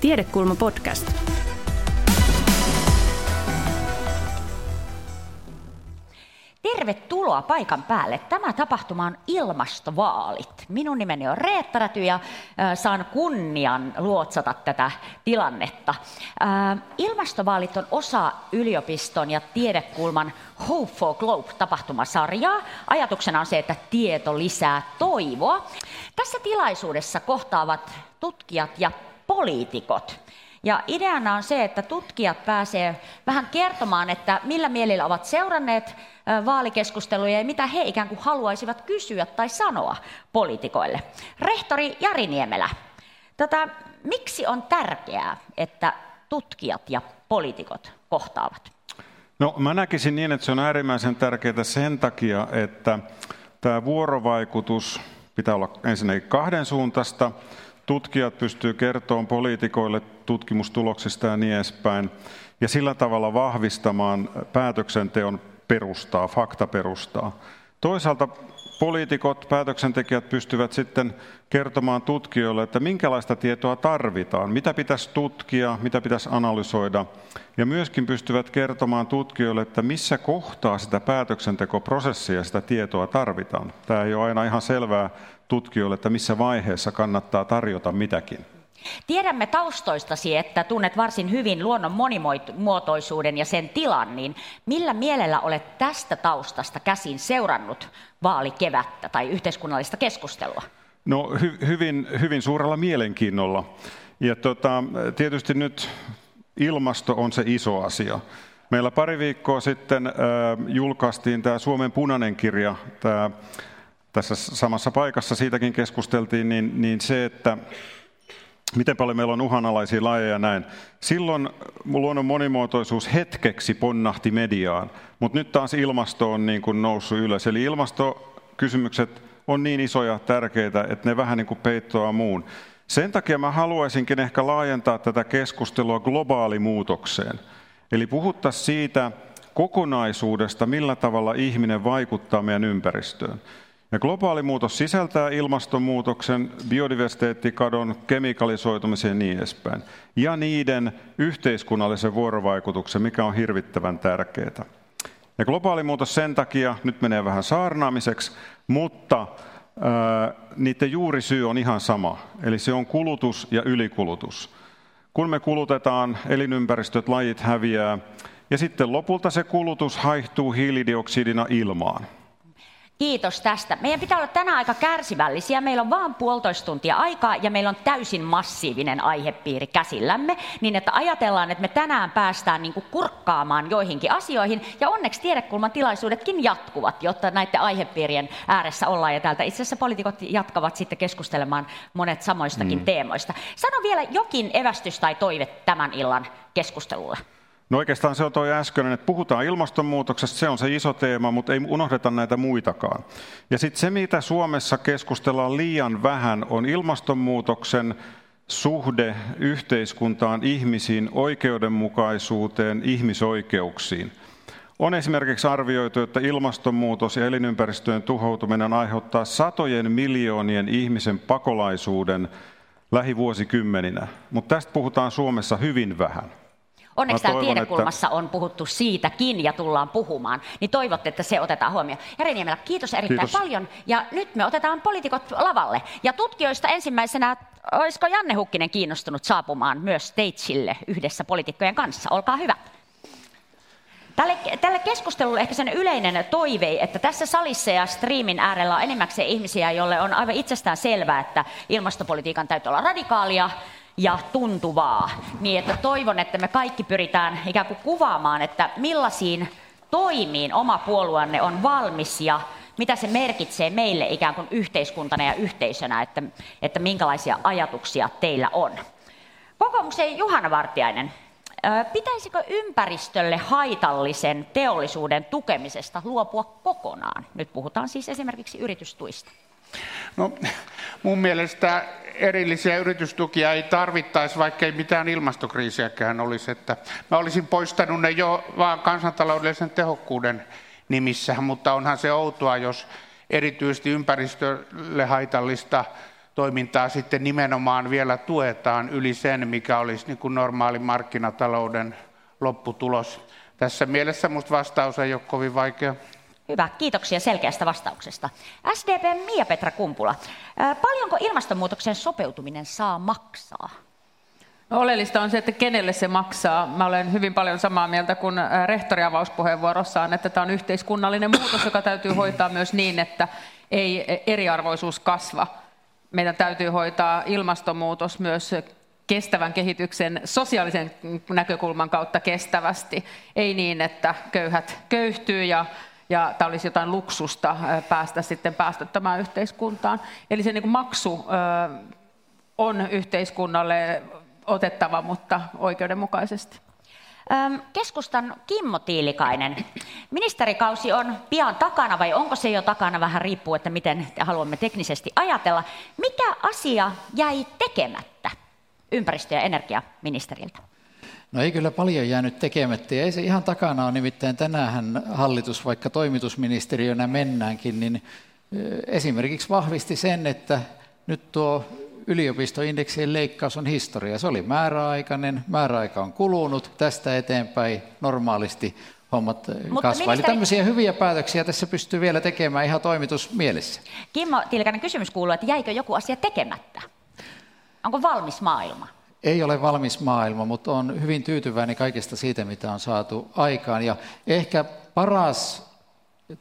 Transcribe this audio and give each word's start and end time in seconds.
Tiedekulma 0.00 0.54
podcast. 0.54 1.12
Tervetuloa 6.62 7.42
paikan 7.42 7.82
päälle. 7.82 8.18
Tämä 8.18 8.52
tapahtuma 8.52 9.06
on 9.06 9.18
ilmastovaalit. 9.26 10.64
Minun 10.68 10.98
nimeni 10.98 11.28
on 11.28 11.38
Reetta 11.38 11.78
Räty 11.78 12.04
ja 12.04 12.20
saan 12.74 13.06
kunnian 13.12 13.94
luotsata 13.98 14.54
tätä 14.54 14.90
tilannetta. 15.24 15.94
Ilmastovaalit 16.98 17.76
on 17.76 17.86
osa 17.90 18.32
yliopiston 18.52 19.30
ja 19.30 19.40
tiedekulman 19.54 20.32
Hope 20.68 20.92
for 20.92 21.14
Globe-tapahtumasarjaa. 21.14 22.62
Ajatuksena 22.86 23.40
on 23.40 23.46
se, 23.46 23.58
että 23.58 23.76
tieto 23.90 24.38
lisää 24.38 24.82
toivoa. 24.98 25.66
Tässä 26.16 26.38
tilaisuudessa 26.42 27.20
kohtaavat 27.20 27.90
tutkijat 28.20 28.70
ja 28.78 28.90
poliitikot. 29.34 30.20
Ja 30.62 30.82
ideana 30.86 31.34
on 31.34 31.42
se, 31.42 31.64
että 31.64 31.82
tutkijat 31.82 32.44
pääsee 32.44 33.00
vähän 33.26 33.46
kertomaan, 33.46 34.10
että 34.10 34.40
millä 34.44 34.68
mielillä 34.68 35.06
ovat 35.06 35.24
seuranneet 35.24 35.96
vaalikeskusteluja 36.44 37.38
ja 37.38 37.44
mitä 37.44 37.66
he 37.66 37.82
ikään 37.82 38.08
kuin 38.08 38.18
haluaisivat 38.18 38.80
kysyä 38.80 39.26
tai 39.26 39.48
sanoa 39.48 39.96
poliitikoille. 40.32 41.02
Rehtori 41.40 41.96
Jari 42.00 42.26
Niemelä, 42.26 42.68
tota, 43.36 43.68
miksi 44.04 44.46
on 44.46 44.62
tärkeää, 44.62 45.36
että 45.56 45.92
tutkijat 46.28 46.90
ja 46.90 47.02
poliitikot 47.28 47.92
kohtaavat? 48.08 48.72
No 49.38 49.54
mä 49.56 49.74
näkisin 49.74 50.16
niin, 50.16 50.32
että 50.32 50.46
se 50.46 50.52
on 50.52 50.58
äärimmäisen 50.58 51.16
tärkeää 51.16 51.64
sen 51.64 51.98
takia, 51.98 52.48
että 52.52 52.98
tämä 53.60 53.84
vuorovaikutus 53.84 55.00
pitää 55.34 55.54
olla 55.54 55.72
ensinnäkin 55.84 56.28
kahden 56.28 56.64
suuntaista, 56.64 57.32
tutkijat 57.86 58.38
pystyvät 58.38 58.76
kertomaan 58.76 59.26
poliitikoille 59.26 60.00
tutkimustuloksista 60.26 61.26
ja 61.26 61.36
niin 61.36 61.52
edespäin, 61.54 62.10
ja 62.60 62.68
sillä 62.68 62.94
tavalla 62.94 63.34
vahvistamaan 63.34 64.28
päätöksenteon 64.52 65.40
perustaa, 65.68 66.28
faktaperustaa. 66.28 67.38
Toisaalta 67.80 68.28
poliitikot, 68.80 69.46
päätöksentekijät 69.48 70.28
pystyvät 70.28 70.72
sitten 70.72 71.14
kertomaan 71.50 72.02
tutkijoille, 72.02 72.62
että 72.62 72.80
minkälaista 72.80 73.36
tietoa 73.36 73.76
tarvitaan, 73.76 74.50
mitä 74.50 74.74
pitäisi 74.74 75.10
tutkia, 75.14 75.78
mitä 75.82 76.00
pitäisi 76.00 76.28
analysoida, 76.32 77.06
ja 77.56 77.66
myöskin 77.66 78.06
pystyvät 78.06 78.50
kertomaan 78.50 79.06
tutkijoille, 79.06 79.62
että 79.62 79.82
missä 79.82 80.18
kohtaa 80.18 80.78
sitä 80.78 81.00
päätöksentekoprosessia 81.00 82.44
sitä 82.44 82.60
tietoa 82.60 83.06
tarvitaan. 83.06 83.72
Tämä 83.86 84.02
ei 84.02 84.14
ole 84.14 84.24
aina 84.24 84.44
ihan 84.44 84.62
selvää 84.62 85.10
tutkijoille, 85.50 85.94
että 85.94 86.10
missä 86.10 86.38
vaiheessa 86.38 86.92
kannattaa 86.92 87.44
tarjota 87.44 87.92
mitäkin. 87.92 88.46
Tiedämme 89.06 89.46
taustoistasi, 89.46 90.36
että 90.36 90.64
tunnet 90.64 90.96
varsin 90.96 91.30
hyvin 91.30 91.64
luonnon 91.64 91.92
monimuotoisuuden 91.92 93.38
ja 93.38 93.44
sen 93.44 93.68
tilan, 93.68 94.16
niin 94.16 94.34
millä 94.66 94.94
mielellä 94.94 95.40
olet 95.40 95.78
tästä 95.78 96.16
taustasta 96.16 96.80
käsin 96.80 97.18
seurannut 97.18 97.88
vaalikevättä 98.22 99.08
tai 99.08 99.28
yhteiskunnallista 99.28 99.96
keskustelua? 99.96 100.62
No 101.04 101.30
hy- 101.34 101.66
hyvin, 101.66 102.06
hyvin 102.20 102.42
suurella 102.42 102.76
mielenkiinnolla. 102.76 103.74
Ja 104.20 104.36
tota, 104.36 104.84
tietysti 105.16 105.54
nyt 105.54 105.88
ilmasto 106.56 107.14
on 107.16 107.32
se 107.32 107.42
iso 107.46 107.82
asia. 107.82 108.20
Meillä 108.70 108.90
pari 108.90 109.18
viikkoa 109.18 109.60
sitten 109.60 110.06
äh, 110.06 110.12
julkaistiin 110.68 111.42
tämä 111.42 111.58
Suomen 111.58 111.92
punainen 111.92 112.36
kirja, 112.36 112.74
tämä, 113.00 113.30
tässä 114.12 114.34
samassa 114.34 114.90
paikassa 114.90 115.34
siitäkin 115.34 115.72
keskusteltiin, 115.72 116.48
niin, 116.48 116.80
niin 116.80 117.00
se, 117.00 117.24
että 117.24 117.58
miten 118.76 118.96
paljon 118.96 119.16
meillä 119.16 119.32
on 119.32 119.40
uhanalaisia 119.40 120.04
lajeja 120.04 120.38
näin. 120.38 120.64
Silloin 121.00 121.48
luonnon 121.84 122.24
monimuotoisuus 122.24 123.14
hetkeksi 123.14 123.74
ponnahti 123.74 124.30
mediaan, 124.30 124.90
mutta 125.20 125.38
nyt 125.38 125.52
taas 125.52 125.74
ilmasto 125.74 126.32
on 126.32 126.46
niin 126.46 126.62
kuin 126.62 126.82
noussut 126.82 127.18
ylös. 127.18 127.46
Eli 127.46 127.62
ilmastokysymykset 127.62 129.22
on 129.46 129.62
niin 129.62 129.80
isoja 129.80 130.18
tärkeitä, 130.18 130.86
että 130.90 131.08
ne 131.08 131.16
vähän 131.16 131.38
niin 131.38 131.46
kuin 131.46 131.60
peittoaa 131.62 132.12
muun. 132.12 132.44
Sen 132.86 133.12
takia 133.12 133.38
mä 133.38 133.50
haluaisinkin 133.50 134.20
ehkä 134.20 134.46
laajentaa 134.46 134.98
tätä 134.98 135.24
keskustelua 135.24 136.00
globaalimuutokseen. 136.00 137.40
Eli 137.92 138.06
puhuttaisiin 138.06 138.64
siitä 138.64 139.12
kokonaisuudesta, 139.54 140.66
millä 140.66 140.96
tavalla 140.96 141.34
ihminen 141.34 141.84
vaikuttaa 141.84 142.42
meidän 142.42 142.64
ympäristöön. 142.64 143.40
Ja 143.92 143.98
globaali 143.98 144.42
muutos 144.42 144.78
sisältää 144.78 145.28
ilmastonmuutoksen, 145.28 146.50
biodiversiteettikadon, 146.68 147.94
kemikalisoitumisen 148.06 149.08
ja 149.08 149.14
niin 149.14 149.38
edespäin. 149.38 149.82
Ja 150.16 150.36
niiden 150.36 150.92
yhteiskunnallisen 151.18 152.14
vuorovaikutuksen, 152.14 153.02
mikä 153.02 153.24
on 153.24 153.34
hirvittävän 153.34 153.98
tärkeää. 153.98 154.64
Ja 155.38 155.44
globaali 155.44 155.82
muutos 155.82 156.14
sen 156.14 156.34
takia, 156.34 156.74
nyt 156.84 157.02
menee 157.02 157.24
vähän 157.24 157.42
saarnaamiseksi, 157.42 158.32
mutta 158.66 159.26
ää, 159.80 160.34
niiden 160.56 160.90
juurisyy 160.90 161.50
on 161.50 161.58
ihan 161.58 161.80
sama. 161.80 162.18
Eli 162.42 162.58
se 162.58 162.72
on 162.72 162.86
kulutus 162.86 163.48
ja 163.50 163.62
ylikulutus. 163.62 164.54
Kun 165.14 165.30
me 165.30 165.40
kulutetaan, 165.40 166.18
elinympäristöt, 166.28 167.08
lajit 167.08 167.40
häviää, 167.40 167.98
ja 168.50 168.58
sitten 168.58 168.92
lopulta 168.92 169.30
se 169.30 169.44
kulutus 169.44 169.98
haihtuu 169.98 170.52
hiilidioksidina 170.52 171.46
ilmaan. 171.48 172.06
Kiitos 173.00 173.40
tästä. 173.40 173.78
Meidän 173.80 174.00
pitää 174.00 174.18
olla 174.18 174.26
tänään 174.26 174.58
aika 174.58 174.74
kärsivällisiä. 174.74 175.60
Meillä 175.60 175.80
on 175.80 175.90
vain 175.90 176.14
puolitoista 176.14 176.66
tuntia 176.66 176.96
aikaa 176.96 177.36
ja 177.36 177.50
meillä 177.50 177.68
on 177.68 177.76
täysin 177.84 178.22
massiivinen 178.22 179.04
aihepiiri 179.04 179.66
käsillämme, 179.66 180.36
niin 180.60 180.76
että 180.76 180.90
ajatellaan, 180.94 181.50
että 181.50 181.62
me 181.62 181.68
tänään 181.68 182.10
päästään 182.10 182.62
niin 182.62 182.74
kurkkaamaan 182.90 183.70
joihinkin 183.70 184.12
asioihin 184.12 184.62
ja 184.80 184.88
onneksi 184.88 185.20
tiedekulman 185.20 185.70
tilaisuudetkin 185.70 186.44
jatkuvat, 186.44 187.02
jotta 187.02 187.30
näiden 187.30 187.60
aihepiirien 187.60 188.28
ääressä 188.48 188.88
ollaan 188.88 189.14
ja 189.14 189.20
täältä 189.20 189.42
itse 189.42 189.56
asiassa 189.56 189.76
poliitikot 189.76 190.22
jatkavat 190.22 190.76
sitten 190.76 190.98
keskustelemaan 190.98 191.66
monet 191.94 192.22
samoistakin 192.22 192.78
mm. 192.78 192.84
teemoista. 192.84 193.34
Sano 193.56 193.82
vielä 193.82 194.02
jokin 194.02 194.50
evästys 194.54 195.00
tai 195.00 195.14
toive 195.14 195.46
tämän 195.46 195.92
illan 195.92 196.26
keskustelulle. 196.54 197.16
No 197.70 197.78
oikeastaan 197.78 198.14
se 198.14 198.24
on 198.24 198.32
tuo 198.32 198.44
äskeinen, 198.44 198.92
että 198.92 199.06
puhutaan 199.06 199.44
ilmastonmuutoksesta, 199.44 200.38
se 200.38 200.48
on 200.48 200.58
se 200.58 200.74
iso 200.74 200.92
teema, 200.92 201.30
mutta 201.30 201.52
ei 201.52 201.60
unohdeta 201.68 202.10
näitä 202.10 202.36
muitakaan. 202.36 203.04
Ja 203.50 203.58
sitten 203.58 203.80
se, 203.80 203.90
mitä 203.90 204.20
Suomessa 204.20 204.78
keskustellaan 204.78 205.56
liian 205.56 206.02
vähän, 206.02 206.46
on 206.50 206.66
ilmastonmuutoksen 206.66 207.94
suhde 208.48 209.14
yhteiskuntaan, 209.38 210.44
ihmisiin, 210.44 211.08
oikeudenmukaisuuteen, 211.12 212.82
ihmisoikeuksiin. 212.84 214.12
On 214.78 214.94
esimerkiksi 214.94 215.46
arvioitu, 215.46 216.00
että 216.00 216.20
ilmastonmuutos 216.20 217.16
ja 217.16 217.26
elinympäristöjen 217.26 218.02
tuhoutuminen 218.02 218.72
aiheuttaa 218.72 219.24
satojen 219.24 219.92
miljoonien 219.92 220.68
ihmisen 220.68 221.18
pakolaisuuden 221.18 222.28
lähivuosikymmeninä, 222.92 224.08
mutta 224.30 224.54
tästä 224.54 224.72
puhutaan 224.72 225.10
Suomessa 225.10 225.56
hyvin 225.56 225.98
vähän. 225.98 226.40
Onneksi 226.96 227.22
täällä 227.22 227.40
tiedekulmassa 227.40 228.06
että... 228.06 228.16
on 228.16 228.28
puhuttu 228.28 228.66
siitäkin 228.66 229.44
ja 229.44 229.52
tullaan 229.52 229.88
puhumaan. 229.88 230.42
Niin 230.60 230.70
toivotte, 230.70 231.08
että 231.08 231.22
se 231.22 231.40
otetaan 231.40 231.72
huomioon. 231.72 231.98
Jari 232.18 232.34
Niemelä, 232.34 232.56
kiitos 232.56 232.94
erittäin 232.94 233.20
kiitos. 233.20 233.40
paljon. 233.40 233.68
Ja 233.86 234.04
nyt 234.12 234.34
me 234.34 234.46
otetaan 234.46 234.80
poliitikot 234.80 235.30
lavalle. 235.30 235.82
Ja 236.02 236.12
tutkijoista 236.12 236.68
ensimmäisenä, 236.68 237.36
olisiko 237.72 238.06
Janne 238.06 238.34
Hukkinen 238.34 238.70
kiinnostunut 238.70 239.24
saapumaan 239.24 239.80
myös 239.80 240.08
stageille 240.08 240.76
yhdessä 240.86 241.24
poliitikkojen 241.24 241.74
kanssa? 241.74 242.10
Olkaa 242.12 242.36
hyvä. 242.36 242.54
Tälle, 244.16 244.36
tälle 244.60 244.78
keskustelulle 244.78 245.40
ehkä 245.40 245.54
sen 245.54 245.68
yleinen 245.68 246.24
toive, 246.30 246.78
että 246.80 246.98
tässä 246.98 247.26
salissa 247.26 247.70
ja 247.70 247.86
striimin 247.86 248.38
äärellä 248.38 248.76
on 248.76 248.82
enimmäkseen 248.82 249.28
ihmisiä, 249.28 249.70
joille 249.70 250.00
on 250.00 250.14
aivan 250.14 250.34
itsestään 250.34 250.76
selvää, 250.76 251.20
että 251.20 251.44
ilmastopolitiikan 251.68 252.48
täytyy 252.48 252.70
olla 252.70 252.80
radikaalia, 252.80 253.50
ja 253.96 254.18
tuntuvaa. 254.32 255.10
Niin 255.40 255.58
että 255.58 255.76
toivon, 255.76 256.18
että 256.18 256.38
me 256.38 256.48
kaikki 256.48 256.84
pyritään 256.84 257.40
ikään 257.46 257.66
kuin 257.66 257.78
kuvaamaan, 257.84 258.42
että 258.42 258.70
millaisiin 258.76 259.48
toimiin 259.90 260.54
oma 260.54 260.78
puolueenne 260.78 261.42
on 261.42 261.62
valmis 261.62 262.20
ja 262.20 262.40
mitä 262.78 262.96
se 262.96 263.06
merkitsee 263.06 263.70
meille 263.70 264.06
ikään 264.06 264.34
kuin 264.34 264.48
yhteiskuntana 264.50 265.24
ja 265.24 265.34
yhteisönä, 265.34 266.02
että, 266.02 266.22
että 266.62 266.78
minkälaisia 266.80 267.38
ajatuksia 267.44 268.08
teillä 268.20 268.50
on. 268.52 268.72
Kokoomuksen 269.58 270.18
Juhana 270.18 270.50
Vartiainen, 270.50 271.12
pitäisikö 271.92 272.44
ympäristölle 272.48 273.36
haitallisen 273.36 274.46
teollisuuden 274.52 275.24
tukemisesta 275.24 276.02
luopua 276.04 276.44
kokonaan? 276.44 277.26
Nyt 277.34 277.52
puhutaan 277.52 277.88
siis 277.88 278.08
esimerkiksi 278.08 278.58
yritystuista. 278.58 279.30
No, 280.16 280.32
mun 281.02 281.18
mielestä 281.18 281.84
erillisiä 282.14 282.78
yritystukia 282.78 283.52
ei 283.52 283.62
tarvittaisi, 283.62 284.38
vaikka 284.38 284.66
ei 284.66 284.72
mitään 284.72 285.08
ilmastokriisiäkään 285.08 286.20
olisi. 286.20 286.50
Että 286.50 286.76
mä 287.10 287.18
olisin 287.18 287.46
poistanut 287.46 288.00
ne 288.00 288.10
jo 288.10 288.44
vaan 288.58 288.80
kansantaloudellisen 288.80 289.70
tehokkuuden 289.70 290.44
nimissä, 290.88 291.34
mutta 291.40 291.72
onhan 291.72 291.98
se 291.98 292.12
outoa, 292.12 292.56
jos 292.56 292.86
erityisesti 293.30 293.90
ympäristölle 293.90 295.04
haitallista 295.04 295.84
toimintaa 296.34 296.88
sitten 296.88 297.24
nimenomaan 297.24 297.90
vielä 297.90 298.16
tuetaan 298.16 298.88
yli 298.88 299.14
sen, 299.14 299.48
mikä 299.48 299.78
olisi 299.78 300.06
niin 300.06 300.18
kuin 300.18 300.34
normaali 300.34 300.78
markkinatalouden 300.78 301.94
lopputulos. 302.40 303.26
Tässä 303.56 303.86
mielessä 303.86 304.28
minusta 304.28 304.50
vastaus 304.50 304.98
ei 304.98 305.14
ole 305.14 305.22
kovin 305.26 305.54
vaikea. 305.54 305.94
Hyvä, 306.50 306.68
kiitoksia 306.78 307.20
selkeästä 307.20 307.66
vastauksesta. 307.66 308.30
SDP 308.74 309.02
Mia-Petra 309.24 309.70
Kumpula, 309.70 310.14
paljonko 310.82 311.16
ilmastonmuutoksen 311.20 311.94
sopeutuminen 311.94 312.66
saa 312.66 312.98
maksaa? 312.98 313.70
No, 314.70 314.80
oleellista 314.80 315.20
on 315.20 315.30
se, 315.30 315.38
että 315.38 315.52
kenelle 315.52 315.92
se 315.92 316.08
maksaa. 316.08 316.66
Mä 316.66 316.86
olen 316.86 317.12
hyvin 317.12 317.34
paljon 317.34 317.58
samaa 317.58 317.88
mieltä 317.88 318.14
kuin 318.14 318.34
rehtori 318.66 319.02
avauspuheenvuorossaan, 319.02 320.12
että 320.12 320.28
tämä 320.28 320.44
on 320.44 320.50
yhteiskunnallinen 320.50 321.30
muutos, 321.38 321.64
joka 321.64 321.82
täytyy 321.82 322.12
hoitaa 322.12 322.48
myös 322.48 322.72
niin, 322.72 322.98
että 322.98 323.28
ei 323.70 324.22
eriarvoisuus 324.26 325.00
kasva. 325.00 325.46
Meidän 326.10 326.36
täytyy 326.36 326.68
hoitaa 326.68 327.22
ilmastonmuutos 327.26 328.18
myös 328.18 328.50
kestävän 329.06 329.52
kehityksen 329.52 330.20
sosiaalisen 330.24 330.94
näkökulman 331.30 331.90
kautta 331.90 332.20
kestävästi. 332.20 333.04
Ei 333.36 333.54
niin, 333.54 333.80
että 333.80 334.14
köyhät 334.32 334.78
köyhtyy 334.88 335.44
ja 335.44 335.64
ja 336.10 336.34
tämä 336.38 336.48
olisi 336.48 336.66
jotain 336.66 336.90
luksusta 336.90 337.56
päästä 337.88 338.22
sitten 338.22 338.54
päästöttämään 338.54 339.20
yhteiskuntaan. 339.20 340.00
Eli 340.30 340.42
se 340.42 340.52
niin 340.52 340.62
kuin 340.62 340.72
maksu 340.72 341.26
on 342.58 342.80
yhteiskunnalle 342.90 344.02
otettava, 344.46 345.02
mutta 345.02 345.40
oikeudenmukaisesti. 345.58 346.60
Keskustan 347.72 348.34
Kimmo 348.46 348.78
Tiilikainen. 348.78 349.56
Ministerikausi 350.10 350.92
on 350.92 351.16
pian 351.30 351.54
takana 351.54 351.98
vai 351.98 352.14
onko 352.14 352.36
se 352.36 352.50
jo 352.50 352.62
takana, 352.62 353.00
vähän 353.00 353.22
riippuu, 353.22 353.54
että 353.54 353.70
miten 353.70 354.06
haluamme 354.20 354.56
teknisesti 354.56 355.10
ajatella. 355.16 355.64
Mikä 355.96 356.36
asia 356.42 356.92
jäi 357.14 357.46
tekemättä 357.58 358.30
ympäristö- 358.92 359.34
ja 359.34 359.40
energiaministeriltä? 359.40 360.69
No 361.32 361.42
ei 361.42 361.52
kyllä 361.52 361.70
paljon 361.70 362.08
jäänyt 362.08 362.38
tekemättä 362.38 362.94
ja 362.94 363.04
ei 363.04 363.12
se 363.12 363.20
ihan 363.20 363.42
takana 363.42 363.84
ole, 363.84 363.92
nimittäin 363.92 364.36
tänään 364.36 365.02
hallitus, 365.12 365.64
vaikka 365.64 365.90
toimitusministeriönä 365.90 367.06
mennäänkin, 367.06 367.80
niin 367.80 368.02
esimerkiksi 368.86 369.48
vahvisti 369.48 369.96
sen, 369.96 370.26
että 370.26 370.60
nyt 371.06 371.32
tuo 371.32 371.64
yliopistoindeksien 372.06 373.12
leikkaus 373.12 373.56
on 373.56 373.66
historia. 373.66 374.18
Se 374.18 374.26
oli 374.26 374.42
määräaikainen, 374.42 375.44
määräaika 375.48 376.02
on 376.02 376.12
kulunut, 376.12 376.70
tästä 376.78 377.16
eteenpäin 377.16 377.82
normaalisti 378.00 378.76
hommat 379.12 379.48
Mutta 379.48 379.82
kasvaa. 379.82 379.82
Ministeri... 379.82 380.12
Eli 380.14 380.22
tämmöisiä 380.22 380.62
hyviä 380.62 380.92
päätöksiä 380.92 381.44
tässä 381.44 381.66
pystyy 381.66 382.00
vielä 382.00 382.20
tekemään 382.20 382.66
ihan 382.66 382.80
toimitusmielessä. 382.80 383.80
Kimmo 384.12 384.42
Tilkanen 384.50 384.80
kysymys 384.80 385.10
kuuluu, 385.10 385.32
että 385.32 385.46
jäikö 385.46 385.72
joku 385.72 385.94
asia 385.94 386.16
tekemättä? 386.16 386.82
Onko 387.84 388.02
valmis 388.02 388.40
maailma? 388.40 388.88
Ei 389.22 389.42
ole 389.42 389.62
valmis 389.62 390.00
maailma, 390.00 390.44
mutta 390.44 390.72
on 390.72 391.02
hyvin 391.02 391.22
tyytyväinen 391.22 391.76
kaikesta 391.76 392.16
siitä, 392.16 392.44
mitä 392.44 392.72
on 392.72 392.80
saatu 392.80 393.30
aikaan. 393.36 393.82
Ja 393.82 393.96
ehkä 394.26 394.64
paras 394.94 395.70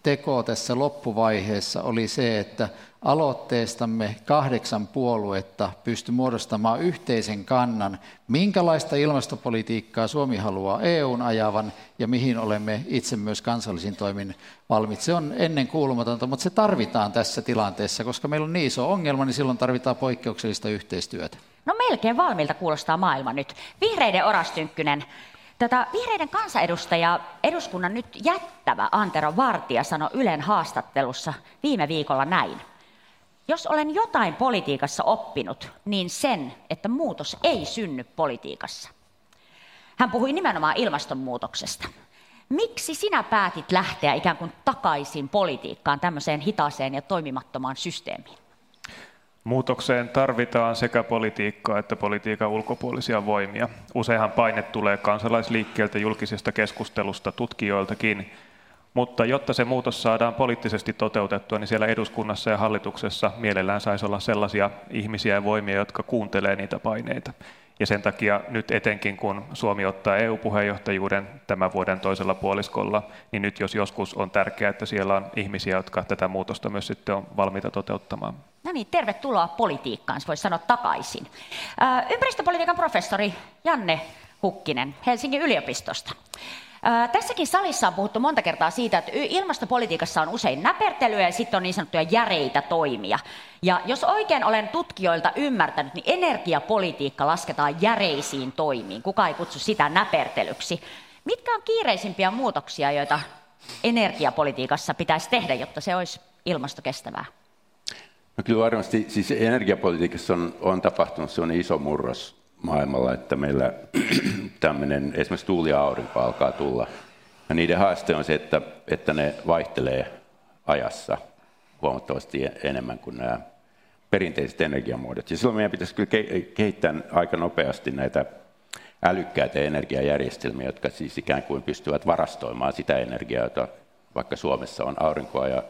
teko 0.04 0.44
tässä 0.44 0.80
loppuvaiheessa 0.80 1.84
oli 1.84 2.08
se, 2.08 2.40
että 2.40 2.70
aloitteestamme 3.02 4.16
kahdeksan 4.26 4.88
puoluetta 4.88 5.72
pystyi 5.84 6.16
muodostamaan 6.16 6.82
yhteisen 6.82 7.46
kannan, 7.46 8.00
minkälaista 8.28 8.96
ilmastopolitiikkaa 8.96 10.08
Suomi 10.08 10.38
haluaa 10.38 10.82
EUn 10.82 11.22
ajavan 11.22 11.74
ja 12.00 12.08
mihin 12.08 12.38
olemme 12.38 12.84
itse 12.88 13.16
myös 13.16 13.42
kansallisin 13.42 13.96
toimin 13.96 14.36
valmiit. 14.70 15.02
Se 15.02 15.14
on 15.14 15.34
ennen 15.38 15.68
kuulumatonta, 15.68 16.28
mutta 16.28 16.44
se 16.44 16.50
tarvitaan 16.50 17.12
tässä 17.12 17.42
tilanteessa, 17.42 18.04
koska 18.04 18.28
meillä 18.28 18.46
on 18.46 18.54
niin 18.54 18.68
iso 18.68 18.92
ongelma, 18.92 19.26
niin 19.26 19.34
silloin 19.34 19.58
tarvitaan 19.58 19.96
poikkeuksellista 19.96 20.70
yhteistyötä. 20.70 21.38
No 21.66 21.76
melkein 21.90 22.18
valmiilta 22.18 22.54
kuulostaa 22.54 22.98
maailma 22.98 23.34
nyt. 23.34 23.54
Vihreiden 23.82 24.26
Orastynkkynen, 24.26 25.04
Tätä 25.60 25.88
vihreiden 25.94 26.30
kansanedustaja, 26.30 27.20
eduskunnan 27.44 27.94
nyt 27.94 28.06
jättävä 28.24 28.90
Antero 28.92 29.36
Vartija 29.36 29.84
sanoi 29.84 30.10
Ylen 30.14 30.42
haastattelussa 30.42 31.34
viime 31.64 31.88
viikolla 31.88 32.26
näin. 32.26 32.62
Jos 33.50 33.68
olen 33.68 33.96
jotain 33.96 34.36
politiikassa 34.36 35.04
oppinut, 35.04 35.72
niin 35.86 36.10
sen, 36.10 36.54
että 36.70 36.90
muutos 36.90 37.38
ei 37.44 37.66
synny 37.66 38.04
politiikassa. 38.04 38.90
Hän 39.98 40.12
puhui 40.12 40.34
nimenomaan 40.34 40.78
ilmastonmuutoksesta. 40.78 41.88
Miksi 42.50 42.96
sinä 42.96 43.24
päätit 43.24 43.72
lähteä 43.72 44.14
ikään 44.14 44.38
kuin 44.38 44.52
takaisin 44.66 45.30
politiikkaan, 45.30 46.00
tämmöiseen 46.00 46.40
hitaaseen 46.40 46.94
ja 46.94 47.02
toimimattomaan 47.02 47.76
systeemiin? 47.76 48.38
Muutokseen 49.44 50.10
tarvitaan 50.10 50.76
sekä 50.76 51.04
politiikkaa 51.04 51.80
että 51.80 51.96
politiikan 51.96 52.50
ulkopuolisia 52.50 53.26
voimia. 53.26 53.70
Useinhan 53.96 54.32
paine 54.32 54.62
tulee 54.62 54.98
kansalaisliikkeeltä, 54.98 56.00
julkisesta 56.00 56.52
keskustelusta, 56.52 57.32
tutkijoiltakin, 57.32 58.32
mutta 59.00 59.26
jotta 59.26 59.54
se 59.54 59.66
muutos 59.66 60.02
saadaan 60.02 60.34
poliittisesti 60.34 60.94
toteutettua, 60.94 61.60
niin 61.60 61.68
siellä 61.68 61.86
eduskunnassa 61.86 62.50
ja 62.50 62.58
hallituksessa 62.58 63.32
mielellään 63.38 63.82
saisi 63.82 64.06
olla 64.06 64.20
sellaisia 64.20 64.70
ihmisiä 64.90 65.34
ja 65.34 65.44
voimia, 65.44 65.76
jotka 65.76 66.04
kuuntelee 66.04 66.56
niitä 66.56 66.80
paineita. 66.80 67.34
Ja 67.80 67.86
sen 67.86 68.02
takia 68.02 68.42
nyt 68.50 68.72
etenkin, 68.72 69.18
kun 69.18 69.46
Suomi 69.54 69.86
ottaa 69.86 70.18
EU-puheenjohtajuuden 70.18 71.28
tämän 71.48 71.74
vuoden 71.74 72.00
toisella 72.00 72.34
puoliskolla, 72.34 73.04
niin 73.32 73.42
nyt 73.42 73.60
jos 73.60 73.76
joskus 73.76 74.14
on 74.14 74.32
tärkeää, 74.32 74.70
että 74.70 74.86
siellä 74.86 75.16
on 75.16 75.26
ihmisiä, 75.36 75.76
jotka 75.76 76.04
tätä 76.04 76.28
muutosta 76.28 76.70
myös 76.70 76.88
sitten 76.88 77.16
on 77.16 77.28
valmiita 77.38 77.72
toteuttamaan. 77.72 78.34
No 78.64 78.72
niin, 78.72 78.88
tervetuloa 78.92 79.48
politiikkaan, 79.48 80.22
voisi 80.28 80.42
sanoa 80.42 80.60
takaisin. 80.60 81.28
Ympäristöpolitiikan 82.10 82.76
professori 82.76 83.34
Janne 83.64 84.02
Hukkinen 84.44 84.96
Helsingin 85.06 85.42
yliopistosta. 85.42 86.14
Tässäkin 87.12 87.48
salissa 87.48 87.88
on 87.88 87.94
puhuttu 87.94 88.20
monta 88.20 88.42
kertaa 88.42 88.72
siitä, 88.72 88.98
että 88.98 89.12
ilmastopolitiikassa 89.14 90.22
on 90.22 90.30
usein 90.30 90.64
näpertelyä 90.64 91.22
ja 91.22 91.32
sitten 91.32 91.58
on 91.58 91.64
niin 91.64 91.74
sanottuja 91.74 92.04
järeitä 92.04 92.62
toimia. 92.62 93.20
Ja 93.62 93.82
jos 93.86 94.04
oikein 94.04 94.44
olen 94.44 94.68
tutkijoilta 94.68 95.32
ymmärtänyt, 95.36 95.94
niin 95.94 96.04
energiapolitiikka 96.08 97.28
lasketaan 97.28 97.82
järeisiin 97.82 98.52
toimiin. 98.52 99.02
Kuka 99.02 99.28
ei 99.28 99.34
kutsu 99.34 99.60
sitä 99.60 99.90
näpertelyksi. 99.90 100.82
Mitkä 101.26 101.56
on 101.56 101.62
kiireisimpiä 101.66 102.32
muutoksia, 102.32 102.92
joita 102.92 103.20
energiapolitiikassa 103.84 104.94
pitäisi 104.94 105.30
tehdä, 105.30 105.54
jotta 105.54 105.82
se 105.82 105.96
olisi 105.96 106.20
ilmastokestävää? 106.46 107.26
No 108.38 108.44
kyllä 108.44 108.64
varmasti 108.64 109.06
siis 109.08 109.32
energiapolitiikassa 109.32 110.34
on, 110.34 110.56
on 110.62 110.82
tapahtunut 110.82 111.32
se 111.32 111.42
on 111.42 111.52
iso 111.52 111.78
murros 111.78 112.39
maailmalla, 112.62 113.14
että 113.14 113.36
meillä 113.36 113.74
tämmöinen 114.60 115.14
esimerkiksi 115.16 115.46
tuuli 115.46 115.74
aurinko 115.74 116.20
alkaa 116.20 116.52
tulla. 116.52 116.88
Ja 117.50 117.56
niiden 117.56 117.78
haaste 117.78 118.16
on 118.16 118.24
se, 118.24 118.34
että, 118.34 118.62
että 118.88 119.14
ne 119.14 119.36
vaihtelee 119.48 120.12
ajassa 120.68 121.18
huomattavasti 121.82 122.46
enemmän 122.64 123.00
kuin 123.00 123.18
nämä 123.18 123.40
perinteiset 124.10 124.62
energiamuodot. 124.62 125.32
Ja 125.32 125.38
silloin 125.38 125.56
meidän 125.56 125.72
pitäisi 125.72 125.96
kyllä 125.96 126.10
kehittää 126.54 126.94
aika 127.12 127.38
nopeasti 127.38 127.92
näitä 127.92 128.26
älykkäitä 129.06 129.60
energiajärjestelmiä, 129.60 130.66
jotka 130.66 130.90
siis 130.90 131.18
ikään 131.18 131.44
kuin 131.44 131.64
pystyvät 131.64 132.06
varastoimaan 132.06 132.74
sitä 132.74 132.98
energiaa, 132.98 133.44
jota 133.44 133.68
vaikka 134.16 134.36
Suomessa 134.36 134.84
on 134.84 134.96
aurinkoa, 135.00 135.48
ja, 135.48 135.64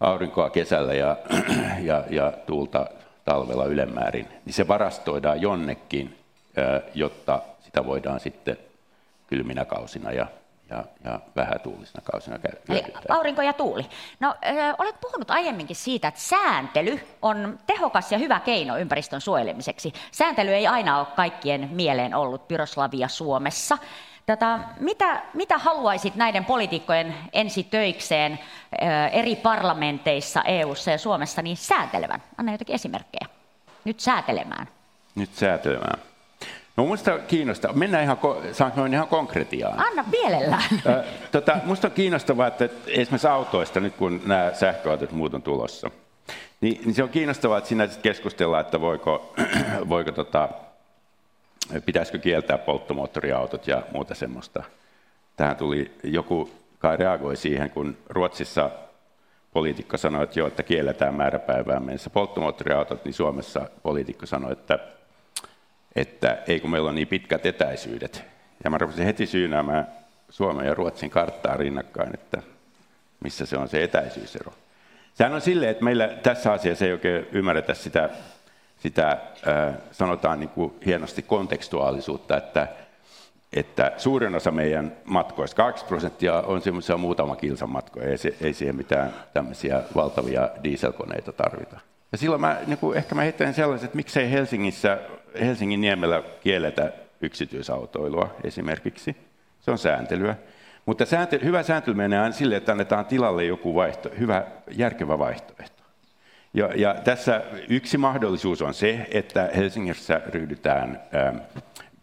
aurinkoa 0.00 0.50
kesällä 0.50 0.94
ja, 0.94 1.16
ja, 1.88 2.04
ja 2.10 2.32
tuulta 2.46 2.86
talvella 3.24 3.64
ylemmäärin, 3.64 4.28
niin 4.44 4.54
se 4.54 4.68
varastoidaan 4.68 5.40
jonnekin, 5.40 6.18
jotta 6.94 7.42
sitä 7.60 7.86
voidaan 7.86 8.20
sitten 8.20 8.56
kylminä 9.26 9.64
kausina 9.64 10.12
ja, 10.12 10.26
ja, 10.70 10.84
ja 11.04 11.20
vähätuulisina 11.36 12.02
kausina 12.12 12.38
käyttää. 12.38 12.76
aurinko 13.08 13.42
ja 13.42 13.52
tuuli. 13.52 13.86
No, 14.20 14.34
ö, 14.44 14.74
olet 14.78 15.00
puhunut 15.00 15.30
aiemminkin 15.30 15.76
siitä, 15.76 16.08
että 16.08 16.20
sääntely 16.20 17.00
on 17.22 17.58
tehokas 17.66 18.12
ja 18.12 18.18
hyvä 18.18 18.40
keino 18.40 18.76
ympäristön 18.76 19.20
suojelemiseksi. 19.20 19.92
Sääntely 20.12 20.50
ei 20.50 20.66
aina 20.66 20.98
ole 20.98 21.06
kaikkien 21.16 21.68
mieleen 21.72 22.14
ollut 22.14 22.48
Pyroslavia 22.48 23.08
Suomessa. 23.08 23.78
Tätä, 24.26 24.58
mitä, 24.80 25.22
mitä 25.34 25.58
haluaisit 25.58 26.14
näiden 26.14 26.44
poliitikkojen 26.44 27.14
ensi 27.32 27.64
töikseen 27.64 28.38
eri 29.12 29.36
parlamenteissa, 29.36 30.42
EU:ssa 30.42 30.90
ja 30.90 30.98
Suomessa 30.98 31.42
niin 31.42 31.56
säätelevän? 31.56 32.22
Anna 32.38 32.52
jotakin 32.52 32.74
esimerkkejä. 32.74 33.26
Nyt 33.84 34.00
säätelemään. 34.00 34.68
Nyt 35.14 35.34
säätelemään. 35.34 35.98
No 36.76 36.84
minusta 36.84 37.18
kiinnostaa. 37.18 37.72
Mennään 37.72 38.04
ihan, 38.04 38.18
saanko 38.52 38.84
ihan 38.84 39.08
konkretiaan? 39.08 39.78
Anna 39.80 40.04
mielellään. 40.10 40.62
tota, 41.32 41.56
minusta 41.62 41.88
on 41.88 41.92
kiinnostavaa, 41.92 42.46
että 42.46 42.68
esimerkiksi 42.86 43.26
autoista, 43.26 43.80
nyt 43.80 43.96
kun 43.96 44.22
nämä 44.26 44.50
sähköautot 44.54 45.12
muut 45.12 45.34
on 45.34 45.42
tulossa, 45.42 45.90
niin, 46.60 46.80
niin 46.84 46.94
se 46.94 47.02
on 47.02 47.08
kiinnostavaa, 47.08 47.58
että 47.58 47.68
siinä 47.68 47.88
keskustellaan, 48.02 48.60
että 48.60 48.80
voiko, 48.80 49.34
voiko 49.88 50.12
tota, 50.12 50.48
pitäisikö 51.86 52.18
kieltää 52.18 52.58
polttomoottoriautot 52.58 53.66
ja 53.66 53.82
muuta 53.92 54.14
semmoista. 54.14 54.62
Tähän 55.36 55.56
tuli, 55.56 55.90
joku 56.02 56.50
kai 56.78 56.96
reagoi 56.96 57.36
siihen, 57.36 57.70
kun 57.70 57.96
Ruotsissa 58.08 58.70
poliitikko 59.52 59.96
sanoi, 59.96 60.24
että 60.24 60.40
joo, 60.40 60.48
että 60.48 60.62
kielletään 60.62 61.14
määräpäivään 61.14 61.82
mennessä 61.82 62.10
polttomoottoriautot, 62.10 63.04
niin 63.04 63.14
Suomessa 63.14 63.70
poliitikko 63.82 64.26
sanoi, 64.26 64.52
että, 64.52 64.78
että 65.96 66.38
ei 66.46 66.60
kun 66.60 66.70
meillä 66.70 66.88
on 66.88 66.94
niin 66.94 67.08
pitkät 67.08 67.46
etäisyydet. 67.46 68.24
Ja 68.64 68.70
mä 68.70 68.78
rupesin 68.78 69.04
heti 69.04 69.26
syynäämään 69.26 69.86
Suomen 70.28 70.66
ja 70.66 70.74
Ruotsin 70.74 71.10
karttaa 71.10 71.56
rinnakkain, 71.56 72.14
että 72.14 72.42
missä 73.24 73.46
se 73.46 73.56
on 73.56 73.68
se 73.68 73.84
etäisyysero. 73.84 74.52
Sehän 75.14 75.34
on 75.34 75.40
silleen, 75.40 75.70
että 75.70 75.84
meillä 75.84 76.08
tässä 76.08 76.52
asiassa 76.52 76.84
ei 76.84 76.92
oikein 76.92 77.26
ymmärretä 77.32 77.74
sitä, 77.74 78.10
sitä 78.80 79.18
sanotaan 79.92 80.40
niin 80.40 80.48
kuin 80.48 80.72
hienosti 80.86 81.22
kontekstuaalisuutta, 81.22 82.36
että, 82.36 82.68
että 83.52 83.92
suurin 83.96 84.34
osa 84.34 84.50
meidän 84.50 84.92
matkoista, 85.04 85.56
2 85.56 85.84
prosenttia, 85.84 86.34
on 86.40 86.62
semmoisia 86.62 86.96
muutama 86.96 87.36
kilsan 87.36 87.70
matkoja, 87.70 88.08
ei, 88.08 88.16
ei 88.40 88.52
siihen 88.52 88.76
mitään 88.76 89.14
tämmöisiä 89.34 89.82
valtavia 89.94 90.48
dieselkoneita 90.64 91.32
tarvita. 91.32 91.80
Ja 92.12 92.18
silloin 92.18 92.40
mä, 92.40 92.56
niin 92.66 92.78
kuin, 92.78 92.98
ehkä 92.98 93.14
mä 93.14 93.22
heittäin 93.22 93.54
sellaiset, 93.54 93.84
että 93.84 93.96
miksei 93.96 94.30
Helsingissä, 94.30 94.98
Helsingin 95.40 95.80
niemellä 95.80 96.22
kielletä 96.42 96.92
yksityisautoilua 97.20 98.34
esimerkiksi. 98.44 99.16
Se 99.60 99.70
on 99.70 99.78
sääntelyä. 99.78 100.36
Mutta 100.86 101.06
sääntely, 101.06 101.44
hyvä 101.44 101.62
sääntely 101.62 101.96
menee 101.96 102.18
aina 102.18 102.32
sille, 102.32 102.56
että 102.56 102.72
annetaan 102.72 103.06
tilalle 103.06 103.44
joku 103.44 103.74
vaihto, 103.74 104.10
hyvä, 104.18 104.44
järkevä 104.70 105.18
vaihtoehto. 105.18 105.79
Ja, 106.54 106.70
ja 106.74 106.94
tässä 106.94 107.42
yksi 107.68 107.98
mahdollisuus 107.98 108.62
on 108.62 108.74
se, 108.74 109.06
että 109.10 109.50
Helsingissä 109.56 110.20
ryhdytään 110.26 111.00
äh, 111.14 111.34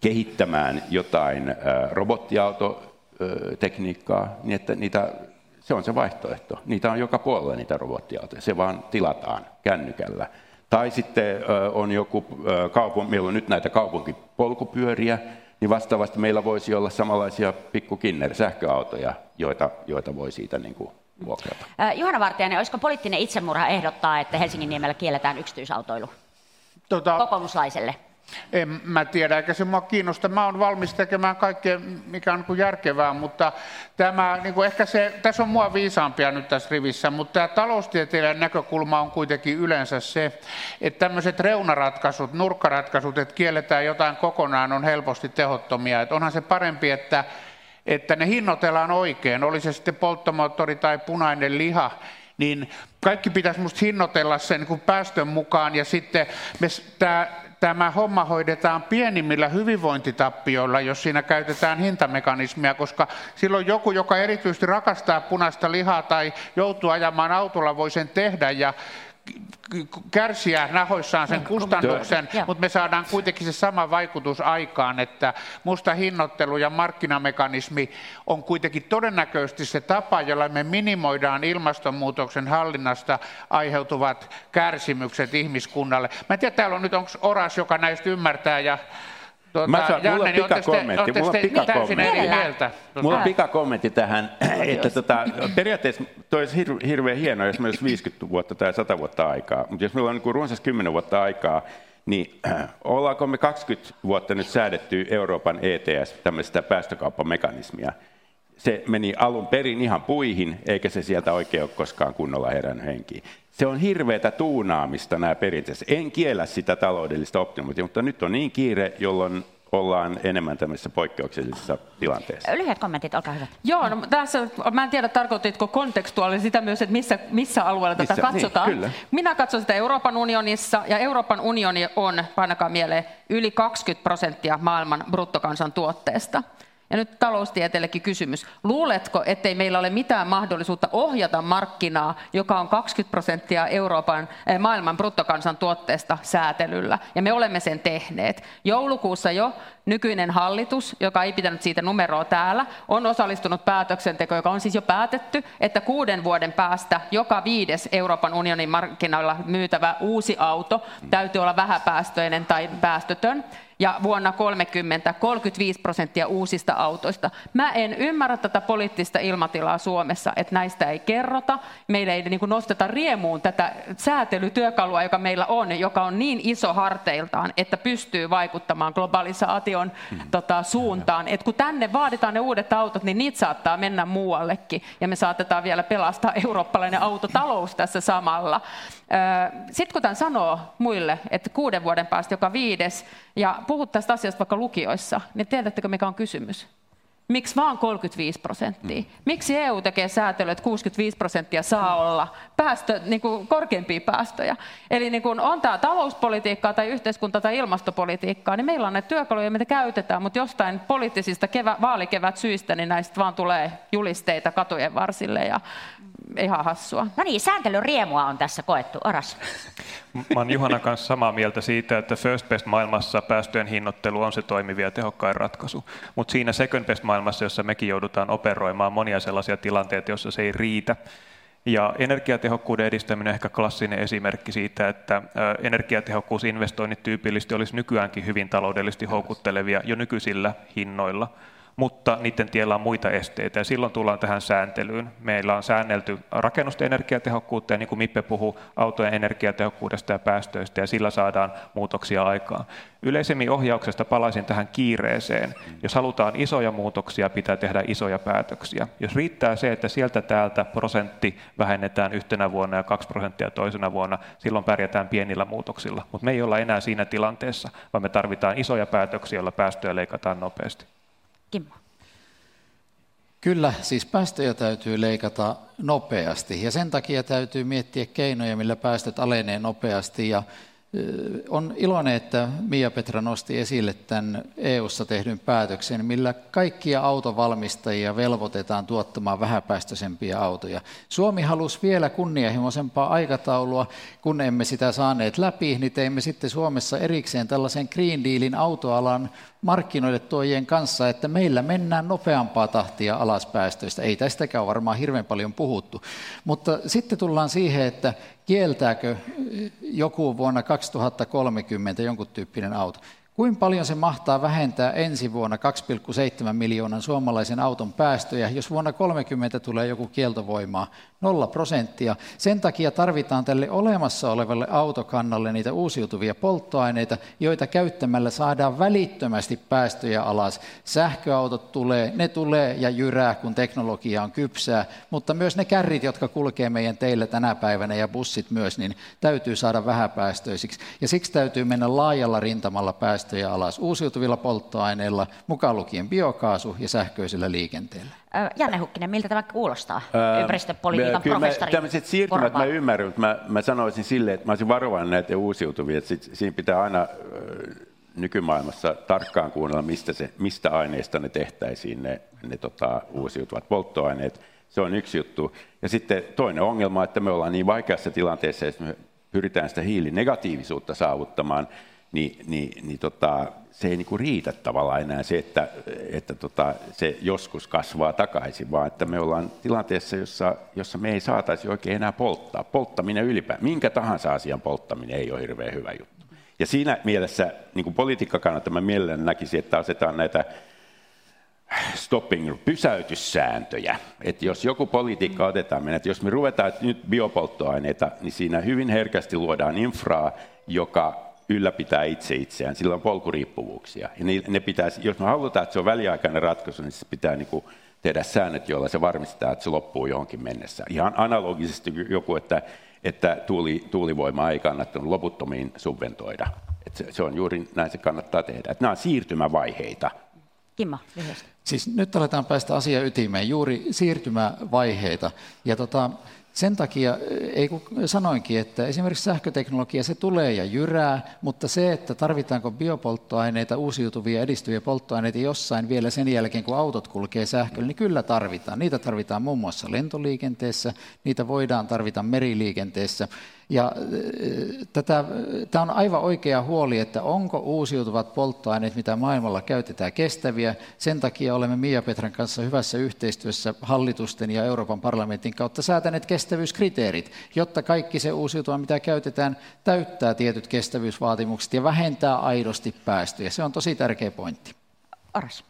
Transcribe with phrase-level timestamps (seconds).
[0.02, 1.56] kehittämään jotain äh,
[1.92, 5.14] robottiautotekniikkaa, niin että niitä,
[5.60, 6.60] se on se vaihtoehto.
[6.66, 10.28] Niitä on joka puolella niitä robottiautoja, se vaan tilataan kännykällä.
[10.70, 11.42] Tai sitten äh,
[11.74, 12.38] on joku äh,
[12.72, 15.20] kaupun, meillä on nyt näitä kaupunkipolkupyöriä,
[15.60, 20.90] niin vastaavasti meillä voisi olla samanlaisia pikku kinner sähköautoja, joita, joita voi siitä niin kuin
[21.26, 21.66] vuokrata.
[21.96, 26.10] Juhana Vartijainen, olisiko poliittinen itsemurha ehdottaa, että Helsingin niemellä kielletään yksityisautoilu
[26.90, 27.96] tota, kokoomuslaiselle?
[28.54, 30.28] En mä tiedä, eikä se mua kiinnosta.
[30.28, 33.52] Mä oon valmis tekemään kaikkea, mikä on niin järkevää, mutta
[33.98, 38.40] tämä, niin kuin ehkä se, tässä on mua viisaampia nyt tässä rivissä, mutta tämä taloustieteilijän
[38.40, 40.40] näkökulma on kuitenkin yleensä se,
[40.82, 46.02] että tämmöiset reunaratkaisut, nurkkaratkaisut, että kielletään jotain kokonaan, on helposti tehottomia.
[46.02, 47.24] Että onhan se parempi, että
[47.88, 51.92] että ne hinnoitellaan oikein, oli se sitten polttomoottori tai punainen liha,
[52.38, 52.70] niin
[53.02, 55.76] kaikki pitäisi minusta hinnoitella sen niin päästön mukaan.
[55.76, 56.28] Ja sitten
[56.60, 56.68] me,
[57.00, 57.28] tämä
[57.60, 65.22] tämä homma hoidetaan pienimmillä hyvinvointitappioilla, jos siinä käytetään hintamekanismia, koska silloin joku, joka erityisesti rakastaa
[65.22, 68.52] punaista lihaa tai joutuu ajamaan autolla, voi sen tehdä.
[68.52, 68.74] Ja
[70.12, 76.58] kärsiä nahoissaan sen kustannuksen, mutta me saadaan kuitenkin se sama vaikutus aikaan, että musta hinnoittelu
[76.58, 77.92] ja markkinamekanismi
[78.28, 83.20] on kuitenkin todennäköisesti se tapa, jolla me minimoidaan ilmastonmuutoksen hallinnasta
[83.50, 86.10] aiheutuvat kärsimykset ihmiskunnalle.
[86.30, 88.78] Mä en tiedä, täällä on nyt, onko Oras, joka näistä ymmärtää ja
[89.58, 91.12] Tuota, Mä saan, Janne, mulla on niin pikakommentti.
[91.12, 92.22] Mulla on pikakommentti.
[93.02, 94.32] Mulla on pikakommentti tähän,
[94.66, 99.30] että tota, periaatteessa toi olisi hirveän hienoa, jos meillä olisi 50 vuotta tai 100 vuotta
[99.30, 101.62] aikaa, mutta jos meillä on niin runsas 10 vuotta aikaa,
[102.06, 107.92] niin äh, ollaanko me 20 vuotta nyt säädetty Euroopan ETS, tämmöistä päästökauppamekanismia,
[108.58, 113.24] se meni alun perin ihan puihin, eikä se sieltä oikein ole koskaan kunnolla herännyt henkiin.
[113.58, 115.86] Se on hirveätä tuunaamista nämä perinteessä.
[115.88, 121.78] En kiellä sitä taloudellista optimointia, mutta nyt on niin kiire, jolloin ollaan enemmän tämmöisessä poikkeuksellisessa
[122.00, 122.56] tilanteessa.
[122.56, 123.48] Lyhyet kommentit, olkaa hyvä.
[123.64, 128.16] Joo, no, tässä, mä en tiedä tarkoititko kontekstuaalisesti sitä myös, että missä, missä alueella missä?
[128.16, 128.70] tätä niin, katsotaan.
[128.70, 128.92] Niin, kyllä.
[129.12, 135.04] Minä katson sitä Euroopan unionissa, ja Euroopan unioni on, painakaa mieleen, yli 20 prosenttia maailman
[135.12, 136.44] bruttokansantuotteesta.
[136.90, 138.46] Ja nyt taloustieteellekin kysymys.
[138.64, 144.98] Luuletko, ettei meillä ole mitään mahdollisuutta ohjata markkinaa, joka on 20 prosenttia Euroopan, eh, maailman
[144.98, 147.00] bruttokansantuotteesta säätelyllä?
[147.16, 148.44] Ja me olemme sen tehneet.
[148.64, 149.54] Joulukuussa jo
[149.86, 154.82] nykyinen hallitus, joka ei pitänyt siitä numeroa täällä, on osallistunut päätöksentekoon, joka on siis jo
[154.82, 161.56] päätetty, että kuuden vuoden päästä joka viides Euroopan unionin markkinoilla myytävä uusi auto täytyy olla
[161.56, 163.44] vähäpäästöinen tai päästötön
[163.80, 167.30] ja vuonna 30 35 prosenttia uusista autoista.
[167.54, 171.60] Mä en ymmärrä tätä poliittista ilmatilaa Suomessa, että näistä ei kerrota.
[171.88, 176.74] Meillä ei niin kuin nosteta riemuun tätä säätelytyökalua, joka meillä on, joka on niin iso
[176.74, 180.20] harteiltaan, että pystyy vaikuttamaan globalisaation mm.
[180.32, 181.28] tota, suuntaan.
[181.28, 184.82] Et kun tänne vaaditaan ne uudet autot, niin niitä saattaa mennä muuallekin.
[185.02, 188.62] Ja me saatetaan vielä pelastaa eurooppalainen autotalous tässä samalla.
[189.72, 194.40] Sitten kun tämän sanoo muille, että kuuden vuoden päästä joka viides, ja puhut tästä asiasta
[194.40, 196.68] vaikka lukioissa, niin tiedättekö mikä on kysymys?
[197.28, 199.02] Miksi vaan 35 prosenttia?
[199.02, 199.06] Mm.
[199.26, 204.56] Miksi EU tekee säätelyä, että 65 prosenttia saa olla päästö, niin kuin korkeampia päästöjä?
[204.92, 209.52] Eli niin kuin on tämä talouspolitiikkaa tai yhteiskunta- tai ilmastopolitiikkaa, niin meillä on näitä työkaluja,
[209.52, 215.46] mitä käytetään, mutta jostain poliittisista kevä, vaalikevät syistä, niin näistä vaan tulee julisteita katujen varsille
[215.46, 215.60] ja
[216.40, 217.08] ihan hassua.
[217.18, 219.00] No niin, sääntelyn riemua on tässä koettu.
[219.04, 219.38] Oras.
[220.14, 224.42] Mä olen Juhana kanssa samaa mieltä siitä, että first best maailmassa päästöjen hinnoittelu on se
[224.42, 225.86] toimivia ja tehokkain ratkaisu.
[226.16, 230.52] Mutta siinä second best maailmassa, jossa mekin joudutaan operoimaan monia sellaisia tilanteita, joissa se ei
[230.52, 230.96] riitä,
[231.66, 235.22] ja energiatehokkuuden edistäminen on ehkä klassinen esimerkki siitä, että
[235.62, 241.34] energiatehokkuusinvestoinnit tyypillisesti olisi nykyäänkin hyvin taloudellisesti houkuttelevia jo nykyisillä hinnoilla.
[241.80, 245.12] Mutta niiden tiellä on muita esteitä ja silloin tullaan tähän sääntelyyn.
[245.20, 250.88] Meillä on säännelty rakennusten energiatehokkuutta ja niin kuin Mippe puhuu autojen energiatehokkuudesta ja päästöistä ja
[250.88, 252.66] sillä saadaan muutoksia aikaan.
[253.02, 255.56] Yleisemmin ohjauksesta palaisin tähän kiireeseen.
[255.84, 258.88] Jos halutaan isoja muutoksia, pitää tehdä isoja päätöksiä.
[259.00, 264.18] Jos riittää se, että sieltä täältä prosentti vähennetään yhtenä vuonna ja kaksi prosenttia toisena vuonna,
[264.38, 266.08] silloin pärjätään pienillä muutoksilla.
[266.12, 270.40] Mutta me ei olla enää siinä tilanteessa, vaan me tarvitaan isoja päätöksiä, joilla päästöjä leikataan
[270.40, 270.97] nopeasti.
[271.52, 271.76] Kimmo.
[273.42, 279.60] Kyllä, siis päästöjä täytyy leikata nopeasti ja sen takia täytyy miettiä keinoja, millä päästöt alenee
[279.60, 280.44] nopeasti ja
[281.50, 288.86] on iloinen, että Mia Petra nosti esille tämän EU-ssa tehdyn päätöksen, millä kaikkia autovalmistajia velvoitetaan
[288.86, 290.82] tuottamaan vähäpäästöisempiä autoja.
[291.10, 293.88] Suomi halusi vielä kunnianhimoisempaa aikataulua,
[294.22, 299.30] kun emme sitä saaneet läpi, niin teimme sitten Suomessa erikseen tällaisen Green Dealin autoalan
[299.62, 304.02] markkinoille tuojien kanssa, että meillä mennään nopeampaa tahtia alas päästöistä.
[304.02, 306.02] Ei tästäkään varmaan hirveän paljon puhuttu.
[306.46, 308.14] Mutta sitten tullaan siihen, että
[308.48, 309.16] kieltääkö
[309.82, 313.00] joku vuonna 2030 jonkun tyyppinen auto.
[313.38, 315.58] Kuinka paljon se mahtaa vähentää ensi vuonna
[316.48, 320.92] 2,7 miljoonan suomalaisen auton päästöjä, jos vuonna 30 tulee joku kieltovoimaa?
[321.22, 322.16] Nolla prosenttia.
[322.38, 330.22] Sen takia tarvitaan tälle olemassa olevalle autokannalle niitä uusiutuvia polttoaineita, joita käyttämällä saadaan välittömästi päästöjä
[330.22, 330.62] alas.
[330.86, 336.28] Sähköautot tulee, ne tulee ja jyrää, kun teknologia on kypsää, mutta myös ne kärrit, jotka
[336.28, 340.80] kulkee meidän teillä tänä päivänä ja bussit myös, niin täytyy saada vähäpäästöisiksi.
[341.02, 347.52] Ja siksi täytyy mennä laajalla rintamalla päästöjä alas uusiutuvilla polttoaineilla, mukaan lukien biokaasu ja sähköisellä
[347.52, 348.12] liikenteellä.
[348.56, 351.72] Janne Hukkinen, miltä tämä kuulostaa Ää, ympäristöpolitiikan kyllä professori?
[351.72, 355.98] Tämmöiset siirtymät mä ymmärrän, mutta mä, mä sanoisin silleen, että mä olisin varovainen näitä uusiutuvia,
[355.98, 357.08] että sit, siinä pitää aina
[358.16, 364.42] nykymaailmassa tarkkaan kuunnella, mistä, se, mistä aineista ne tehtäisiin, ne, ne tota, uusiutuvat polttoaineet.
[364.70, 365.56] Se on yksi juttu.
[365.82, 368.96] Ja sitten toinen ongelma, että me ollaan niin vaikeassa tilanteessa, että me
[369.32, 371.68] pyritään sitä hiilinegatiivisuutta saavuttamaan,
[372.12, 375.68] niin, niin, niin tota, se ei niinku riitä tavallaan enää se, että,
[376.12, 381.20] että tota, se joskus kasvaa takaisin, vaan että me ollaan tilanteessa, jossa, jossa me ei
[381.20, 382.64] saataisi oikein enää polttaa.
[382.64, 386.26] Polttaminen ylipäätään, minkä tahansa asian polttaminen ei ole hirveän hyvä juttu.
[386.60, 390.46] Ja siinä mielessä niin politiikka kannalta mä mielelläni näkisin, että asetetaan näitä
[391.96, 394.00] stopping, pysäytyssääntöjä.
[394.22, 398.90] Että jos joku politiikka otetaan meidän, että jos me ruvetaan nyt biopolttoaineita, niin siinä hyvin
[398.90, 400.32] herkästi luodaan infraa,
[400.68, 404.10] joka ylläpitää itse itseään, sillä on polkuriippuvuuksia.
[404.20, 407.36] Ja ne, ne pitäisi, jos me halutaan, että se on väliaikainen ratkaisu, niin se pitää
[407.36, 407.66] niin kuin
[408.02, 410.84] tehdä säännöt, joilla se varmistaa, että se loppuu johonkin mennessä.
[410.90, 412.62] Ihan analogisesti joku, että,
[413.04, 416.48] että tuuli, tuulivoimaa ei kannattanut loputtomiin subventoida.
[416.86, 418.72] Että se, se on juuri näin se kannattaa tehdä.
[418.72, 420.12] Että nämä on siirtymävaiheita.
[420.76, 421.46] Kimmo, lyhyesti.
[421.64, 425.32] Siis nyt aletaan päästä asia ytimeen, juuri siirtymävaiheita.
[425.66, 426.10] Ja tota,
[426.58, 427.18] sen takia,
[427.54, 433.78] ei kun sanoinkin, että esimerkiksi sähköteknologia, se tulee ja jyrää, mutta se, että tarvitaanko biopolttoaineita,
[433.78, 438.80] uusiutuvia edistyviä polttoaineita jossain vielä sen jälkeen, kun autot kulkee sähköllä, niin kyllä tarvitaan.
[438.80, 440.94] Niitä tarvitaan muun muassa lentoliikenteessä,
[441.24, 443.28] niitä voidaan tarvita meriliikenteessä.
[443.70, 443.92] Ja
[444.94, 445.24] tätä,
[445.72, 450.76] tämä on aivan oikea huoli, että onko uusiutuvat polttoaineet, mitä maailmalla käytetään, kestäviä.
[450.98, 457.32] Sen takia olemme Mia Petran kanssa hyvässä yhteistyössä hallitusten ja Euroopan parlamentin kautta säätäneet kestävyyskriteerit,
[457.56, 463.50] jotta kaikki se uusiutuva, mitä käytetään, täyttää tietyt kestävyysvaatimukset ja vähentää aidosti päästöjä.
[463.50, 464.76] Se on tosi tärkeä pointti.
[465.34, 465.64] Aras.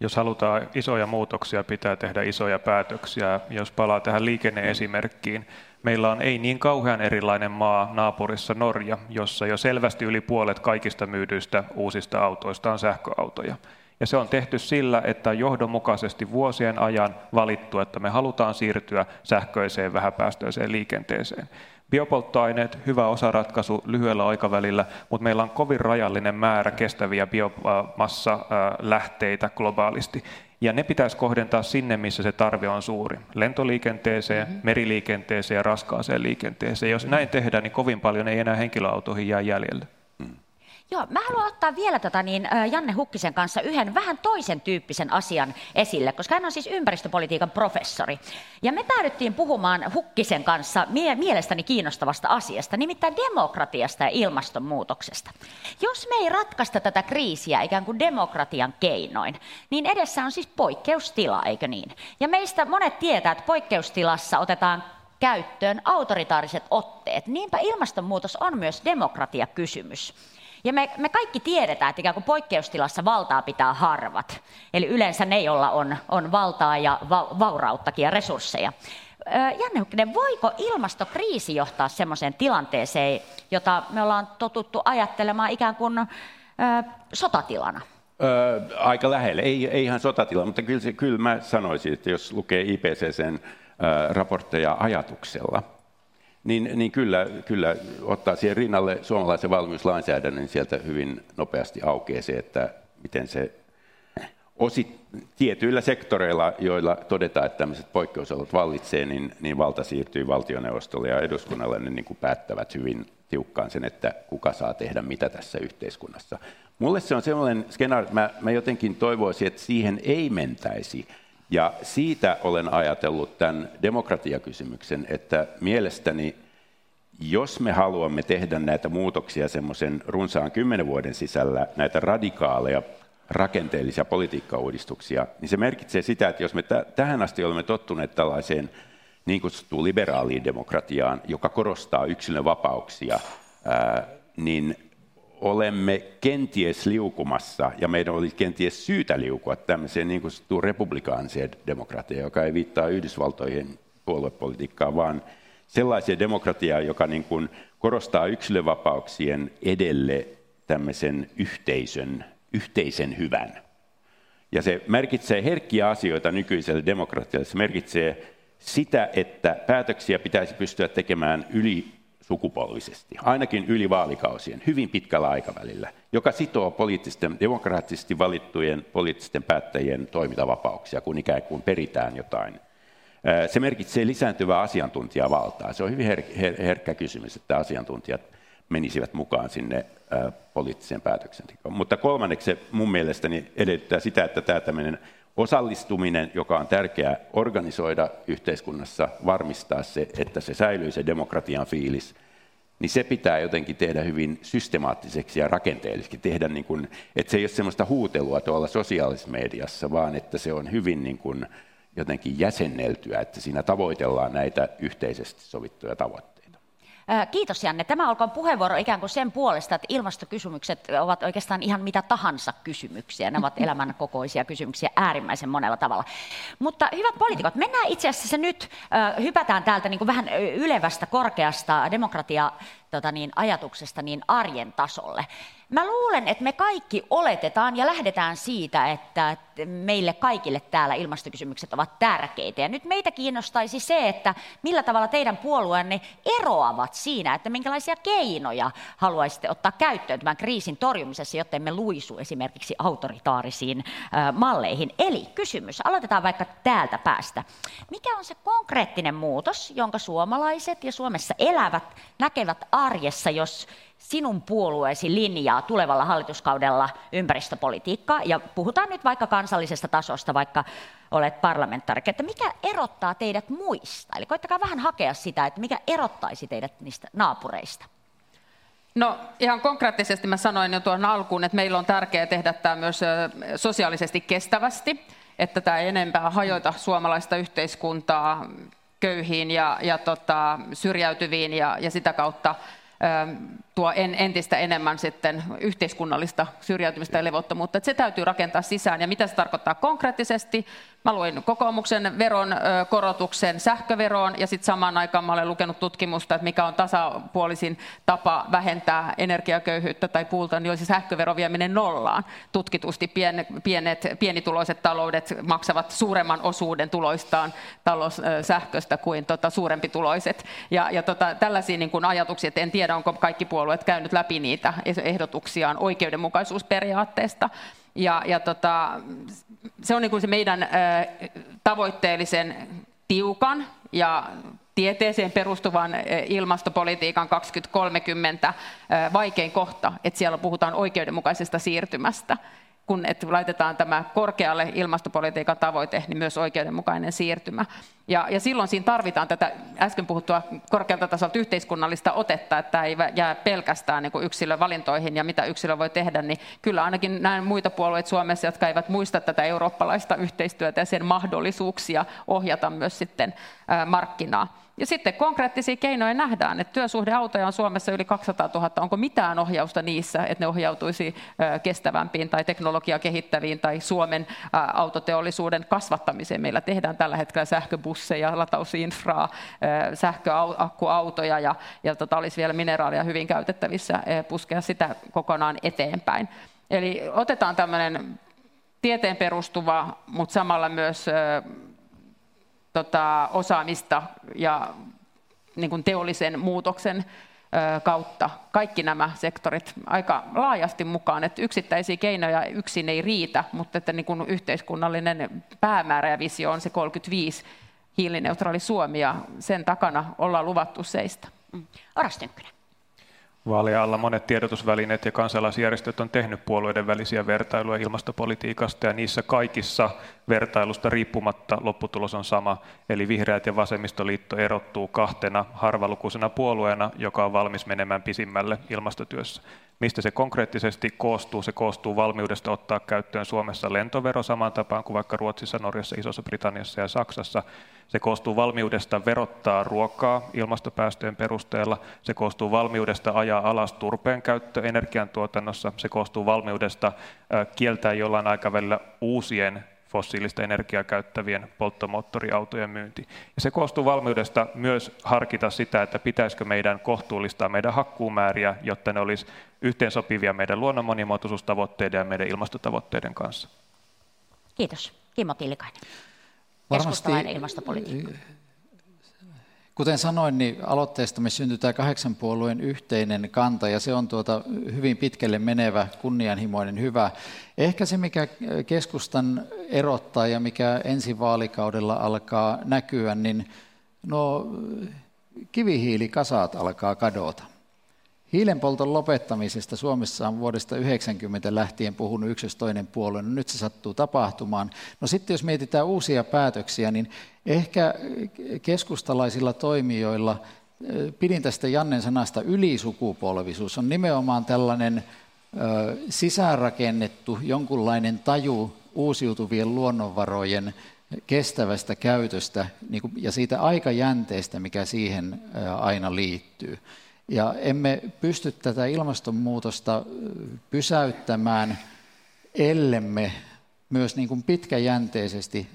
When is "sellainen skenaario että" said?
117.22-118.14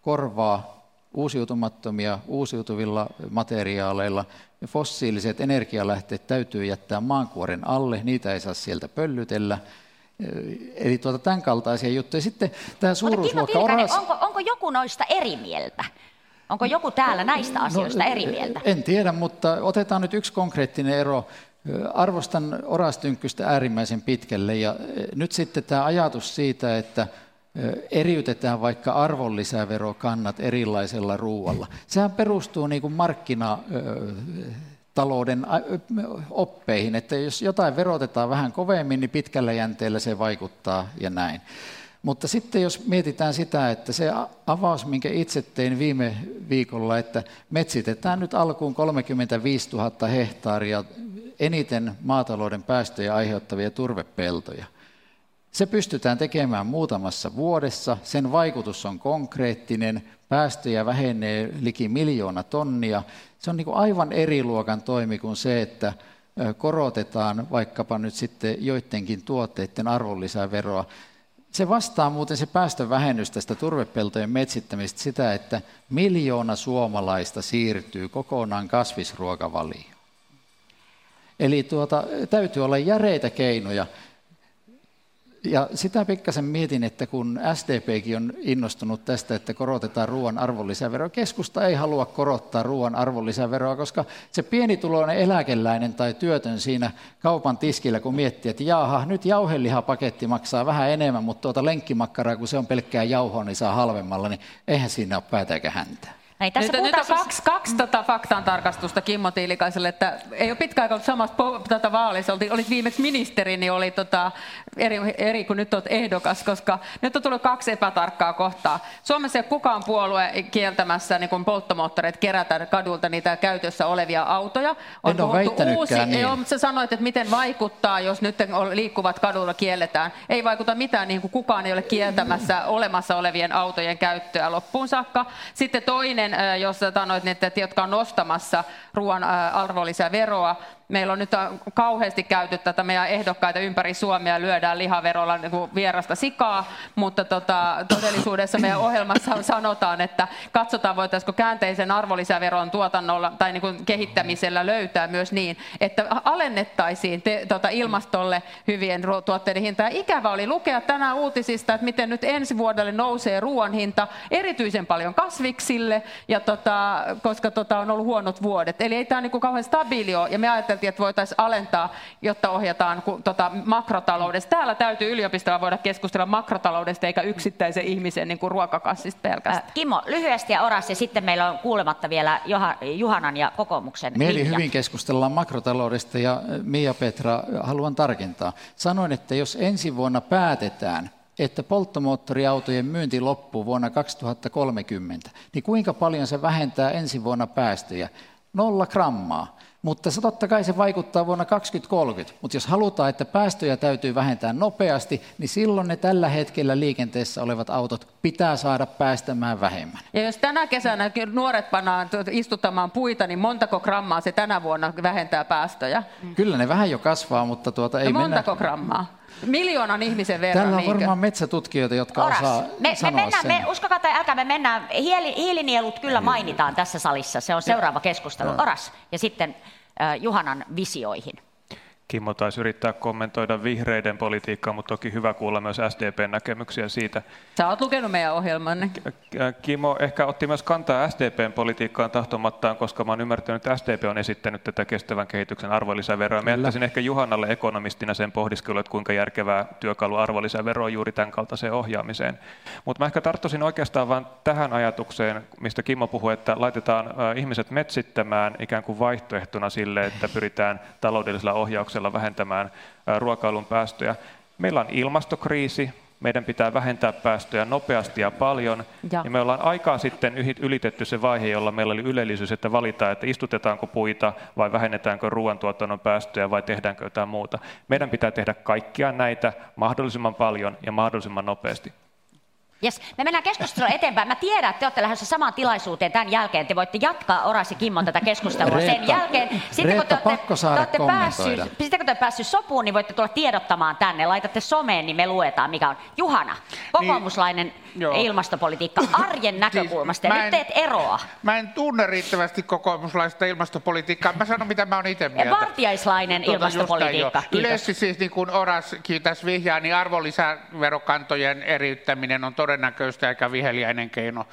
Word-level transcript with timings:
korvaa 0.00 0.78
uusiutumattomia 1.14 2.18
uusiutuvilla 2.26 3.06
materiaaleilla. 3.30 4.24
Ja 4.60 4.68
fossiiliset 4.68 5.40
energialähteet 5.40 6.26
täytyy 6.26 6.64
jättää 6.64 7.00
maankuoren 7.00 7.68
alle, 7.68 8.00
niitä 8.04 8.32
ei 8.32 8.40
saa 8.40 8.54
sieltä 8.54 8.88
pöllytellä. 8.88 9.58
Eli 10.74 10.98
tuota, 10.98 11.18
tämän 11.18 11.42
kaltaisia 11.42 11.90
juttuja. 11.90 12.20
Sitten 12.20 12.50
tämä 12.80 12.94
suuruusluokka... 12.94 13.58
Oras... 13.58 13.90
onko, 13.90 14.16
onko 14.20 14.38
joku 14.38 14.70
noista 14.70 15.04
eri 15.08 15.36
mieltä? 15.36 15.84
Onko 16.48 16.64
joku 16.64 16.90
täällä 16.90 17.24
näistä 17.24 17.58
no, 17.58 17.64
asioista 17.64 18.04
no, 18.04 18.10
eri 18.10 18.26
mieltä? 18.26 18.60
En 18.64 18.82
tiedä, 18.82 19.12
mutta 19.12 19.58
otetaan 19.60 20.02
nyt 20.02 20.14
yksi 20.14 20.32
konkreettinen 20.32 20.94
ero. 20.94 21.26
Arvostan 21.94 22.58
orastynkkystä 22.64 23.48
äärimmäisen 23.48 24.02
pitkälle 24.02 24.56
ja 24.56 24.76
nyt 25.14 25.32
sitten 25.32 25.64
tämä 25.64 25.84
ajatus 25.84 26.34
siitä, 26.34 26.78
että 26.78 27.06
eriytetään 27.90 28.60
vaikka 28.60 28.92
arvonlisäverokannat 28.92 30.40
erilaisella 30.40 31.16
ruualla. 31.16 31.66
Sehän 31.86 32.10
perustuu 32.10 32.66
niin 32.66 32.82
kuin 32.82 32.92
markkinatalouden 32.92 35.46
oppeihin, 36.30 36.94
että 36.94 37.16
jos 37.16 37.42
jotain 37.42 37.76
verotetaan 37.76 38.30
vähän 38.30 38.52
kovemmin, 38.52 39.00
niin 39.00 39.10
pitkällä 39.10 39.52
jänteellä 39.52 39.98
se 39.98 40.18
vaikuttaa 40.18 40.88
ja 41.00 41.10
näin. 41.10 41.40
Mutta 42.08 42.28
sitten 42.28 42.62
jos 42.62 42.86
mietitään 42.86 43.34
sitä, 43.34 43.70
että 43.70 43.92
se 43.92 44.10
avaus, 44.46 44.86
minkä 44.86 45.08
itse 45.08 45.42
tein 45.42 45.78
viime 45.78 46.16
viikolla, 46.48 46.98
että 46.98 47.22
metsitetään 47.50 48.20
nyt 48.20 48.34
alkuun 48.34 48.74
35 48.74 49.68
000 49.72 50.08
hehtaaria 50.08 50.84
eniten 51.40 51.92
maatalouden 52.00 52.62
päästöjä 52.62 53.14
aiheuttavia 53.14 53.70
turvepeltoja. 53.70 54.64
Se 55.50 55.66
pystytään 55.66 56.18
tekemään 56.18 56.66
muutamassa 56.66 57.36
vuodessa, 57.36 57.96
sen 58.02 58.32
vaikutus 58.32 58.86
on 58.86 58.98
konkreettinen, 58.98 60.02
päästöjä 60.28 60.86
vähenee 60.86 61.54
liki 61.60 61.88
miljoona 61.88 62.42
tonnia. 62.42 63.02
Se 63.38 63.50
on 63.50 63.56
niin 63.56 63.74
aivan 63.74 64.12
eri 64.12 64.42
luokan 64.42 64.82
toimi 64.82 65.18
kuin 65.18 65.36
se, 65.36 65.62
että 65.62 65.92
korotetaan 66.58 67.50
vaikkapa 67.50 67.98
nyt 67.98 68.14
sitten 68.14 68.56
joidenkin 68.66 69.22
tuotteiden 69.22 69.88
arvonlisäveroa. 69.88 70.84
Se 71.52 71.68
vastaa 71.68 72.10
muuten 72.10 72.36
se 72.36 72.46
päästövähennys 72.46 73.30
tästä 73.30 73.54
turvepeltojen 73.54 74.30
metsittämistä 74.30 75.00
sitä, 75.00 75.34
että 75.34 75.60
miljoona 75.90 76.56
suomalaista 76.56 77.42
siirtyy 77.42 78.08
kokonaan 78.08 78.68
kasvisruokavalioon. 78.68 79.98
Eli 81.40 81.62
tuota, 81.62 82.04
täytyy 82.30 82.64
olla 82.64 82.78
järeitä 82.78 83.30
keinoja. 83.30 83.86
Ja 85.44 85.68
sitä 85.74 86.04
pikkasen 86.04 86.44
mietin, 86.44 86.84
että 86.84 87.06
kun 87.06 87.40
SDPkin 87.54 88.16
on 88.16 88.32
innostunut 88.38 89.04
tästä, 89.04 89.34
että 89.34 89.54
korotetaan 89.54 90.08
ruoan 90.08 90.38
arvonlisäveroa, 90.38 91.08
keskusta 91.08 91.66
ei 91.66 91.74
halua 91.74 92.06
korottaa 92.06 92.62
ruoan 92.62 92.94
arvonlisäveroa, 92.94 93.76
koska 93.76 94.04
se 94.32 94.42
pienituloinen 94.42 95.18
eläkeläinen 95.18 95.94
tai 95.94 96.14
työtön 96.14 96.60
siinä 96.60 96.90
kaupan 97.20 97.58
tiskillä, 97.58 98.00
kun 98.00 98.14
miettii, 98.14 98.50
että 98.50 98.62
jaaha, 98.62 99.04
nyt 99.06 99.24
jauhelihapaketti 99.24 100.26
maksaa 100.26 100.66
vähän 100.66 100.90
enemmän, 100.90 101.24
mutta 101.24 101.42
tuota 101.42 101.64
lenkkimakkaraa, 101.64 102.36
kun 102.36 102.48
se 102.48 102.58
on 102.58 102.66
pelkkää 102.66 103.04
jauhoa, 103.04 103.44
niin 103.44 103.56
saa 103.56 103.74
halvemmalla, 103.74 104.28
niin 104.28 104.40
eihän 104.68 104.90
siinä 104.90 105.16
ole 105.16 105.24
päätäkä 105.30 105.70
häntä. 105.70 106.18
Näin, 106.38 106.52
tässä 106.52 106.72
nyt, 106.72 106.82
nyt 106.82 106.94
on 106.94 107.16
kaksi, 107.16 107.42
kaksi 107.42 107.76
tota 107.76 108.02
faktan 108.02 108.44
tarkastusta 108.44 109.00
Kimmo 109.00 109.30
Tiilikaiselle, 109.30 109.88
että 109.88 110.18
ei 110.32 110.50
ole 110.50 110.56
pitkä 110.56 110.82
aika 110.82 110.94
ollut 110.94 111.06
samassa 111.06 111.36
tota 111.68 111.92
vaalissa, 111.92 112.32
olit, 112.32 112.52
olit 112.52 112.70
viimeksi 112.70 113.02
ministeri, 113.02 113.56
niin 113.56 113.72
oli 113.72 113.90
tota 113.90 114.30
eri, 114.78 115.14
eri 115.18 115.44
kuin 115.44 115.56
nyt 115.56 115.74
olet 115.74 115.86
ehdokas, 115.88 116.42
koska 116.42 116.78
nyt 117.00 117.16
on 117.16 117.22
tullut 117.22 117.42
kaksi 117.42 117.72
epätarkkaa 117.72 118.32
kohtaa. 118.32 118.86
Suomessa 119.02 119.38
ei 119.38 119.40
ole 119.40 119.48
kukaan 119.48 119.82
puolue 119.86 120.44
kieltämässä 120.50 121.18
niin 121.18 121.30
kun 121.30 121.44
polttomoottoreita 121.44 122.18
kerätä 122.18 122.66
kadulta 122.66 123.08
niitä 123.08 123.36
käytössä 123.36 123.86
olevia 123.86 124.22
autoja. 124.22 124.76
On 125.02 125.10
en 125.10 125.20
ole 125.20 125.44
uusi, 125.76 125.94
niin. 126.06 126.20
joo, 126.20 126.36
mutta 126.36 126.50
sä 126.50 126.58
sanoit, 126.58 126.92
että 126.92 127.02
miten 127.02 127.30
vaikuttaa, 127.30 128.00
jos 128.00 128.22
nyt 128.22 128.36
liikkuvat 128.72 129.18
kadulla 129.18 129.54
kielletään. 129.54 130.12
Ei 130.28 130.44
vaikuta 130.44 130.74
mitään, 130.74 131.08
niin 131.08 131.20
kuin 131.20 131.30
kukaan 131.30 131.66
ei 131.66 131.72
ole 131.72 131.82
kieltämässä 131.82 132.64
olemassa 132.64 133.16
olevien 133.16 133.52
autojen 133.52 133.98
käyttöä 133.98 134.52
loppuun 134.52 134.88
saakka. 134.88 135.26
Sitten 135.54 135.82
toinen 135.82 136.60
jos 136.60 136.80
sanoit, 136.94 137.26
että 137.26 137.60
jotka 137.60 137.82
on 137.82 137.90
nostamassa 137.90 138.64
ruoan 138.94 139.24
arvonlisäveroa, 139.52 140.56
meillä 140.88 141.12
on 141.12 141.18
nyt 141.18 141.30
kauheasti 141.74 142.22
käyty 142.22 142.58
tätä 142.58 142.84
meidän 142.84 143.08
ehdokkaita 143.08 143.58
ympäri 143.60 143.94
Suomea, 143.94 144.40
lyödään 144.40 144.78
lihaverolla 144.78 145.38
niin 145.38 145.50
kuin 145.50 145.70
vierasta 145.74 146.14
sikaa, 146.14 146.72
mutta 146.94 147.24
tota, 147.24 147.76
todellisuudessa 147.88 148.58
meidän 148.58 148.78
ohjelmassa 148.78 149.42
sanotaan, 149.42 150.00
että 150.00 150.28
katsotaan 150.52 150.96
voitaisiinko 150.96 151.32
käänteisen 151.32 151.90
arvonlisäveron 151.90 152.70
tuotannolla 152.70 153.32
tai 153.38 153.52
niin 153.52 153.60
kuin 153.60 153.84
kehittämisellä 153.84 154.66
löytää 154.66 155.06
myös 155.06 155.32
niin, 155.32 155.56
että 155.80 156.06
alennettaisiin 156.24 157.22
te, 157.22 157.46
tota, 157.48 157.68
ilmastolle 157.68 158.42
hyvien 158.66 159.02
tuotteiden 159.24 159.62
hintaa. 159.62 159.88
Ikävä 159.88 160.30
oli 160.30 160.46
lukea 160.46 160.80
tänään 160.80 161.16
uutisista, 161.16 161.74
että 161.74 161.84
miten 161.84 162.08
nyt 162.08 162.24
ensi 162.24 162.58
vuodelle 162.58 162.92
nousee 162.92 163.40
ruoan 163.40 163.72
hinta 163.72 164.08
erityisen 164.30 164.86
paljon 164.86 165.14
kasviksille, 165.14 166.02
ja 166.28 166.40
tota, 166.40 167.04
koska 167.22 167.50
tota, 167.50 167.78
on 167.78 167.90
ollut 167.90 168.06
huonot 168.06 168.42
vuodet. 168.42 168.80
Eli 168.80 168.94
ei 168.94 169.04
tämä 169.04 169.20
niin 169.20 169.30
kuin 169.30 169.40
kauhean 169.40 169.64
stabiili 169.64 170.14
ole, 170.14 170.28
ja 170.28 170.38
me 170.38 170.48
ajateltiin, 170.78 170.88
että 170.88 171.02
voitaisiin 171.02 171.40
alentaa, 171.40 171.92
jotta 172.22 172.50
ohjataan 172.50 173.02
tota, 173.24 173.50
makrotaloudesta. 173.64 174.50
Täällä 174.50 174.74
täytyy 174.74 175.12
yliopistolla 175.12 175.60
voida 175.60 175.78
keskustella 175.78 176.26
makrotaloudesta 176.26 177.06
eikä 177.06 177.22
yksittäisen 177.22 177.84
ihmisen 177.84 178.28
niin 178.28 178.38
kuin 178.38 178.50
ruokakassista 178.50 179.20
pelkästään. 179.22 179.66
Äh, 179.68 179.74
Kimmo, 179.74 180.02
lyhyesti 180.06 180.52
ja 180.52 180.62
Oras, 180.62 180.90
ja 180.90 180.96
sitten 180.96 181.24
meillä 181.24 181.50
on 181.50 181.58
kuulematta 181.58 182.10
vielä 182.10 182.40
Juhanan 182.96 183.36
ja 183.36 183.52
kokoomuksen 183.56 184.12
Mieli 184.16 184.34
linja. 184.34 184.52
hyvin 184.52 184.70
keskustellaan 184.70 185.32
makrotaloudesta, 185.32 186.18
ja 186.18 186.32
äh, 186.32 186.60
Mia 186.62 186.94
Petra, 186.94 187.42
haluan 187.62 187.94
tarkentaa. 187.94 188.52
Sanoin, 188.76 189.12
että 189.12 189.34
jos 189.34 189.56
ensi 189.60 189.96
vuonna 189.96 190.20
päätetään, 190.20 191.10
että 191.38 191.62
polttomoottoriautojen 191.62 192.86
myynti 192.86 193.20
loppuu 193.20 193.64
vuonna 193.64 193.90
2030, 193.90 195.30
niin 195.54 195.62
kuinka 195.62 195.94
paljon 195.94 196.26
se 196.26 196.42
vähentää 196.42 196.90
ensi 196.90 197.24
vuonna 197.24 197.46
päästöjä? 197.46 198.08
Nolla 198.52 198.86
grammaa. 198.86 199.57
Mutta 199.82 200.10
se 200.10 200.20
totta 200.20 200.48
kai 200.48 200.64
se 200.64 200.76
vaikuttaa 200.76 201.26
vuonna 201.26 201.44
2030. 201.44 202.34
Mutta 202.42 202.56
jos 202.56 202.66
halutaan, 202.66 203.10
että 203.10 203.24
päästöjä 203.24 203.76
täytyy 203.76 204.14
vähentää 204.14 204.52
nopeasti, 204.52 205.22
niin 205.38 205.48
silloin 205.48 205.88
ne 205.88 205.96
tällä 205.96 206.28
hetkellä 206.28 206.80
liikenteessä 206.80 207.42
olevat 207.42 207.70
autot 207.70 208.08
pitää 208.22 208.56
saada 208.56 208.86
päästämään 208.86 209.60
vähemmän. 209.60 210.02
Ja 210.12 210.22
jos 210.22 210.36
tänä 210.36 210.66
kesänä 210.66 211.10
nuoret 211.32 211.70
pannaan 211.70 212.08
istuttamaan 212.30 212.90
puita, 212.90 213.26
niin 213.26 213.38
montako 213.38 213.80
grammaa 213.80 214.20
se 214.20 214.32
tänä 214.32 214.62
vuonna 214.62 214.92
vähentää 215.02 215.44
päästöjä? 215.44 216.02
Kyllä 216.34 216.58
ne 216.58 216.68
vähän 216.68 216.90
jo 216.90 216.98
kasvaa, 216.98 217.44
mutta 217.44 217.72
tuota 217.72 218.00
ei 218.00 218.12
no 218.12 218.20
montako 218.20 218.50
mennä... 218.50 218.58
grammaa? 218.58 219.17
Miljoonan 219.46 220.02
ihmisen 220.02 220.40
verran. 220.40 220.62
Täällä 220.62 220.76
on 220.76 220.82
niinkö? 220.82 220.98
varmaan 220.98 221.18
metsätutkijoita, 221.18 221.94
jotka 221.94 222.24
Oras, 222.24 222.38
osaa 222.38 222.62
me, 222.78 222.94
sanoa 222.94 223.10
me 223.10 223.20
mennään, 223.22 223.42
sen. 223.42 223.52
Me, 223.52 223.70
uskokaa 223.70 223.98
tai 223.98 224.12
älkää, 224.12 224.34
me 224.34 224.44
mennään, 224.44 224.88
hiili, 224.88 225.36
hiilinielut 225.36 225.98
kyllä 225.98 226.20
mainitaan 226.20 226.74
tässä 226.74 226.98
salissa, 226.98 227.40
se 227.40 227.54
on 227.54 227.62
seuraava 227.62 228.00
keskustelu. 228.00 228.50
Oras, 228.58 228.92
ja 229.12 229.18
sitten 229.18 229.56
äh, 230.00 230.22
Juhanan 230.22 230.64
visioihin. 230.76 231.47
Kimmo 232.08 232.34
taisi 232.34 232.60
yrittää 232.60 232.92
kommentoida 232.92 233.62
vihreiden 233.62 234.18
politiikkaa, 234.18 234.72
mutta 234.72 234.88
toki 234.88 235.12
hyvä 235.12 235.34
kuulla 235.34 235.60
myös 235.60 235.80
SDPn 235.88 236.30
näkemyksiä 236.30 236.88
siitä. 236.88 237.22
Sä 237.58 237.68
oot 237.68 237.80
lukenut 237.80 238.10
meidän 238.10 238.34
ohjelmanne. 238.34 238.90
Kimmo 239.62 239.96
ehkä 240.00 240.26
otti 240.26 240.46
myös 240.46 240.62
kantaa 240.62 241.10
SDPn 241.10 241.52
politiikkaan 241.52 242.10
tahtomattaan, 242.10 242.76
koska 242.76 243.04
mä 243.04 243.12
oon 243.12 243.20
ymmärtänyt, 243.20 243.66
että 243.66 243.76
SDP 243.76 244.04
on 244.10 244.18
esittänyt 244.18 244.64
tätä 244.64 244.84
kestävän 244.84 245.26
kehityksen 245.26 245.72
arvonlisäveroa. 245.72 246.42
Mä 246.42 246.50
jättäisin 246.50 246.82
ehkä 246.82 247.00
Juhanalle 247.00 247.46
ekonomistina 247.50 248.14
sen 248.14 248.32
pohdiskelun, 248.32 248.80
että 248.80 248.90
kuinka 248.90 249.12
järkevää 249.12 249.66
työkalu 249.80 250.16
arvonlisävero 250.16 250.84
on 250.84 250.92
juuri 250.92 251.12
tämän 251.12 251.30
kaltaiseen 251.30 251.72
ohjaamiseen. 251.72 252.38
Mutta 252.84 253.02
mä 253.02 253.06
ehkä 253.06 253.20
tarttuisin 253.20 253.62
oikeastaan 253.62 254.08
vain 254.08 254.26
tähän 254.44 254.72
ajatukseen, 254.72 255.42
mistä 255.60 255.82
Kimmo 255.82 256.06
puhui, 256.06 256.32
että 256.32 256.54
laitetaan 256.58 257.14
ihmiset 257.36 257.70
metsittämään 257.70 258.54
ikään 258.58 258.82
kuin 258.82 258.98
vaihtoehtona 258.98 259.70
sille, 259.70 260.06
että 260.06 260.28
pyritään 260.28 260.80
taloudellisella 261.00 261.52
ohjauksella 261.52 261.97
panoksella 261.98 262.12
vähentämään 262.12 262.70
ruokailun 263.18 263.64
päästöjä. 263.64 264.16
Meillä 264.58 264.80
on 264.80 264.86
ilmastokriisi, 264.90 265.90
meidän 266.20 266.44
pitää 266.44 266.74
vähentää 266.74 267.12
päästöjä 267.12 267.64
nopeasti 267.64 268.20
ja 268.20 268.30
paljon. 268.30 268.84
Ja, 269.12 269.22
ja 269.24 269.30
me 269.30 269.40
ollaan 269.40 269.62
aikaa 269.62 269.98
sitten 269.98 270.38
ylitetty 270.60 271.04
se 271.04 271.22
vaihe, 271.22 271.48
jolla 271.48 271.72
meillä 271.72 271.92
oli 271.92 272.02
ylellisyys, 272.02 272.52
että 272.52 272.72
valitaan, 272.72 273.12
että 273.12 273.26
istutetaanko 273.26 273.86
puita 273.86 274.32
vai 274.56 274.72
vähennetäänkö 274.72 275.30
ruoantuotannon 275.30 276.00
päästöjä 276.00 276.50
vai 276.50 276.62
tehdäänkö 276.62 277.04
jotain 277.04 277.28
muuta. 277.28 277.58
Meidän 277.88 278.10
pitää 278.10 278.30
tehdä 278.30 278.54
kaikkia 278.54 279.12
näitä 279.12 279.52
mahdollisimman 279.76 280.34
paljon 280.34 280.76
ja 280.86 280.92
mahdollisimman 280.92 281.46
nopeasti. 281.46 281.92
Yes. 282.84 283.00
Me 283.18 283.24
mennään 283.24 283.44
keskustelua 283.44 283.88
eteenpäin. 283.88 284.28
Mä 284.28 284.34
tiedän, 284.34 284.70
että 284.70 284.80
te 284.80 284.86
olette 284.86 285.02
lähdössä 285.02 285.26
samaan 285.26 285.54
tilaisuuteen 285.54 286.12
tämän 286.12 286.30
jälkeen. 286.30 286.66
Te 286.66 286.76
voitte 286.76 286.98
jatkaa 287.02 287.44
Orasi 287.44 287.74
Kimmon 287.74 288.04
tätä 288.04 288.20
keskustelua 288.20 288.76
Reetta, 288.76 288.96
sen 288.96 289.08
jälkeen. 289.08 289.62
Sitten 289.70 289.84
Reetta, 289.84 290.16
kun 290.16 290.22
te 290.22 290.28
olette, 290.28 290.54
te 290.56 290.78
olette 290.78 290.98
päässyt, 291.06 291.60
sitten 291.78 291.78
kun 291.78 291.88
te 291.90 291.96
olette 291.96 292.14
päässyt 292.14 292.46
sopuun, 292.46 292.84
niin 292.84 292.94
voitte 292.94 293.12
tulla 293.12 293.28
tiedottamaan 293.28 293.96
tänne. 293.96 294.26
Laitatte 294.26 294.60
someen, 294.60 295.06
niin 295.06 295.16
me 295.16 295.26
luetaan, 295.26 295.70
mikä 295.70 295.88
on. 295.88 295.96
Juhana, 296.16 296.56
kokoomuslainen 296.92 297.66
niin, 297.66 297.87
ilmastopolitiikka 298.16 299.00
arjen 299.12 299.54
siis 299.54 299.60
näkökulmasta. 299.60 300.26
Ja 300.26 300.34
nyt 300.34 300.50
teet 300.50 300.68
eroa. 300.74 301.18
Mä 301.42 301.58
en 301.58 301.68
tunne 301.68 302.06
riittävästi 302.06 302.62
kokoomuslaista 302.62 303.46
ilmastopolitiikkaa. 303.46 304.32
Mä 304.32 304.44
sanon, 304.44 304.68
mitä 304.68 304.86
mä 304.86 304.96
oon 304.96 305.06
itse 305.06 305.28
mieltä. 305.28 305.50
Vartiaislainen 305.50 306.42
tuota, 306.42 306.58
ilmastopolitiikka. 306.58 307.42
Yleisesti 307.52 307.94
siis, 307.94 308.18
niin 308.18 308.30
kuin 308.30 308.50
Oras 308.50 308.96
tässä 309.22 309.46
vihjaa, 309.46 309.80
niin 309.80 309.94
arvonlisäverokantojen 309.94 311.62
eriyttäminen 311.62 312.44
on 312.44 312.54
todennäköistä 312.54 313.28
eikä 313.28 313.52
viheliäinen 313.52 314.10
keino 314.10 314.46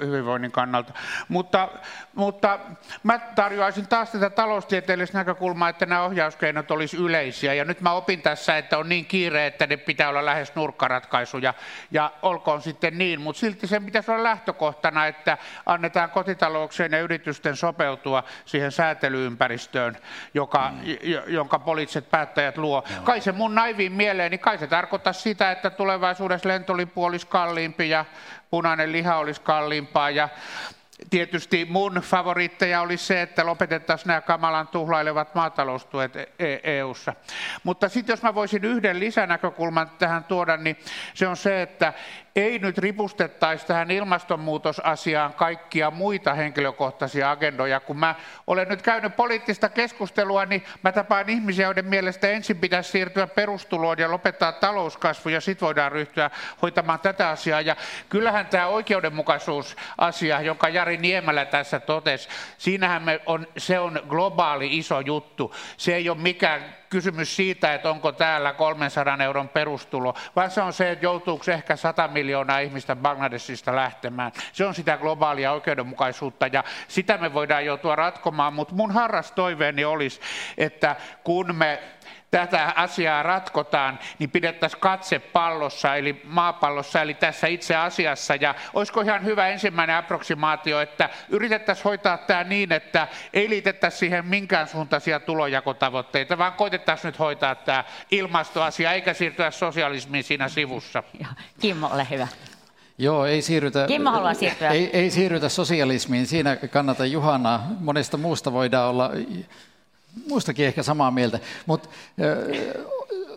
hyvinvoinnin 0.00 0.52
kannalta. 0.52 0.92
Mutta, 1.28 1.68
mutta 2.14 2.58
mä 3.02 3.18
tarjoaisin 3.18 3.88
taas 3.88 4.10
tätä 4.10 4.30
taloustieteellistä 4.30 5.18
näkökulmaa, 5.18 5.68
että 5.68 5.86
nämä 5.86 6.02
ohjauskeinot 6.02 6.70
olisi 6.70 6.96
yleisiä. 6.96 7.54
Ja 7.54 7.64
nyt 7.64 7.80
mä 7.80 7.92
opin 7.92 8.22
tässä, 8.22 8.58
että 8.58 8.78
on 8.78 8.88
niin 8.88 9.06
kiire, 9.06 9.46
että 9.46 9.66
ne 9.66 9.76
pitää 9.76 10.08
olla 10.08 10.24
lähes 10.24 10.54
nurkkaratkaisuja. 10.54 11.54
Ja 11.90 12.10
olkoon 12.22 12.62
sitten 12.62 12.77
niin, 12.90 13.20
mutta 13.20 13.40
silti 13.40 13.66
sen 13.66 13.84
pitäisi 13.84 14.10
olla 14.10 14.22
lähtökohtana, 14.22 15.06
että 15.06 15.38
annetaan 15.66 16.10
kotitalouksien 16.10 16.92
ja 16.92 17.00
yritysten 17.00 17.56
sopeutua 17.56 18.24
siihen 18.44 18.72
säätelyympäristöön, 18.72 19.96
joka, 20.34 20.72
jonka 21.26 21.58
poliittiset 21.58 22.10
päättäjät 22.10 22.58
luo. 22.58 22.84
Kai 23.04 23.20
se 23.20 23.32
mun 23.32 23.54
naiviin 23.54 23.92
mieleen, 23.92 24.30
niin 24.30 24.40
kai 24.40 24.58
se 24.58 24.66
tarkoittaa 24.66 25.12
sitä, 25.12 25.50
että 25.50 25.70
tulevaisuudessa 25.70 26.48
lentolippu 26.48 27.04
olisi 27.04 27.26
kalliimpi 27.26 27.88
ja 27.88 28.04
punainen 28.50 28.92
liha 28.92 29.16
olisi 29.16 29.40
kalliimpaa 29.40 30.10
ja 30.10 30.28
Tietysti 31.10 31.66
mun 31.70 31.94
favoritteja 31.94 32.80
olisi 32.80 33.06
se, 33.06 33.22
että 33.22 33.46
lopetettaisiin 33.46 34.08
nämä 34.08 34.20
kamalan 34.20 34.68
tuhlailevat 34.68 35.34
maataloustuet 35.34 36.12
EU-ssa. 36.62 37.10
E 37.10 37.32
Mutta 37.64 37.88
sitten 37.88 38.12
jos 38.12 38.22
mä 38.22 38.34
voisin 38.34 38.64
yhden 38.64 39.00
lisänäkökulman 39.00 39.90
tähän 39.98 40.24
tuoda, 40.24 40.56
niin 40.56 40.76
se 41.14 41.28
on 41.28 41.36
se, 41.36 41.62
että 41.62 41.92
ei 42.36 42.58
nyt 42.58 42.78
ripustettaisi 42.78 43.66
tähän 43.66 43.90
ilmastonmuutosasiaan 43.90 45.34
kaikkia 45.34 45.90
muita 45.90 46.34
henkilökohtaisia 46.34 47.30
agendoja. 47.30 47.80
Kun 47.80 47.98
mä 47.98 48.14
olen 48.46 48.68
nyt 48.68 48.82
käynyt 48.82 49.16
poliittista 49.16 49.68
keskustelua, 49.68 50.46
niin 50.46 50.64
mä 50.82 50.92
tapaan 50.92 51.28
ihmisiä, 51.28 51.66
joiden 51.66 51.86
mielestä 51.86 52.28
ensin 52.28 52.58
pitäisi 52.58 52.90
siirtyä 52.90 53.26
perustuloon 53.26 53.98
ja 53.98 54.10
lopettaa 54.10 54.52
talouskasvu, 54.52 55.30
ja 55.30 55.40
sitten 55.40 55.66
voidaan 55.66 55.92
ryhtyä 55.92 56.30
hoitamaan 56.62 57.00
tätä 57.00 57.28
asiaa. 57.28 57.60
Ja 57.60 57.76
kyllähän 58.08 58.46
tämä 58.46 58.66
oikeudenmukaisuusasia, 58.66 60.40
jonka 60.40 60.68
Jari 60.68 60.96
Niemelä 60.96 61.44
tässä 61.44 61.80
totesi, 61.80 62.28
siinähän 62.58 63.02
me 63.02 63.20
on, 63.26 63.46
se 63.56 63.78
on 63.78 64.00
globaali 64.08 64.78
iso 64.78 65.00
juttu. 65.00 65.54
Se 65.76 65.94
ei 65.94 66.08
ole 66.08 66.18
mikään 66.18 66.78
kysymys 66.90 67.36
siitä, 67.36 67.74
että 67.74 67.90
onko 67.90 68.12
täällä 68.12 68.52
300 68.52 69.18
euron 69.24 69.48
perustulo, 69.48 70.14
vaan 70.36 70.50
se 70.50 70.62
on 70.62 70.72
se, 70.72 70.90
että 70.90 71.06
joutuuko 71.06 71.50
ehkä 71.50 71.76
100 71.76 72.08
miljoonaa 72.08 72.58
ihmistä 72.58 72.96
Bangladesista 72.96 73.76
lähtemään. 73.76 74.32
Se 74.52 74.66
on 74.66 74.74
sitä 74.74 74.96
globaalia 74.96 75.52
oikeudenmukaisuutta 75.52 76.46
ja 76.46 76.64
sitä 76.88 77.18
me 77.18 77.34
voidaan 77.34 77.64
joutua 77.64 77.96
ratkomaan, 77.96 78.52
mutta 78.52 78.74
mun 78.74 78.90
harras 78.90 79.32
toiveeni 79.32 79.84
olisi, 79.84 80.20
että 80.58 80.96
kun 81.24 81.54
me 81.54 81.78
tätä 82.30 82.72
asiaa 82.76 83.22
ratkotaan, 83.22 83.98
niin 84.18 84.30
pidettäisiin 84.30 84.80
katse 84.80 85.18
pallossa, 85.18 85.96
eli 85.96 86.20
maapallossa, 86.24 87.02
eli 87.02 87.14
tässä 87.14 87.46
itse 87.46 87.76
asiassa. 87.76 88.34
Ja 88.34 88.54
olisiko 88.74 89.00
ihan 89.00 89.24
hyvä 89.24 89.48
ensimmäinen 89.48 89.96
approksimaatio, 89.96 90.80
että 90.80 91.10
yritettäisiin 91.28 91.84
hoitaa 91.84 92.18
tämä 92.18 92.44
niin, 92.44 92.72
että 92.72 93.08
ei 93.32 93.48
liitettäisi 93.48 93.98
siihen 93.98 94.26
minkään 94.26 94.68
suuntaisia 94.68 95.20
tulojakotavoitteita, 95.20 96.38
vaan 96.38 96.52
koitettaisiin 96.52 97.08
nyt 97.08 97.18
hoitaa 97.18 97.54
tämä 97.54 97.84
ilmastoasia, 98.10 98.92
eikä 98.92 99.14
siirtyä 99.14 99.50
sosialismiin 99.50 100.24
siinä 100.24 100.48
sivussa. 100.48 101.02
Kimmo, 101.60 101.90
ole 101.92 102.06
hyvä. 102.10 102.28
Joo, 102.98 103.26
ei 103.26 103.42
siirrytä, 103.42 103.86
Kimmo 103.86 104.10
haluaa 104.10 104.34
siirtyä. 104.34 104.70
Ei, 104.70 104.90
ei 104.92 105.10
siirrytä 105.10 105.48
sosialismiin. 105.48 106.26
Siinä 106.26 106.56
kannata 106.56 107.06
Juhana. 107.06 107.60
Monesta 107.80 108.16
muusta 108.16 108.52
voidaan 108.52 108.90
olla 108.90 109.10
muistakin 110.28 110.66
ehkä 110.66 110.82
samaa 110.82 111.10
mieltä, 111.10 111.38
mutta 111.66 111.88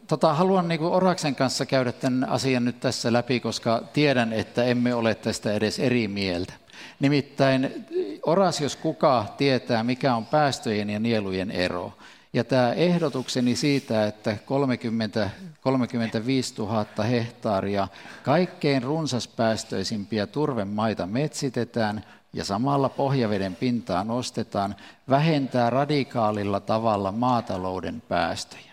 tota, 0.08 0.34
haluan 0.34 0.68
niin 0.68 0.80
kuin 0.80 0.94
Oraksen 0.94 1.36
kanssa 1.36 1.66
käydä 1.66 1.92
tämän 1.92 2.30
asian 2.30 2.66
nyt 2.66 2.80
tässä 2.80 3.14
läpi, 3.14 3.40
koska 3.40 3.84
tiedän, 3.94 4.34
että 4.34 4.64
emme 4.64 4.96
ole 4.96 5.16
tästä 5.16 5.54
edes 5.54 5.80
eri 5.80 6.08
mieltä. 6.08 6.54
Nimittäin 7.00 7.86
Oras, 8.26 8.62
jos 8.62 8.76
kuka 8.76 9.26
tietää, 9.38 9.84
mikä 9.84 10.16
on 10.16 10.26
päästöjen 10.26 10.90
ja 10.90 11.00
nielujen 11.00 11.52
ero. 11.52 11.94
Ja 12.34 12.44
tämä 12.44 12.74
ehdotukseni 12.74 13.56
siitä, 13.56 14.08
että 14.08 14.38
30, 14.46 15.30
35 15.62 16.54
000 16.58 17.04
hehtaaria 17.04 17.88
kaikkein 18.24 18.84
runsaspäästöisimpiä 18.84 20.28
turvemaita 20.28 21.08
metsitetään 21.08 22.06
ja 22.34 22.46
samalla 22.46 22.90
pohjaveden 22.90 23.56
pintaa 23.56 24.04
nostetaan, 24.04 24.76
vähentää 25.10 25.70
radikaalilla 25.70 26.60
tavalla 26.60 27.12
maatalouden 27.12 28.02
päästöjä. 28.02 28.72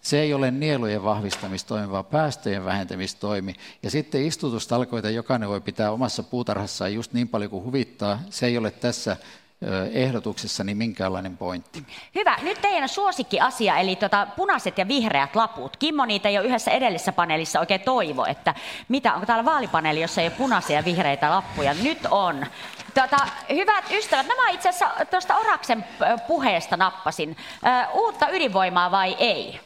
Se 0.00 0.20
ei 0.20 0.34
ole 0.34 0.50
nielujen 0.50 1.02
vahvistamistoimi, 1.02 1.90
vaan 1.90 2.04
päästöjen 2.04 2.64
vähentämistoimi. 2.64 3.54
Ja 3.82 3.90
sitten 3.90 4.22
istutustalkoita 4.22 5.10
jokainen 5.10 5.48
voi 5.48 5.60
pitää 5.60 5.90
omassa 5.90 6.22
puutarhassaan 6.22 6.94
just 6.94 7.12
niin 7.12 7.28
paljon 7.28 7.50
kuin 7.50 7.64
huvittaa. 7.64 8.20
Se 8.30 8.46
ei 8.46 8.58
ole 8.58 8.70
tässä 8.70 9.16
ehdotuksessa 9.92 10.64
niin 10.64 10.76
minkäänlainen 10.76 11.36
pointti. 11.36 11.84
Hyvä. 12.14 12.36
Nyt 12.42 12.60
teidän 12.62 12.88
suosikkiasia, 12.88 13.76
eli 13.78 13.96
tota, 13.96 14.26
punaiset 14.36 14.78
ja 14.78 14.88
vihreät 14.88 15.36
laput. 15.36 15.76
Kimmo 15.76 16.04
niitä 16.04 16.30
jo 16.30 16.42
yhdessä 16.42 16.70
edellisessä 16.70 17.12
paneelissa 17.12 17.60
oikein 17.60 17.80
toivo, 17.80 18.24
että 18.24 18.54
mitä, 18.88 19.14
onko 19.14 19.26
täällä 19.26 19.44
vaalipaneeli, 19.44 20.00
jossa 20.02 20.20
ei 20.20 20.26
ole 20.26 20.36
punaisia 20.36 20.76
ja 20.76 20.84
vihreitä 20.84 21.30
lappuja? 21.30 21.74
Nyt 21.74 21.98
on. 22.10 22.46
Tota, 22.94 23.26
hyvät 23.50 23.84
ystävät, 23.90 24.26
nämä 24.26 24.50
itse 24.50 24.68
asiassa 24.68 25.06
tuosta 25.10 25.36
Oraksen 25.36 25.84
puheesta 26.26 26.76
nappasin. 26.76 27.36
uutta 27.94 28.28
ydinvoimaa 28.30 28.90
vai 28.90 29.16
ei? 29.18 29.60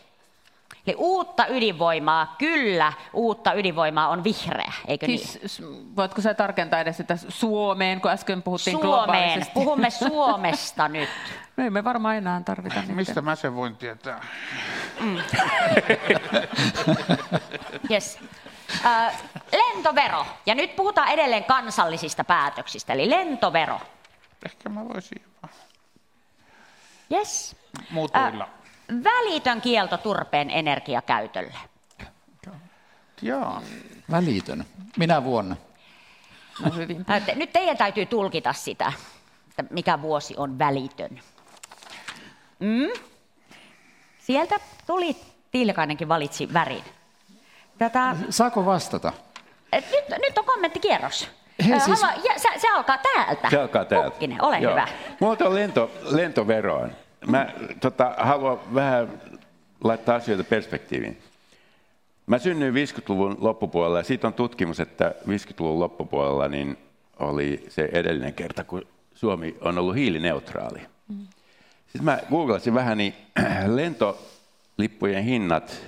Eli 0.87 0.97
uutta 0.99 1.47
ydinvoimaa, 1.47 2.35
kyllä, 2.39 2.93
uutta 3.13 3.53
ydinvoimaa 3.53 4.09
on 4.09 4.25
vihreä, 4.25 4.73
eikö 4.87 5.07
siis, 5.07 5.61
niin? 5.61 5.97
Voitko 5.97 6.21
sä 6.21 6.35
tarkentaa 6.35 6.81
edes 6.81 6.97
sitä 6.97 7.17
Suomeen, 7.29 8.01
kun 8.01 8.11
äsken 8.11 8.43
puhuttiin 8.43 8.77
Suomeen, 8.77 8.91
globaalisesti? 8.91 9.53
puhumme 9.55 9.91
Suomesta 10.09 10.89
nyt. 10.89 11.09
No 11.57 11.65
ei 11.65 11.71
me 11.71 11.85
varmaan 11.85 12.17
enää 12.17 12.43
tarvita. 12.45 12.83
Mistä 12.87 13.23
mä 13.23 13.37
sen 13.37 13.55
voin 13.55 13.77
tietää? 13.77 14.21
Mm. 15.01 15.17
yes. 17.91 18.19
Äh, 18.85 19.23
lentovero. 19.53 20.27
Ja 20.47 20.55
nyt 20.55 20.77
puhutaan 20.77 21.09
edelleen 21.09 21.45
kansallisista 21.45 22.25
päätöksistä, 22.25 22.93
eli 22.93 23.11
lentovero. 23.11 23.81
Ehkä 24.47 24.69
mä 24.69 24.89
voisin 24.89 25.23
jopa. 25.25 25.49
Yes. 27.13 27.57
Muutuilla. 27.91 28.45
Äh, 28.45 28.51
välitön 29.05 29.61
kielto 29.61 29.97
turpeen 29.97 30.51
energiakäytölle. 30.51 31.55
Joo. 33.23 33.63
Välitön. 34.11 34.65
Minä 34.97 35.25
vuonna? 35.25 35.57
No 36.65 36.71
hyvin. 36.77 37.07
Nyt 37.35 37.53
teidän 37.53 37.77
täytyy 37.77 38.07
tulkita 38.07 38.53
sitä, 38.53 38.93
että 39.49 39.75
mikä 39.75 40.03
vuosi 40.03 40.35
on 40.37 40.59
välitön. 40.59 41.21
Mm? 42.59 43.03
Sieltä 44.19 44.61
tuli, 44.87 45.17
Tiilikainenkin 45.51 46.09
valitsi 46.09 46.53
värin. 46.53 46.85
Tätä... 47.79 48.17
Saako 48.31 48.67
vastata? 48.67 49.13
Nyt, 49.73 50.09
nyt 50.09 50.39
on 50.39 50.45
kommenttikierros. 50.45 51.29
He, 51.69 51.81
siis... 51.81 52.03
Haluan, 52.03 52.23
se, 52.37 52.49
se 52.57 52.69
alkaa 52.69 52.99
täältä. 52.99 53.51
Se 53.51 53.61
alkaa 53.61 53.85
täältä. 53.85 54.11
Pukkinen, 54.11 54.45
ole 54.45 54.59
Joo. 54.59 54.73
hyvä. 54.73 54.89
Mulla 55.21 55.37
on 55.47 55.55
lento, 55.55 55.91
lentoveroon. 56.03 56.93
Mä 57.27 57.53
tota, 57.81 58.15
haluan 58.19 58.75
vähän 58.75 59.09
laittaa 59.85 60.17
asioita 60.17 60.45
perspektiiviin. 60.45 61.19
Mä 62.27 62.39
synnyin 62.39 62.75
50-luvun 62.75 63.37
loppupuolella 63.41 63.99
ja 63.99 64.05
siitä 64.05 64.27
on 64.27 64.35
tutkimus, 64.35 64.81
että 64.81 65.15
50-luvun 65.27 65.81
loppupuolella 65.81 66.49
niin 66.49 66.79
oli 67.19 67.67
se 67.69 67.89
edellinen 67.93 68.35
kerta, 68.35 68.65
kun 68.65 68.83
Suomi 69.15 69.57
on 69.61 69.79
ollut 69.79 69.95
hiilineutraali. 69.95 70.81
Mm. 71.09 71.27
Sitten 71.87 72.05
mä 72.05 72.19
googlasin 72.31 72.75
vähän, 72.75 72.99
niin 72.99 73.15
lentolippujen 73.77 75.25
hinnat, 75.25 75.87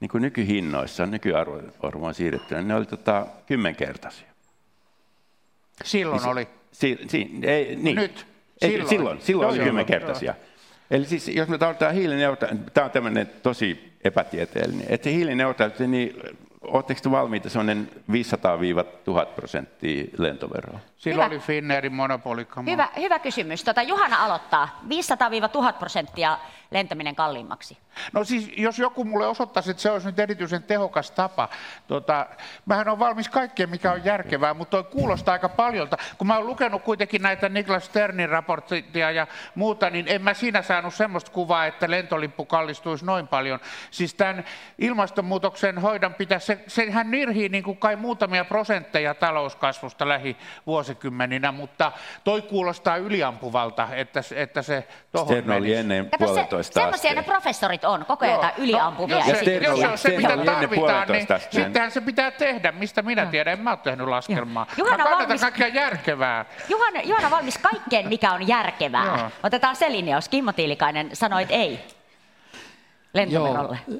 niin 0.00 0.08
kuin 0.08 0.22
nykyhinnoissa, 0.22 1.06
nykyarvoon 1.06 2.14
siirrettynä, 2.14 2.62
ne 2.62 2.74
oli 2.74 2.86
tota, 2.86 3.26
kymmenkertaisia. 3.46 4.28
Silloin 5.84 6.20
niin, 6.20 6.30
oli? 6.30 6.48
Si, 6.72 6.98
si, 7.08 7.30
ei, 7.42 7.76
niin. 7.76 7.96
Nyt? 7.96 8.26
Silloin, 8.60 8.88
silloin, 8.88 9.20
silloin 9.20 9.48
oli 9.48 9.58
kymmenkertaisia. 9.58 10.34
Eli 10.90 11.04
siis 11.04 11.28
jos 11.28 11.48
me 11.48 11.58
tarvitaan 11.58 11.94
hiilineutraali, 11.94 12.58
tämä 12.74 12.84
on 12.84 12.90
tämmöinen 12.90 13.30
tosi 13.42 13.92
epätieteellinen, 14.04 14.86
että 14.88 15.10
hiilineutraali, 15.10 15.86
niin 15.86 16.22
Oletteko 16.70 17.00
te 17.02 17.10
valmiita 17.10 17.50
sellainen 17.50 17.90
500-1000 18.10 19.26
prosenttia 19.34 20.04
lentoveroa? 20.18 20.80
Silloin 20.96 21.30
hyvä. 21.30 21.34
oli 21.36 21.46
Finnairin 21.46 21.94
monopolikama. 21.94 22.70
Hyvä, 22.70 22.88
hyvä 22.96 23.18
kysymys. 23.18 23.64
Tota, 23.64 23.82
Juhana 23.82 24.24
aloittaa. 24.24 24.80
500-1000 25.70 25.72
prosenttia 25.78 26.38
lentäminen 26.70 27.16
kalliimmaksi. 27.16 27.78
No 28.12 28.24
siis, 28.24 28.52
jos 28.56 28.78
joku 28.78 29.04
mulle 29.04 29.26
osoittaisi, 29.26 29.70
että 29.70 29.82
se 29.82 29.90
olisi 29.90 30.06
nyt 30.06 30.18
erityisen 30.18 30.62
tehokas 30.62 31.10
tapa. 31.10 31.48
Tota, 31.86 32.26
mähän 32.66 32.88
on 32.88 32.98
valmis 32.98 33.28
kaikkeen, 33.28 33.70
mikä 33.70 33.92
on 33.92 34.04
järkevää, 34.04 34.54
mutta 34.54 34.70
toi 34.70 34.92
kuulostaa 34.92 35.32
aika 35.32 35.48
paljolta. 35.48 35.96
Kun 36.18 36.26
mä 36.26 36.36
oon 36.36 36.46
lukenut 36.46 36.82
kuitenkin 36.82 37.22
näitä 37.22 37.48
Niklas 37.48 37.84
Sternin 37.86 38.28
raporttia 38.28 39.10
ja 39.10 39.26
muuta, 39.54 39.90
niin 39.90 40.08
en 40.08 40.22
mä 40.22 40.34
siinä 40.34 40.62
saanut 40.62 40.94
semmoista 40.94 41.30
kuvaa, 41.30 41.66
että 41.66 41.90
lentolippu 41.90 42.44
kallistuisi 42.44 43.04
noin 43.04 43.28
paljon. 43.28 43.60
Siis 43.90 44.14
tämän 44.14 44.44
ilmastonmuutoksen 44.78 45.78
hoidon 45.78 46.14
pitäisi, 46.14 46.57
se, 46.66 46.84
sehän 46.84 47.10
nirhii 47.10 47.48
niin 47.48 47.64
kuin 47.64 47.78
kai 47.78 47.96
muutamia 47.96 48.44
prosentteja 48.44 49.14
talouskasvusta 49.14 50.08
lähivuosikymmeninä, 50.08 51.52
mutta 51.52 51.92
toi 52.24 52.42
kuulostaa 52.42 52.96
yliampuvalta, 52.96 53.88
että, 53.92 54.20
että 54.34 54.62
se 54.62 54.88
tuohon 55.12 55.36
Stern 55.36 55.50
oli 55.50 55.74
ennen 55.74 56.10
puolitoista 56.18 56.56
astetta. 56.56 56.80
Semmoisia 56.80 57.14
ne 57.14 57.22
professorit 57.22 57.84
on, 57.84 58.04
koko 58.04 58.24
ajan 58.24 58.40
no, 58.40 58.50
yliampuvia. 58.58 59.18
No, 59.18 59.24
jos, 59.28 59.38
se, 59.38 59.54
jos 59.54 59.80
se 59.80 59.88
on 59.88 59.98
se, 59.98 60.16
mitä 60.16 60.36
tarvitaan, 60.44 61.08
niin 61.08 61.26
sittenhän 61.50 61.90
se 61.90 62.00
pitää 62.00 62.30
tehdä. 62.30 62.72
Mistä 62.72 63.02
minä 63.02 63.26
tiedän? 63.26 63.52
En 63.52 63.60
mä 63.60 63.70
ole 63.70 63.78
tehnyt 63.82 64.08
laskelmaa. 64.08 64.66
Juhana 64.76 65.04
mä 65.04 65.10
kannatan 65.10 65.38
kaikkea 65.38 65.68
järkevää. 65.68 66.44
Juhana, 66.68 67.00
Juhana 67.00 67.30
valmis 67.30 67.58
kaikkeen, 67.58 68.08
mikä 68.08 68.32
on 68.32 68.48
järkevää. 68.48 69.04
Joo. 69.06 69.30
Otetaan 69.42 69.76
se 69.76 69.92
linjaus. 69.92 70.28
Kimmo 70.28 70.52
Tiilikainen 70.52 71.10
sanoi, 71.12 71.42
että 71.42 71.54
ei 71.54 71.80
lentoverolle. 73.14 73.78
Joo. 73.86 73.98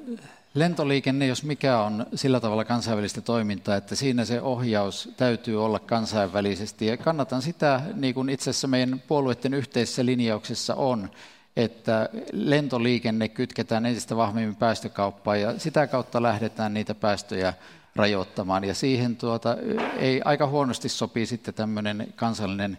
Lentoliikenne, 0.55 1.27
jos 1.27 1.45
mikä 1.45 1.81
on 1.81 2.07
sillä 2.15 2.41
tavalla 2.41 2.65
kansainvälistä 2.65 3.21
toimintaa, 3.21 3.77
että 3.77 3.95
siinä 3.95 4.25
se 4.25 4.41
ohjaus 4.43 5.11
täytyy 5.17 5.65
olla 5.65 5.79
kansainvälisesti. 5.79 6.87
Ja 6.87 6.97
kannatan 6.97 7.43
sitä, 7.43 7.81
niin 7.95 8.15
kuin 8.15 8.29
itse 8.29 8.51
asiassa 8.51 8.69
meidän 8.69 9.03
puolueiden 9.09 9.55
yhteisessä 9.55 10.07
linjauksessa 10.07 10.75
on, 10.75 11.11
että 11.57 12.09
lentoliikenne 12.33 13.29
kytketään 13.29 13.87
entistä 13.87 14.17
vahvemmin 14.17 14.57
päästökauppaan 14.57 15.41
ja 15.41 15.59
sitä 15.59 15.87
kautta 15.87 16.23
lähdetään 16.23 16.75
niitä 16.75 16.95
päästöjä 16.95 17.55
rajoittamaan. 17.97 18.65
Ja 18.65 18.75
siihen 18.75 19.17
tuota, 19.17 19.57
ei 19.99 20.23
aika 20.25 20.47
huonosti 20.47 20.89
sopii 20.89 21.27
sitten 21.27 21.55
tämmöinen 21.55 22.13
kansallinen 22.17 22.79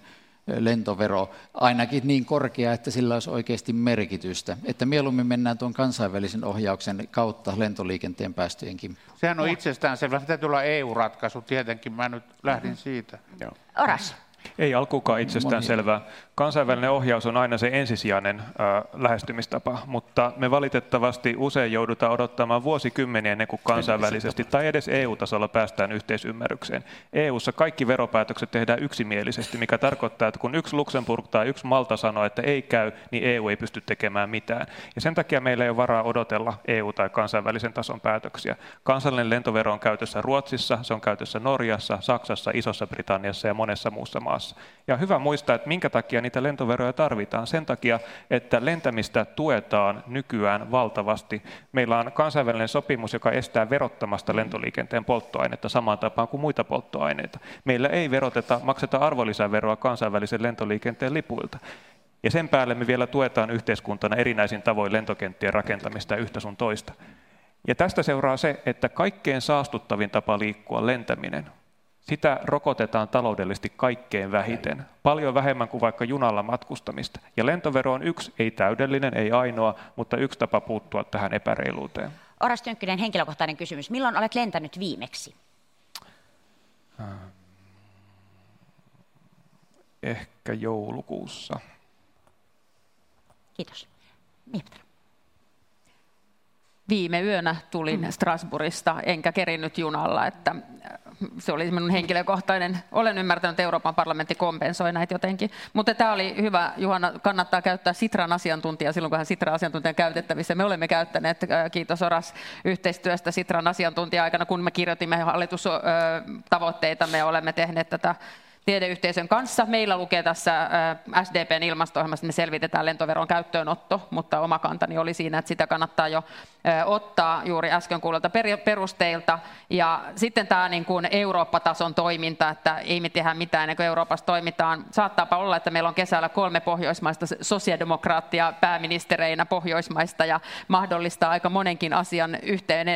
lentovero, 0.58 1.30
ainakin 1.54 2.02
niin 2.08 2.26
korkea, 2.26 2.74
että 2.74 2.92
sillä 2.92 3.14
olisi 3.14 3.30
oikeasti 3.30 3.74
merkitystä. 3.74 4.58
Että 4.66 4.86
mieluummin 4.86 5.28
mennään 5.28 5.58
tuon 5.58 5.74
kansainvälisen 5.74 6.44
ohjauksen 6.44 7.08
kautta 7.12 7.54
lentoliikenteen 7.58 8.34
päästöjenkin. 8.34 8.98
Sehän 9.16 9.40
on 9.40 9.50
itsestäänselvä. 9.50 10.20
Se 10.20 10.26
täytyy 10.26 10.48
olla 10.48 10.64
EU-ratkaisu 10.64 11.42
tietenkin. 11.42 11.94
Mä 11.94 12.10
nyt 12.10 12.24
lähdin 12.44 12.76
siitä. 12.76 13.18
Joo. 13.40 13.52
Oras. 13.78 14.16
Ei 14.60 14.74
alkuukaan 14.74 15.22
itsestään 15.22 15.64
selvää. 15.64 16.02
Kansainvälinen 16.36 16.92
ohjaus 16.92 17.26
on 17.26 17.38
aina 17.38 17.58
se 17.58 17.70
ensisijainen 17.74 18.40
äh, 18.40 18.84
lähestymistapa, 18.94 19.80
mutta 19.86 20.32
me 20.38 20.52
valitettavasti 20.52 21.36
usein 21.38 21.72
joudutaan 21.72 22.12
odottamaan 22.12 22.64
vuosikymmeniä 22.64 23.32
ennen 23.32 23.48
kuin 23.48 23.60
kansainvälisesti 23.64 24.44
tai 24.44 24.68
edes 24.68 24.88
EU-tasolla 24.88 25.48
päästään 25.48 25.92
yhteisymmärrykseen. 25.92 26.84
EU:ssa 27.14 27.52
kaikki 27.52 27.88
veropäätökset 27.88 28.52
tehdään 28.52 28.84
yksimielisesti, 28.84 29.58
mikä 29.58 29.78
tarkoittaa, 29.78 30.28
että 30.28 30.40
kun 30.40 30.56
yksi 30.56 30.76
Luxemburg 30.76 31.28
tai 31.28 31.48
yksi 31.48 31.68
Malta 31.68 31.98
sanoo, 31.98 32.26
että 32.26 32.42
ei 32.42 32.62
käy, 32.62 32.92
niin 33.12 33.24
EU 33.24 33.50
ei 33.50 33.58
pysty 33.58 33.82
tekemään 33.82 34.30
mitään. 34.30 34.68
Ja 34.96 35.02
sen 35.02 35.16
takia 35.16 35.42
meillä 35.42 35.64
ei 35.64 35.70
ole 35.70 35.78
varaa 35.78 36.04
odotella 36.04 36.54
EU- 36.68 36.94
tai 36.94 37.10
kansainvälisen 37.10 37.74
tason 37.74 38.02
päätöksiä. 38.02 38.56
Kansallinen 38.84 39.30
lentovero 39.30 39.74
on 39.74 39.80
käytössä 39.80 40.22
Ruotsissa, 40.22 40.80
se 40.82 40.94
on 40.94 41.02
käytössä 41.02 41.40
Norjassa, 41.40 41.98
Saksassa, 42.02 42.52
Isossa 42.54 42.88
Britanniassa 42.88 43.48
ja 43.48 43.54
monessa 43.54 43.92
muussa 43.92 44.20
maassa. 44.20 44.29
Ja 44.88 44.98
hyvä 44.98 45.20
muistaa, 45.20 45.56
että 45.56 45.68
minkä 45.68 45.90
takia 45.90 46.22
niitä 46.22 46.44
lentoveroja 46.44 46.94
tarvitaan. 46.94 47.48
Sen 47.48 47.66
takia, 47.66 48.00
että 48.30 48.66
lentämistä 48.66 49.26
tuetaan 49.26 50.04
nykyään 50.08 50.72
valtavasti. 50.72 51.44
Meillä 51.72 52.00
on 52.00 52.12
kansainvälinen 52.12 52.68
sopimus, 52.68 53.14
joka 53.14 53.32
estää 53.32 53.70
verottamasta 53.70 54.36
lentoliikenteen 54.36 55.06
polttoainetta 55.06 55.70
samaan 55.70 56.00
tapaan 56.00 56.28
kuin 56.28 56.42
muita 56.42 56.64
polttoaineita. 56.64 57.40
Meillä 57.66 57.88
ei 57.88 58.12
veroteta, 58.12 58.60
makseta 58.64 58.98
arvonlisäveroa 58.98 59.76
kansainvälisen 59.76 60.44
lentoliikenteen 60.44 61.14
lipuilta. 61.14 61.60
Ja 62.24 62.32
sen 62.32 62.50
päälle 62.50 62.76
me 62.76 62.88
vielä 62.88 63.08
tuetaan 63.08 63.50
yhteiskuntana 63.50 64.16
erinäisin 64.16 64.62
tavoin 64.62 64.94
lentokenttien 64.94 65.54
rakentamista 65.54 66.16
yhtä 66.16 66.40
sun 66.40 66.58
toista. 66.58 66.94
Ja 67.68 67.76
tästä 67.76 68.04
seuraa 68.04 68.38
se, 68.38 68.62
että 68.66 68.90
kaikkein 68.90 69.42
saastuttavin 69.42 70.10
tapa 70.10 70.40
liikkua 70.40 70.86
lentäminen 70.86 71.46
sitä 72.02 72.40
rokotetaan 72.44 73.08
taloudellisesti 73.08 73.74
kaikkein 73.78 74.32
vähiten. 74.32 74.86
Paljon 75.04 75.34
vähemmän 75.34 75.68
kuin 75.68 75.82
vaikka 75.82 76.06
junalla 76.06 76.44
matkustamista. 76.44 77.20
Ja 77.38 77.46
lentovero 77.46 77.94
on 77.94 78.04
yksi, 78.04 78.34
ei 78.40 78.52
täydellinen, 78.52 79.14
ei 79.14 79.32
ainoa, 79.32 79.76
mutta 79.96 80.18
yksi 80.18 80.40
tapa 80.40 80.62
puuttua 80.62 81.04
tähän 81.04 81.34
epäreiluuteen. 81.34 82.12
Oras 82.40 82.62
Tönkkinen, 82.62 83.00
henkilökohtainen 83.00 83.58
kysymys. 83.58 83.90
Milloin 83.90 84.18
olet 84.18 84.36
lentänyt 84.36 84.80
viimeksi? 84.80 85.36
Ehkä 90.04 90.54
joulukuussa. 90.54 91.60
Kiitos. 93.54 93.88
Mieptar 94.46 94.80
viime 96.90 97.22
yönä 97.22 97.56
tulin 97.72 98.02
mm. 98.02 98.12
Strasbourgista, 98.12 98.96
enkä 99.04 99.32
kerinnyt 99.32 99.78
junalla, 99.78 100.28
että 100.28 100.52
äh, 100.52 101.09
se 101.38 101.52
oli 101.52 101.72
minun 101.72 101.90
henkilökohtainen, 101.90 102.80
olen 102.92 103.18
ymmärtänyt, 103.18 103.54
että 103.54 103.64
Euroopan 103.64 103.96
parlamentti 103.96 104.36
kompensoi 104.36 104.94
näitä 104.94 105.14
jotenkin. 105.14 105.52
Mutta 105.74 105.96
tämä 105.96 106.14
oli 106.14 106.36
hyvä, 106.42 106.74
Juhana, 106.78 107.12
kannattaa 107.22 107.62
käyttää 107.62 107.94
Sitran 107.94 108.34
asiantuntija 108.34 108.94
silloin, 108.94 109.10
kun 109.10 109.18
hän 109.18 109.26
Sitran 109.26 109.56
asiantuntijan 109.56 109.96
käytettävissä. 109.96 110.56
Me 110.56 110.64
olemme 110.64 110.88
käyttäneet, 110.88 111.44
äh, 111.44 111.72
kiitos 111.72 112.02
Oras, 112.02 112.34
yhteistyöstä 112.66 113.32
Sitran 113.32 113.68
asiantuntija-aikana, 113.68 114.46
kun 114.46 114.64
me 114.64 114.72
kirjoitimme 114.72 115.18
hallitustavoitteita, 115.18 117.08
me 117.08 117.24
olemme 117.24 117.54
tehneet 117.54 117.90
tätä 117.90 118.16
tiedeyhteisön 118.70 119.28
kanssa. 119.28 119.66
Meillä 119.66 119.98
lukee 119.98 120.24
tässä 120.24 120.64
äh, 120.64 121.24
SDPn 121.24 121.64
ilmasto-ohjelmassa, 121.64 122.26
me 122.26 122.32
selvitetään 122.32 122.86
lentoveron 122.86 123.28
käyttöönotto, 123.28 124.08
mutta 124.10 124.40
oma 124.40 124.60
kantani 124.60 124.98
oli 124.98 125.14
siinä, 125.14 125.38
että 125.38 125.48
sitä 125.48 125.68
kannattaa 125.68 126.08
jo 126.08 126.24
äh, 126.68 126.88
ottaa 126.88 127.42
juuri 127.46 127.72
äsken 127.72 128.02
kuulolta 128.02 128.32
perusteilta. 128.66 129.40
Ja 129.70 130.04
sitten 130.16 130.48
tämä 130.48 130.70
niin 130.70 130.86
kuin 130.86 131.08
Eurooppa-tason 131.12 131.96
toiminta, 131.96 132.50
että 132.50 132.78
ei 132.78 133.00
me 133.00 133.10
tehdä 133.10 133.34
mitään 133.34 133.64
ennen 133.64 133.76
kuin 133.76 133.88
Euroopassa 133.88 134.26
toimitaan. 134.26 134.86
Saattaapa 134.92 135.38
olla, 135.38 135.58
että 135.58 135.72
meillä 135.72 135.90
on 135.90 135.96
kesällä 135.96 136.30
kolme 136.30 136.60
pohjoismaista 136.60 137.26
sosiaalidemokraattia 137.42 138.54
pääministereinä 138.62 139.46
pohjoismaista 139.46 140.26
ja 140.26 140.40
mahdollistaa 140.68 141.30
aika 141.30 141.50
monenkin 141.50 141.94
asian 141.94 142.38
yhteen 142.44 142.88
äh, 142.88 142.96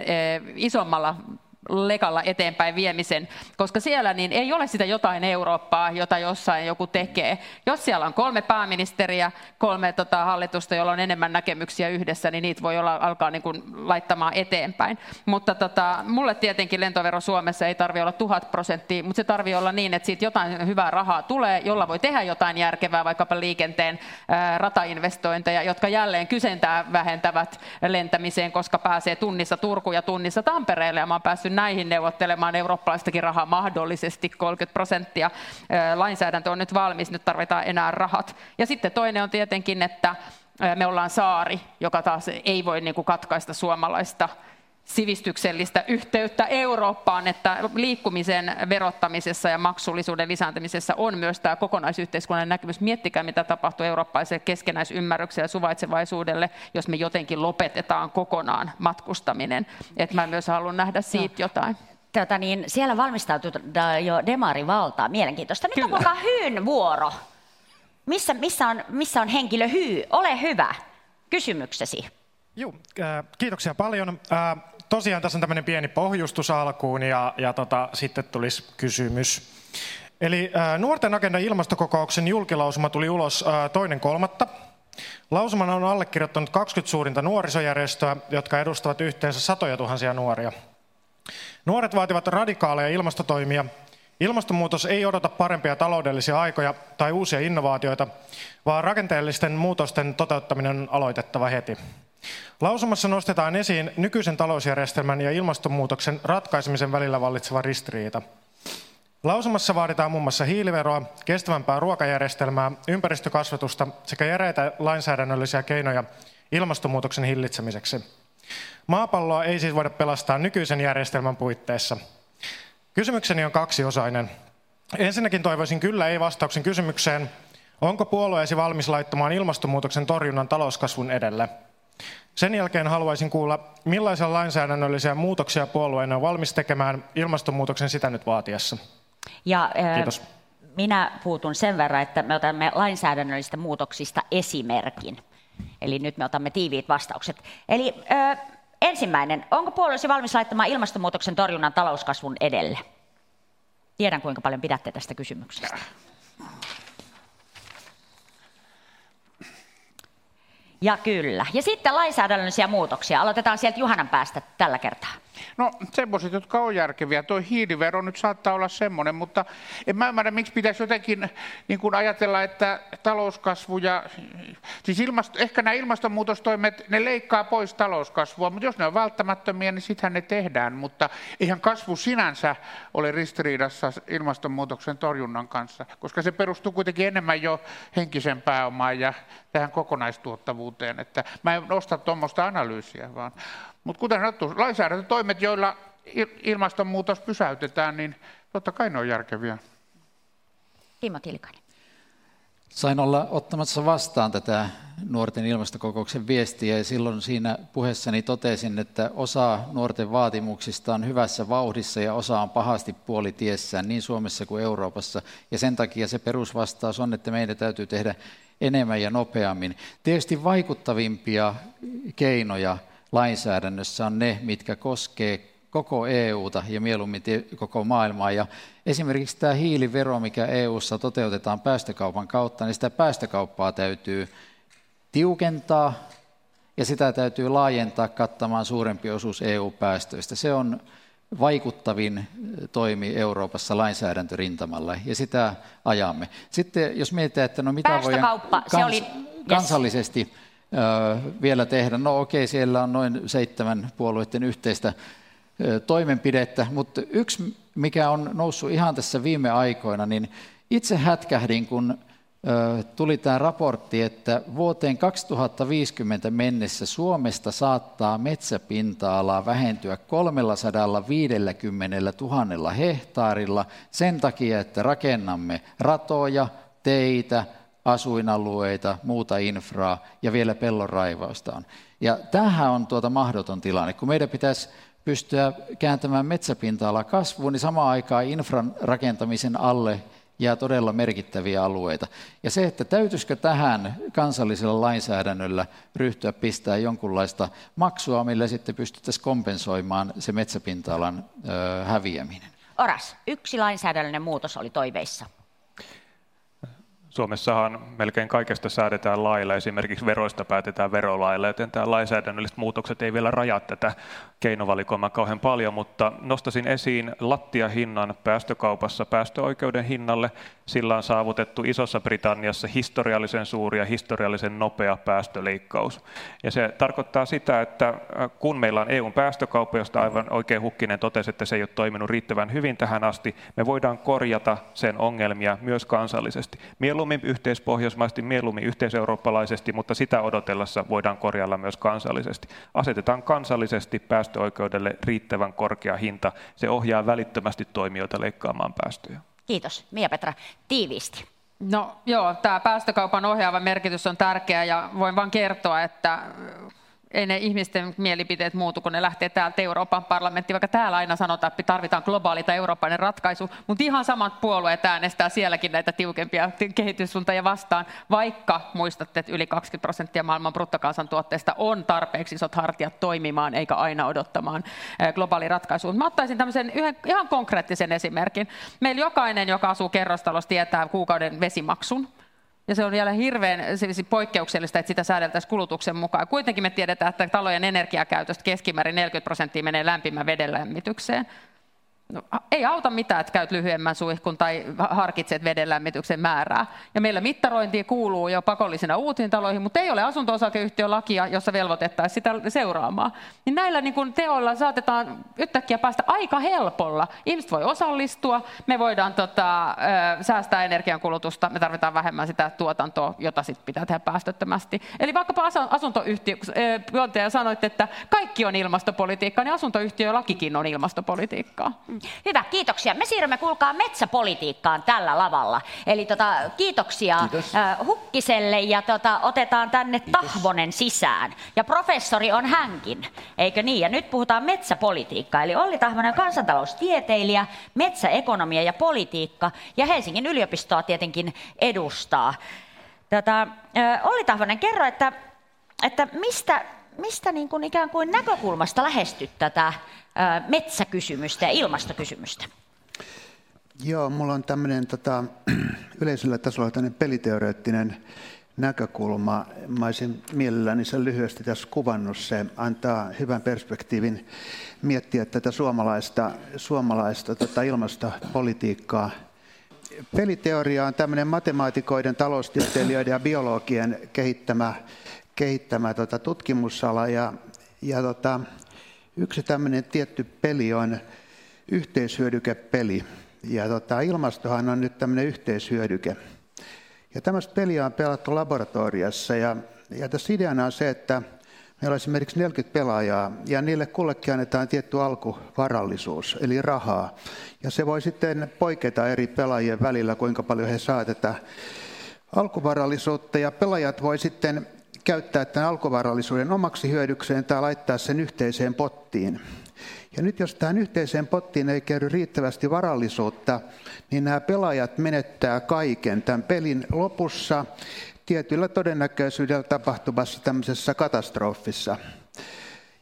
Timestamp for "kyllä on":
65.74-65.92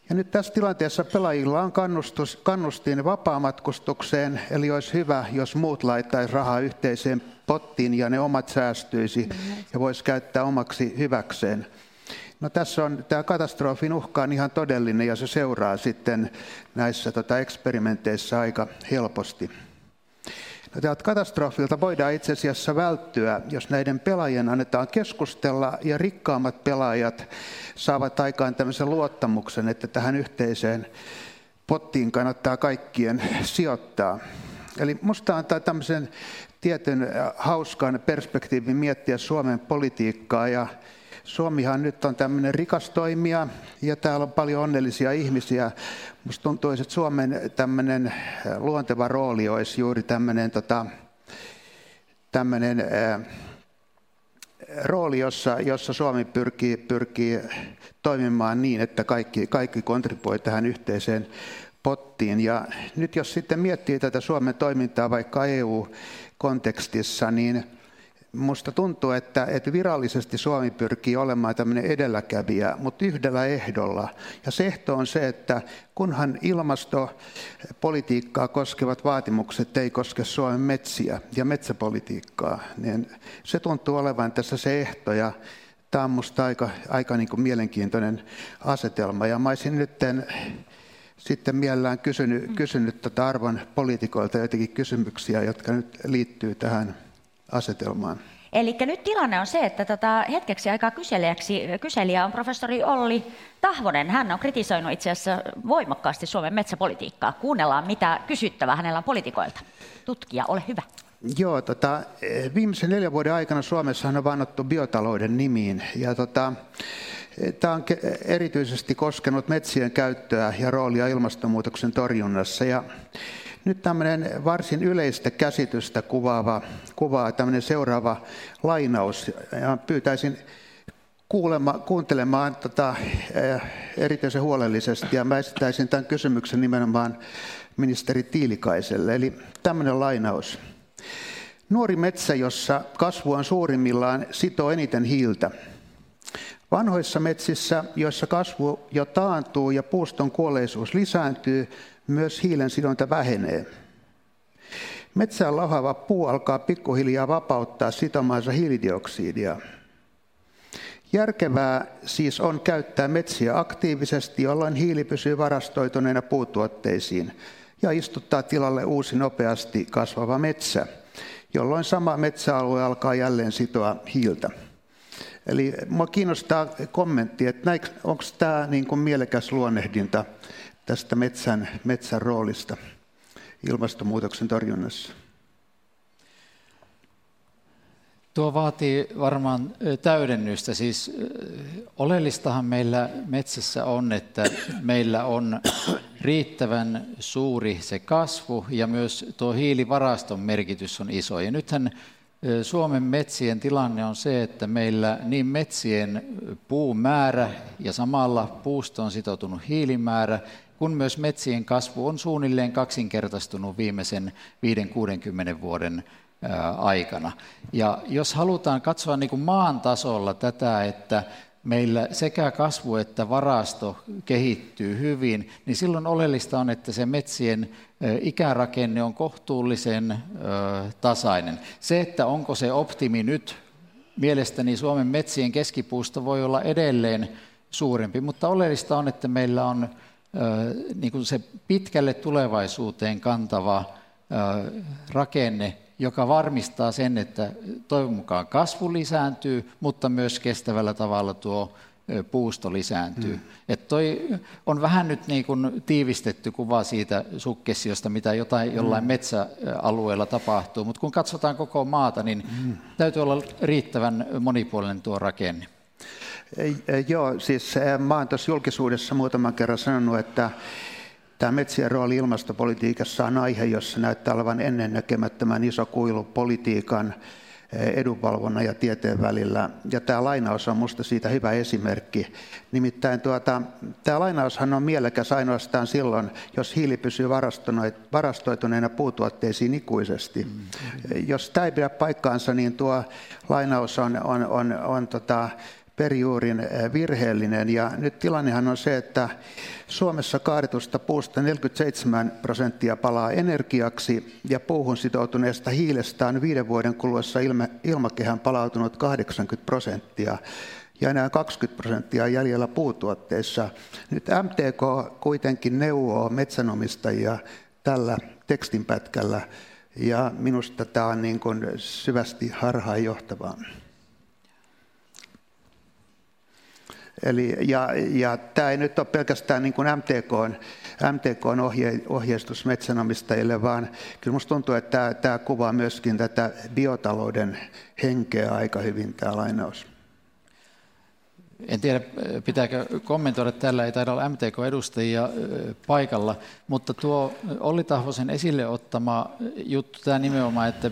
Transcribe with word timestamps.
Ja 0.09 0.15
nyt 0.15 0.31
tässä 0.31 0.53
tilanteessa 0.53 1.03
pelaajilla 1.03 1.61
on 1.61 1.71
kannustus, 1.71 2.39
kannustin 2.43 3.03
vapaamatkustukseen, 3.03 4.41
eli 4.51 4.71
olisi 4.71 4.93
hyvä, 4.93 5.25
jos 5.31 5.55
muut 5.55 5.83
laittaisi 5.83 6.33
rahaa 6.33 6.59
yhteiseen 6.59 7.21
pottiin 7.45 7.93
ja 7.93 8.09
ne 8.09 8.19
omat 8.19 8.49
säästyisi 8.49 9.29
ja 9.73 9.79
voisi 9.79 10.03
käyttää 10.03 10.43
omaksi 10.43 10.97
hyväkseen. 10.97 11.67
No 12.41 12.49
tässä 12.49 12.85
on 12.85 13.05
tämä 13.09 13.23
katastrofin 13.23 13.93
uhka 13.93 14.21
on 14.21 14.33
ihan 14.33 14.51
todellinen 14.51 15.07
ja 15.07 15.15
se 15.15 15.27
seuraa 15.27 15.77
sitten 15.77 16.31
näissä 16.75 17.11
tota, 17.11 17.39
eksperimenteissä 17.39 18.39
aika 18.39 18.67
helposti. 18.91 19.49
No, 20.75 20.81
tältä 20.81 21.03
katastrofilta 21.03 21.79
voidaan 21.79 22.13
itse 22.13 22.33
asiassa 22.33 22.75
välttyä, 22.75 23.41
jos 23.49 23.69
näiden 23.69 23.99
pelaajien 23.99 24.49
annetaan 24.49 24.87
keskustella 24.87 25.77
ja 25.81 25.97
rikkaammat 25.97 26.63
pelaajat 26.63 27.27
saavat 27.75 28.19
aikaan 28.19 28.55
tämmöisen 28.55 28.89
luottamuksen, 28.89 29.69
että 29.69 29.87
tähän 29.87 30.15
yhteiseen 30.15 30.87
pottiin 31.67 32.11
kannattaa 32.11 32.57
kaikkien 32.57 33.21
sijoittaa. 33.43 34.19
Eli 34.79 34.97
minusta 35.01 35.37
antaa 35.37 35.59
tämmöisen 35.59 36.09
tietyn 36.61 37.07
hauskan 37.35 37.99
perspektiivin 38.05 38.75
miettiä 38.75 39.17
Suomen 39.17 39.59
politiikkaa 39.59 40.47
ja 40.47 40.67
Suomihan 41.23 41.81
nyt 41.81 42.05
on 42.05 42.15
tämmöinen 42.15 42.53
rikas 42.55 42.89
toimija 42.89 43.47
ja 43.81 43.95
täällä 43.95 44.23
on 44.23 44.31
paljon 44.31 44.63
onnellisia 44.63 45.11
ihmisiä. 45.11 45.71
Musta 46.23 46.43
tuntuu, 46.43 46.71
että 46.71 46.83
Suomen 46.87 47.51
tämmöinen 47.55 48.13
luonteva 48.57 49.07
rooli 49.07 49.49
olisi 49.49 49.81
juuri 49.81 50.03
tämmöinen, 50.03 50.51
tota, 50.51 50.85
tämmöinen 52.31 52.79
äh, 52.79 53.21
rooli, 54.83 55.19
jossa, 55.19 55.59
jossa 55.59 55.93
Suomi 55.93 56.25
pyrkii, 56.25 56.77
pyrkii 56.77 57.39
toimimaan 58.01 58.61
niin, 58.61 58.81
että 58.81 59.03
kaikki, 59.03 59.47
kaikki 59.47 59.81
kontribuoi 59.81 60.39
tähän 60.39 60.65
yhteiseen 60.65 61.27
pottiin. 61.83 62.39
Ja 62.39 62.65
nyt 62.95 63.15
jos 63.15 63.33
sitten 63.33 63.59
miettii 63.59 63.99
tätä 63.99 64.21
Suomen 64.21 64.55
toimintaa 64.55 65.09
vaikka 65.09 65.45
EU-kontekstissa, 65.45 67.31
niin 67.31 67.63
Musta 68.35 68.71
tuntuu, 68.71 69.11
että, 69.11 69.45
että 69.45 69.73
virallisesti 69.73 70.37
Suomi 70.37 70.71
pyrkii 70.71 71.15
olemaan 71.15 71.55
tämmöinen 71.55 71.85
edelläkävijä, 71.85 72.75
mutta 72.79 73.05
yhdellä 73.05 73.45
ehdolla. 73.45 74.09
Ja 74.45 74.51
se 74.51 74.67
ehto 74.67 74.95
on 74.95 75.07
se, 75.07 75.27
että 75.27 75.61
kunhan 75.95 76.39
ilmastopolitiikkaa 76.41 78.47
koskevat 78.47 79.03
vaatimukset 79.03 79.77
ei 79.77 79.89
koske 79.89 80.23
Suomen 80.23 80.59
metsiä 80.59 81.21
ja 81.35 81.45
metsäpolitiikkaa, 81.45 82.59
niin 82.77 83.11
se 83.43 83.59
tuntuu 83.59 83.97
olevan 83.97 84.31
tässä 84.31 84.57
se 84.57 84.81
ehto. 84.81 85.13
Ja 85.13 85.31
tämä 85.91 86.03
on 86.03 86.11
minusta 86.11 86.45
aika, 86.45 86.69
aika 86.89 87.17
niin 87.17 87.29
kuin 87.29 87.41
mielenkiintoinen 87.41 88.21
asetelma. 88.59 89.27
Ja 89.27 89.39
mä 89.39 89.49
olisin 89.49 89.77
nyt 89.77 89.91
sitten 91.17 91.55
mielellään 91.55 91.99
kysynyt, 91.99 92.51
kysynyt 92.55 93.01
tätä 93.01 93.27
arvon 93.27 93.59
poliitikoilta 93.75 94.37
joitakin 94.37 94.69
kysymyksiä, 94.69 95.43
jotka 95.43 95.71
nyt 95.71 95.99
liittyy 96.05 96.55
tähän 96.55 97.10
asetelmaan. 97.51 98.19
Eli 98.53 98.75
nyt 98.79 99.03
tilanne 99.03 99.39
on 99.39 99.47
se, 99.47 99.59
että 99.59 99.85
tota, 99.85 100.25
hetkeksi 100.31 100.69
aikaa 100.69 100.91
kyselijäksi, 100.91 101.61
kyselijä 101.81 102.25
on 102.25 102.31
professori 102.31 102.83
Olli 102.83 103.23
Tahvonen. 103.61 104.09
Hän 104.09 104.31
on 104.31 104.39
kritisoinut 104.39 104.91
itse 104.91 105.11
asiassa 105.11 105.41
voimakkaasti 105.67 106.25
Suomen 106.25 106.53
metsäpolitiikkaa. 106.53 107.31
Kuunnellaan, 107.31 107.87
mitä 107.87 108.19
kysyttävää 108.27 108.75
hänellä 108.75 108.97
on 108.97 109.03
poliitikoilta. 109.03 109.59
Tutkija, 110.05 110.45
ole 110.47 110.63
hyvä. 110.67 110.81
Joo, 111.37 111.61
tota, 111.61 112.01
viimeisen 112.55 112.89
neljän 112.89 113.11
vuoden 113.11 113.33
aikana 113.33 113.61
Suomessa 113.61 114.07
on 114.07 114.23
vannottu 114.23 114.63
biotalouden 114.63 115.37
nimiin. 115.37 115.83
Ja 115.95 116.15
tota, 116.15 116.53
Tämä 117.59 117.73
on 117.73 117.83
erityisesti 118.25 118.95
koskenut 118.95 119.47
metsien 119.47 119.91
käyttöä 119.91 120.53
ja 120.59 120.71
roolia 120.71 121.07
ilmastonmuutoksen 121.07 121.91
torjunnassa. 121.91 122.65
Ja 122.65 122.83
nyt 123.65 123.81
tämmöinen 123.81 124.45
varsin 124.45 124.83
yleistä 124.83 125.31
käsitystä 125.31 126.01
kuvaava, 126.01 126.61
kuvaa 126.95 127.31
tämmöinen 127.31 127.61
seuraava 127.61 128.21
lainaus. 128.63 129.31
Ja 129.61 129.77
pyytäisin 129.87 130.37
kuulema, 131.29 131.73
kuuntelemaan 131.73 132.55
tota, 132.55 132.95
eh, 133.33 133.61
erityisen 133.97 134.41
huolellisesti 134.41 135.15
ja 135.15 135.23
mä 135.23 135.37
esittäisin 135.37 135.87
tämän 135.87 136.05
kysymyksen 136.05 136.61
nimenomaan 136.61 137.17
ministeri 137.77 138.23
Tiilikaiselle. 138.23 139.15
Eli 139.15 139.33
tämmöinen 139.63 139.99
lainaus. 139.99 140.59
Nuori 141.69 141.95
metsä, 141.95 142.35
jossa 142.35 142.81
kasvu 142.97 143.33
on 143.33 143.45
suurimmillaan, 143.45 144.25
sitoo 144.31 144.71
eniten 144.71 145.03
hiiltä. 145.03 145.51
Vanhoissa 146.71 147.19
metsissä, 147.19 147.83
joissa 147.95 148.27
kasvu 148.27 148.79
jo 148.91 149.05
taantuu 149.05 149.71
ja 149.71 149.83
puuston 149.83 150.31
kuolleisuus 150.31 150.93
lisääntyy, 150.93 151.67
myös 152.11 152.43
hiilen 152.43 152.69
sidonta 152.69 153.09
vähenee. 153.09 153.65
Metsään 155.15 155.55
lahava 155.55 155.93
puu 155.93 156.27
alkaa 156.27 156.59
pikkuhiljaa 156.59 157.27
vapauttaa 157.27 157.91
sitomaansa 157.91 158.51
hiilidioksidia. 158.51 159.57
Järkevää 161.13 161.85
siis 162.05 162.39
on 162.39 162.59
käyttää 162.59 163.07
metsiä 163.07 163.59
aktiivisesti, 163.59 164.43
jolloin 164.43 164.75
hiili 164.75 165.03
pysyy 165.03 165.37
varastoituneena 165.37 166.21
puutuotteisiin 166.21 167.31
ja 167.81 167.91
istuttaa 167.91 168.43
tilalle 168.43 168.85
uusi 168.85 169.15
nopeasti 169.15 169.85
kasvava 169.85 170.37
metsä, 170.37 170.87
jolloin 171.53 171.83
sama 171.83 172.17
metsäalue 172.17 172.83
alkaa 172.83 173.15
jälleen 173.15 173.51
sitoa 173.51 173.95
hiiltä. 174.13 174.49
Eli 175.47 175.73
minua 175.89 176.07
kiinnostaa 176.07 176.67
kommentti, 176.91 177.47
että 177.47 177.79
onko 178.03 178.23
tämä 178.37 178.67
niin 178.67 178.87
kuin 178.87 178.99
mielekäs 178.99 179.51
luonnehdinta 179.51 180.25
tästä 180.91 181.15
metsän, 181.15 181.69
metsän 181.83 182.21
roolista 182.21 182.77
ilmastonmuutoksen 183.69 184.47
torjunnassa? 184.47 185.13
Tuo 188.33 188.53
vaatii 188.53 189.07
varmaan 189.19 189.73
täydennystä. 190.01 190.73
Siis 190.73 191.17
oleellistahan 191.97 192.65
meillä 192.65 193.09
metsässä 193.27 193.85
on, 193.85 194.11
että 194.11 194.43
meillä 194.81 195.25
on 195.25 195.61
riittävän 196.21 197.05
suuri 197.19 197.77
se 197.81 197.99
kasvu 197.99 198.65
ja 198.69 198.87
myös 198.87 199.25
tuo 199.37 199.53
hiilivaraston 199.53 200.39
merkitys 200.39 201.01
on 201.01 201.09
iso. 201.09 201.39
Ja 201.39 201.51
nythän 201.51 201.91
Suomen 202.61 203.03
metsien 203.03 203.59
tilanne 203.59 204.05
on 204.05 204.15
se, 204.15 204.43
että 204.43 204.67
meillä 204.67 205.19
niin 205.23 205.45
metsien 205.45 206.25
puumäärä 206.67 207.49
ja 207.79 207.93
samalla 207.93 208.59
puustoon 208.63 209.11
sitoutunut 209.11 209.61
hiilimäärä 209.69 210.39
kun 210.81 210.93
myös 210.93 211.17
metsien 211.17 211.65
kasvu 211.65 212.07
on 212.07 212.19
suunnilleen 212.19 212.71
kaksinkertaistunut 212.71 213.77
viimeisen 213.77 214.31
5-60 215.57 215.61
vuoden 215.61 216.03
aikana. 216.77 217.31
Ja 217.73 217.97
jos 218.07 218.33
halutaan 218.33 218.81
katsoa 218.81 219.17
niin 219.17 219.29
kuin 219.29 219.41
maan 219.41 219.81
tasolla 219.81 220.33
tätä, 220.33 220.83
että 220.83 221.23
meillä 221.63 222.07
sekä 222.11 222.51
kasvu 222.51 222.95
että 222.95 223.29
varasto 223.29 223.97
kehittyy 224.25 224.99
hyvin, 224.99 225.49
niin 225.65 225.75
silloin 225.75 226.07
oleellista 226.07 226.59
on, 226.59 226.69
että 226.69 226.91
se 226.91 227.05
metsien 227.05 227.69
ikärakenne 228.21 229.03
on 229.03 229.13
kohtuullisen 229.13 230.17
tasainen. 231.01 231.59
Se, 231.79 231.99
että 232.01 232.25
onko 232.25 232.55
se 232.55 232.71
optimi 232.71 233.23
nyt, 233.23 233.55
mielestäni 234.17 234.77
Suomen 234.77 235.07
metsien 235.07 235.51
keskipuusto 235.51 236.25
voi 236.25 236.43
olla 236.43 236.61
edelleen 236.61 237.29
suurempi, 237.71 238.21
mutta 238.21 238.47
oleellista 238.47 238.97
on, 238.97 239.07
että 239.07 239.27
meillä 239.27 239.65
on 239.65 239.89
niin 240.95 241.11
kuin 241.11 241.25
se 241.25 241.41
pitkälle 241.67 242.13
tulevaisuuteen 242.13 243.19
kantava 243.19 243.85
rakenne, 245.11 245.77
joka 245.99 246.27
varmistaa 246.27 246.91
sen, 246.91 247.17
että 247.17 247.51
toivon 247.87 248.13
mukaan 248.13 248.47
kasvu 248.47 248.93
lisääntyy, 248.93 249.71
mutta 249.79 250.09
myös 250.09 250.39
kestävällä 250.39 250.93
tavalla 250.93 251.33
tuo 251.33 251.73
puusto 252.31 252.73
lisääntyy. 252.73 253.33
Mm. 253.33 253.41
Et 253.69 253.87
toi 253.87 254.29
on 254.65 254.81
vähän 254.81 255.07
nyt 255.07 255.27
niin 255.27 255.45
kuin 255.45 255.83
tiivistetty 255.85 256.51
kuva 256.51 256.83
siitä 256.83 257.25
sukkessiosta, 257.37 258.09
mitä 258.09 258.33
jotain, 258.33 258.75
jollain 258.75 259.03
mm. 259.03 259.07
metsäalueella 259.07 260.25
tapahtuu, 260.25 260.85
mutta 260.85 261.01
kun 261.01 261.11
katsotaan 261.11 261.55
koko 261.55 261.85
maata, 261.85 262.23
niin 262.23 262.43
mm. 262.63 262.77
täytyy 262.97 263.21
olla 263.21 263.43
riittävän 263.61 264.25
monipuolinen 264.39 265.01
tuo 265.01 265.19
rakenne. 265.19 265.67
Joo, 267.07 267.39
siis 267.39 267.75
mä 267.99 268.17
oon 268.17 268.27
tuossa 268.27 268.51
julkisuudessa 268.51 269.15
muutaman 269.15 269.53
kerran 269.53 269.77
sanonut, 269.77 270.19
että 270.19 270.49
tämä 271.39 271.51
metsien 271.51 271.91
rooli 271.91 272.15
ilmastopolitiikassa 272.15 273.25
on 273.25 273.37
aihe, 273.37 273.65
jossa 273.65 273.99
näyttää 273.99 274.33
olevan 274.33 274.61
ennennäkemättömän 274.61 275.63
iso 275.63 275.85
kuilu 275.85 276.23
politiikan, 276.23 277.13
edunvalvonnan 277.73 278.65
ja 278.65 278.73
tieteen 278.73 279.21
välillä. 279.21 279.69
Ja 279.91 280.01
tämä 280.01 280.23
lainaus 280.23 280.67
on 280.67 280.77
minusta 280.77 281.03
siitä 281.03 281.29
hyvä 281.29 281.51
esimerkki. 281.51 282.33
Nimittäin 282.71 283.21
tuota, 283.21 283.61
tämä 284.03 284.19
lainaushan 284.19 284.73
on 284.73 284.83
mielekäs 284.83 285.31
ainoastaan 285.31 285.87
silloin, 285.87 286.29
jos 286.57 286.75
hiili 286.75 286.97
pysyy 286.97 287.29
varastoituneena 288.13 288.89
puutuotteisiin 288.89 289.73
ikuisesti. 289.73 290.43
Mm. 290.43 290.59
Jos 291.27 291.49
tämä 291.49 291.65
ei 291.65 291.71
pidä 291.71 291.89
paikkaansa, 291.89 292.53
niin 292.53 292.73
tuo 292.73 293.03
lainaus 293.49 293.99
on, 293.99 294.23
on, 294.23 294.47
on, 294.47 294.73
on 294.73 295.07
tota, 295.07 295.49
perijuurin 296.01 296.67
virheellinen. 296.93 297.69
Ja 297.69 297.91
nyt 297.97 298.19
tilannehan 298.19 298.67
on 298.67 298.77
se, 298.77 298.97
että 298.97 299.29
Suomessa 299.87 300.39
kaadetusta 300.39 300.99
puusta 300.99 301.41
47 301.41 302.31
prosenttia 302.41 302.95
palaa 302.95 303.31
energiaksi 303.31 304.41
ja 304.49 304.59
puuhun 304.59 304.97
sitoutuneesta 304.97 305.69
hiilestä 305.69 306.27
on 306.27 306.41
viiden 306.41 306.67
vuoden 306.67 306.95
kuluessa 306.95 307.39
ilma, 307.39 307.67
ilmakehän 307.83 308.39
palautunut 308.39 308.97
80 308.97 309.65
prosenttia 309.65 310.37
ja 311.01 311.09
enää 311.09 311.29
20 311.29 311.81
prosenttia 311.81 312.27
jäljellä 312.27 312.67
puutuotteissa. 312.67 313.69
Nyt 314.09 314.25
MTK 314.43 314.81
kuitenkin 315.19 315.79
neuvoo 315.79 316.29
metsänomistajia 316.29 317.37
tällä 317.83 318.17
tekstinpätkällä 318.47 319.41
ja 319.95 320.31
minusta 320.37 320.85
tämä 320.85 321.05
on 321.05 321.21
niin 321.21 321.39
kuin 321.39 321.71
syvästi 321.77 322.47
harhaanjohtavaa. 322.47 323.57
Eli, 327.23 327.57
ja, 327.61 327.89
ja 328.09 328.37
tämä 328.37 328.71
ei 328.71 328.77
nyt 328.77 328.99
ole 328.99 329.05
pelkästään 329.05 329.63
niin 329.63 329.73
kuin 329.73 329.87
MTK, 329.97 330.59
MTK 331.11 331.45
ohje, 331.45 332.01
ohjeistus 332.09 332.65
metsänomistajille, 332.65 333.61
vaan 333.61 333.89
kyllä 334.21 334.33
minusta 334.33 334.49
tuntuu, 334.49 334.75
että 334.75 334.97
tämä, 334.97 335.13
tämä 335.13 335.37
kuvaa 335.37 335.73
myöskin 335.73 336.17
tätä 336.17 336.51
biotalouden 336.75 337.57
henkeä 338.03 338.51
aika 338.51 338.79
hyvin 338.79 339.13
tämä 339.13 339.35
lainaus. 339.35 339.90
En 341.67 341.81
tiedä, 341.81 342.01
pitääkö 342.45 342.99
kommentoida, 343.03 343.51
tällä 343.51 343.85
ei 343.85 343.91
taida 343.91 344.11
olla 344.11 344.29
MTK-edustajia 344.29 345.29
paikalla, 345.87 346.35
mutta 346.67 346.93
tuo 346.93 347.33
Olli 347.59 347.83
Tahvosen 347.83 348.29
esille 348.29 348.67
ottama 348.67 349.31
juttu, 349.55 349.99
tämä 350.03 350.19
nimenomaan, 350.19 350.69
että 350.69 350.91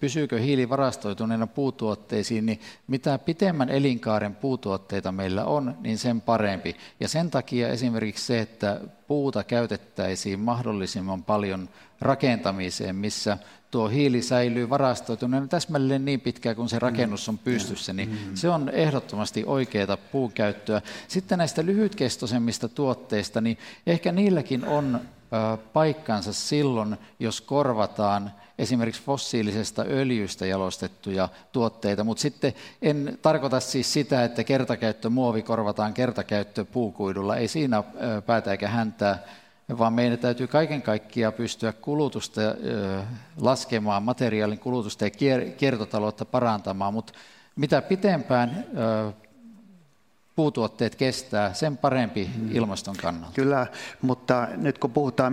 pysyykö 0.00 0.38
hiili 0.38 0.68
varastoituneena 0.68 1.46
puutuotteisiin, 1.46 2.46
niin 2.46 2.60
mitä 2.86 3.18
pitemmän 3.18 3.68
elinkaaren 3.68 4.34
puutuotteita 4.34 5.12
meillä 5.12 5.44
on, 5.44 5.76
niin 5.80 5.98
sen 5.98 6.20
parempi. 6.20 6.76
Ja 7.00 7.08
sen 7.08 7.30
takia 7.30 7.68
esimerkiksi 7.68 8.26
se, 8.26 8.40
että 8.40 8.80
puuta 9.08 9.44
käytettäisiin 9.44 10.40
mahdollisimman 10.40 11.22
paljon 11.22 11.68
rakentamiseen, 12.00 12.96
missä 12.96 13.38
tuo 13.70 13.88
hiili 13.88 14.22
säilyy 14.22 14.70
varastoituneena 14.70 15.46
täsmälleen 15.46 16.04
niin 16.04 16.20
pitkään, 16.20 16.56
kun 16.56 16.68
se 16.68 16.76
mm. 16.76 16.80
rakennus 16.80 17.28
on 17.28 17.38
pystyssä, 17.38 17.92
niin 17.92 18.08
mm. 18.08 18.16
se 18.34 18.48
on 18.48 18.68
ehdottomasti 18.68 19.44
oikeaa 19.46 19.96
puukäyttöä. 19.96 20.82
Sitten 21.08 21.38
näistä 21.38 21.64
lyhytkestoisemmista 21.64 22.68
tuotteista, 22.68 23.40
niin 23.40 23.58
ehkä 23.86 24.12
niilläkin 24.12 24.64
on 24.64 25.00
paikkansa 25.72 26.32
silloin, 26.32 26.96
jos 27.18 27.40
korvataan 27.40 28.32
esimerkiksi 28.58 29.02
fossiilisesta 29.02 29.84
öljystä 29.88 30.46
jalostettuja 30.46 31.28
tuotteita, 31.52 32.04
mutta 32.04 32.20
sitten 32.20 32.52
en 32.82 33.18
tarkoita 33.22 33.60
siis 33.60 33.92
sitä, 33.92 34.24
että 34.24 34.44
kertakäyttömuovi 34.44 35.42
korvataan 35.42 35.94
kertakäyttöpuukuidulla, 35.94 37.36
ei 37.36 37.48
siinä 37.48 37.82
päätä 38.26 38.50
eikä 38.50 38.68
häntää 38.68 39.18
vaan 39.78 39.92
meidän 39.92 40.18
täytyy 40.18 40.46
kaiken 40.46 40.82
kaikkiaan 40.82 41.32
pystyä 41.32 41.72
kulutusta 41.72 42.40
laskemaan, 43.40 44.02
materiaalin 44.02 44.58
kulutusta 44.58 45.04
ja 45.04 45.10
kiertotaloutta 45.56 46.24
parantamaan, 46.24 46.94
mutta 46.94 47.12
mitä 47.56 47.82
pitempään 47.82 48.64
puutuotteet 50.36 50.94
kestää, 50.94 51.52
sen 51.52 51.76
parempi 51.76 52.30
mm. 52.36 52.56
ilmaston 52.56 52.96
kannalta. 53.02 53.34
Kyllä, 53.34 53.66
mutta 54.02 54.48
nyt 54.56 54.78
kun 54.78 54.90
puhutaan 54.90 55.32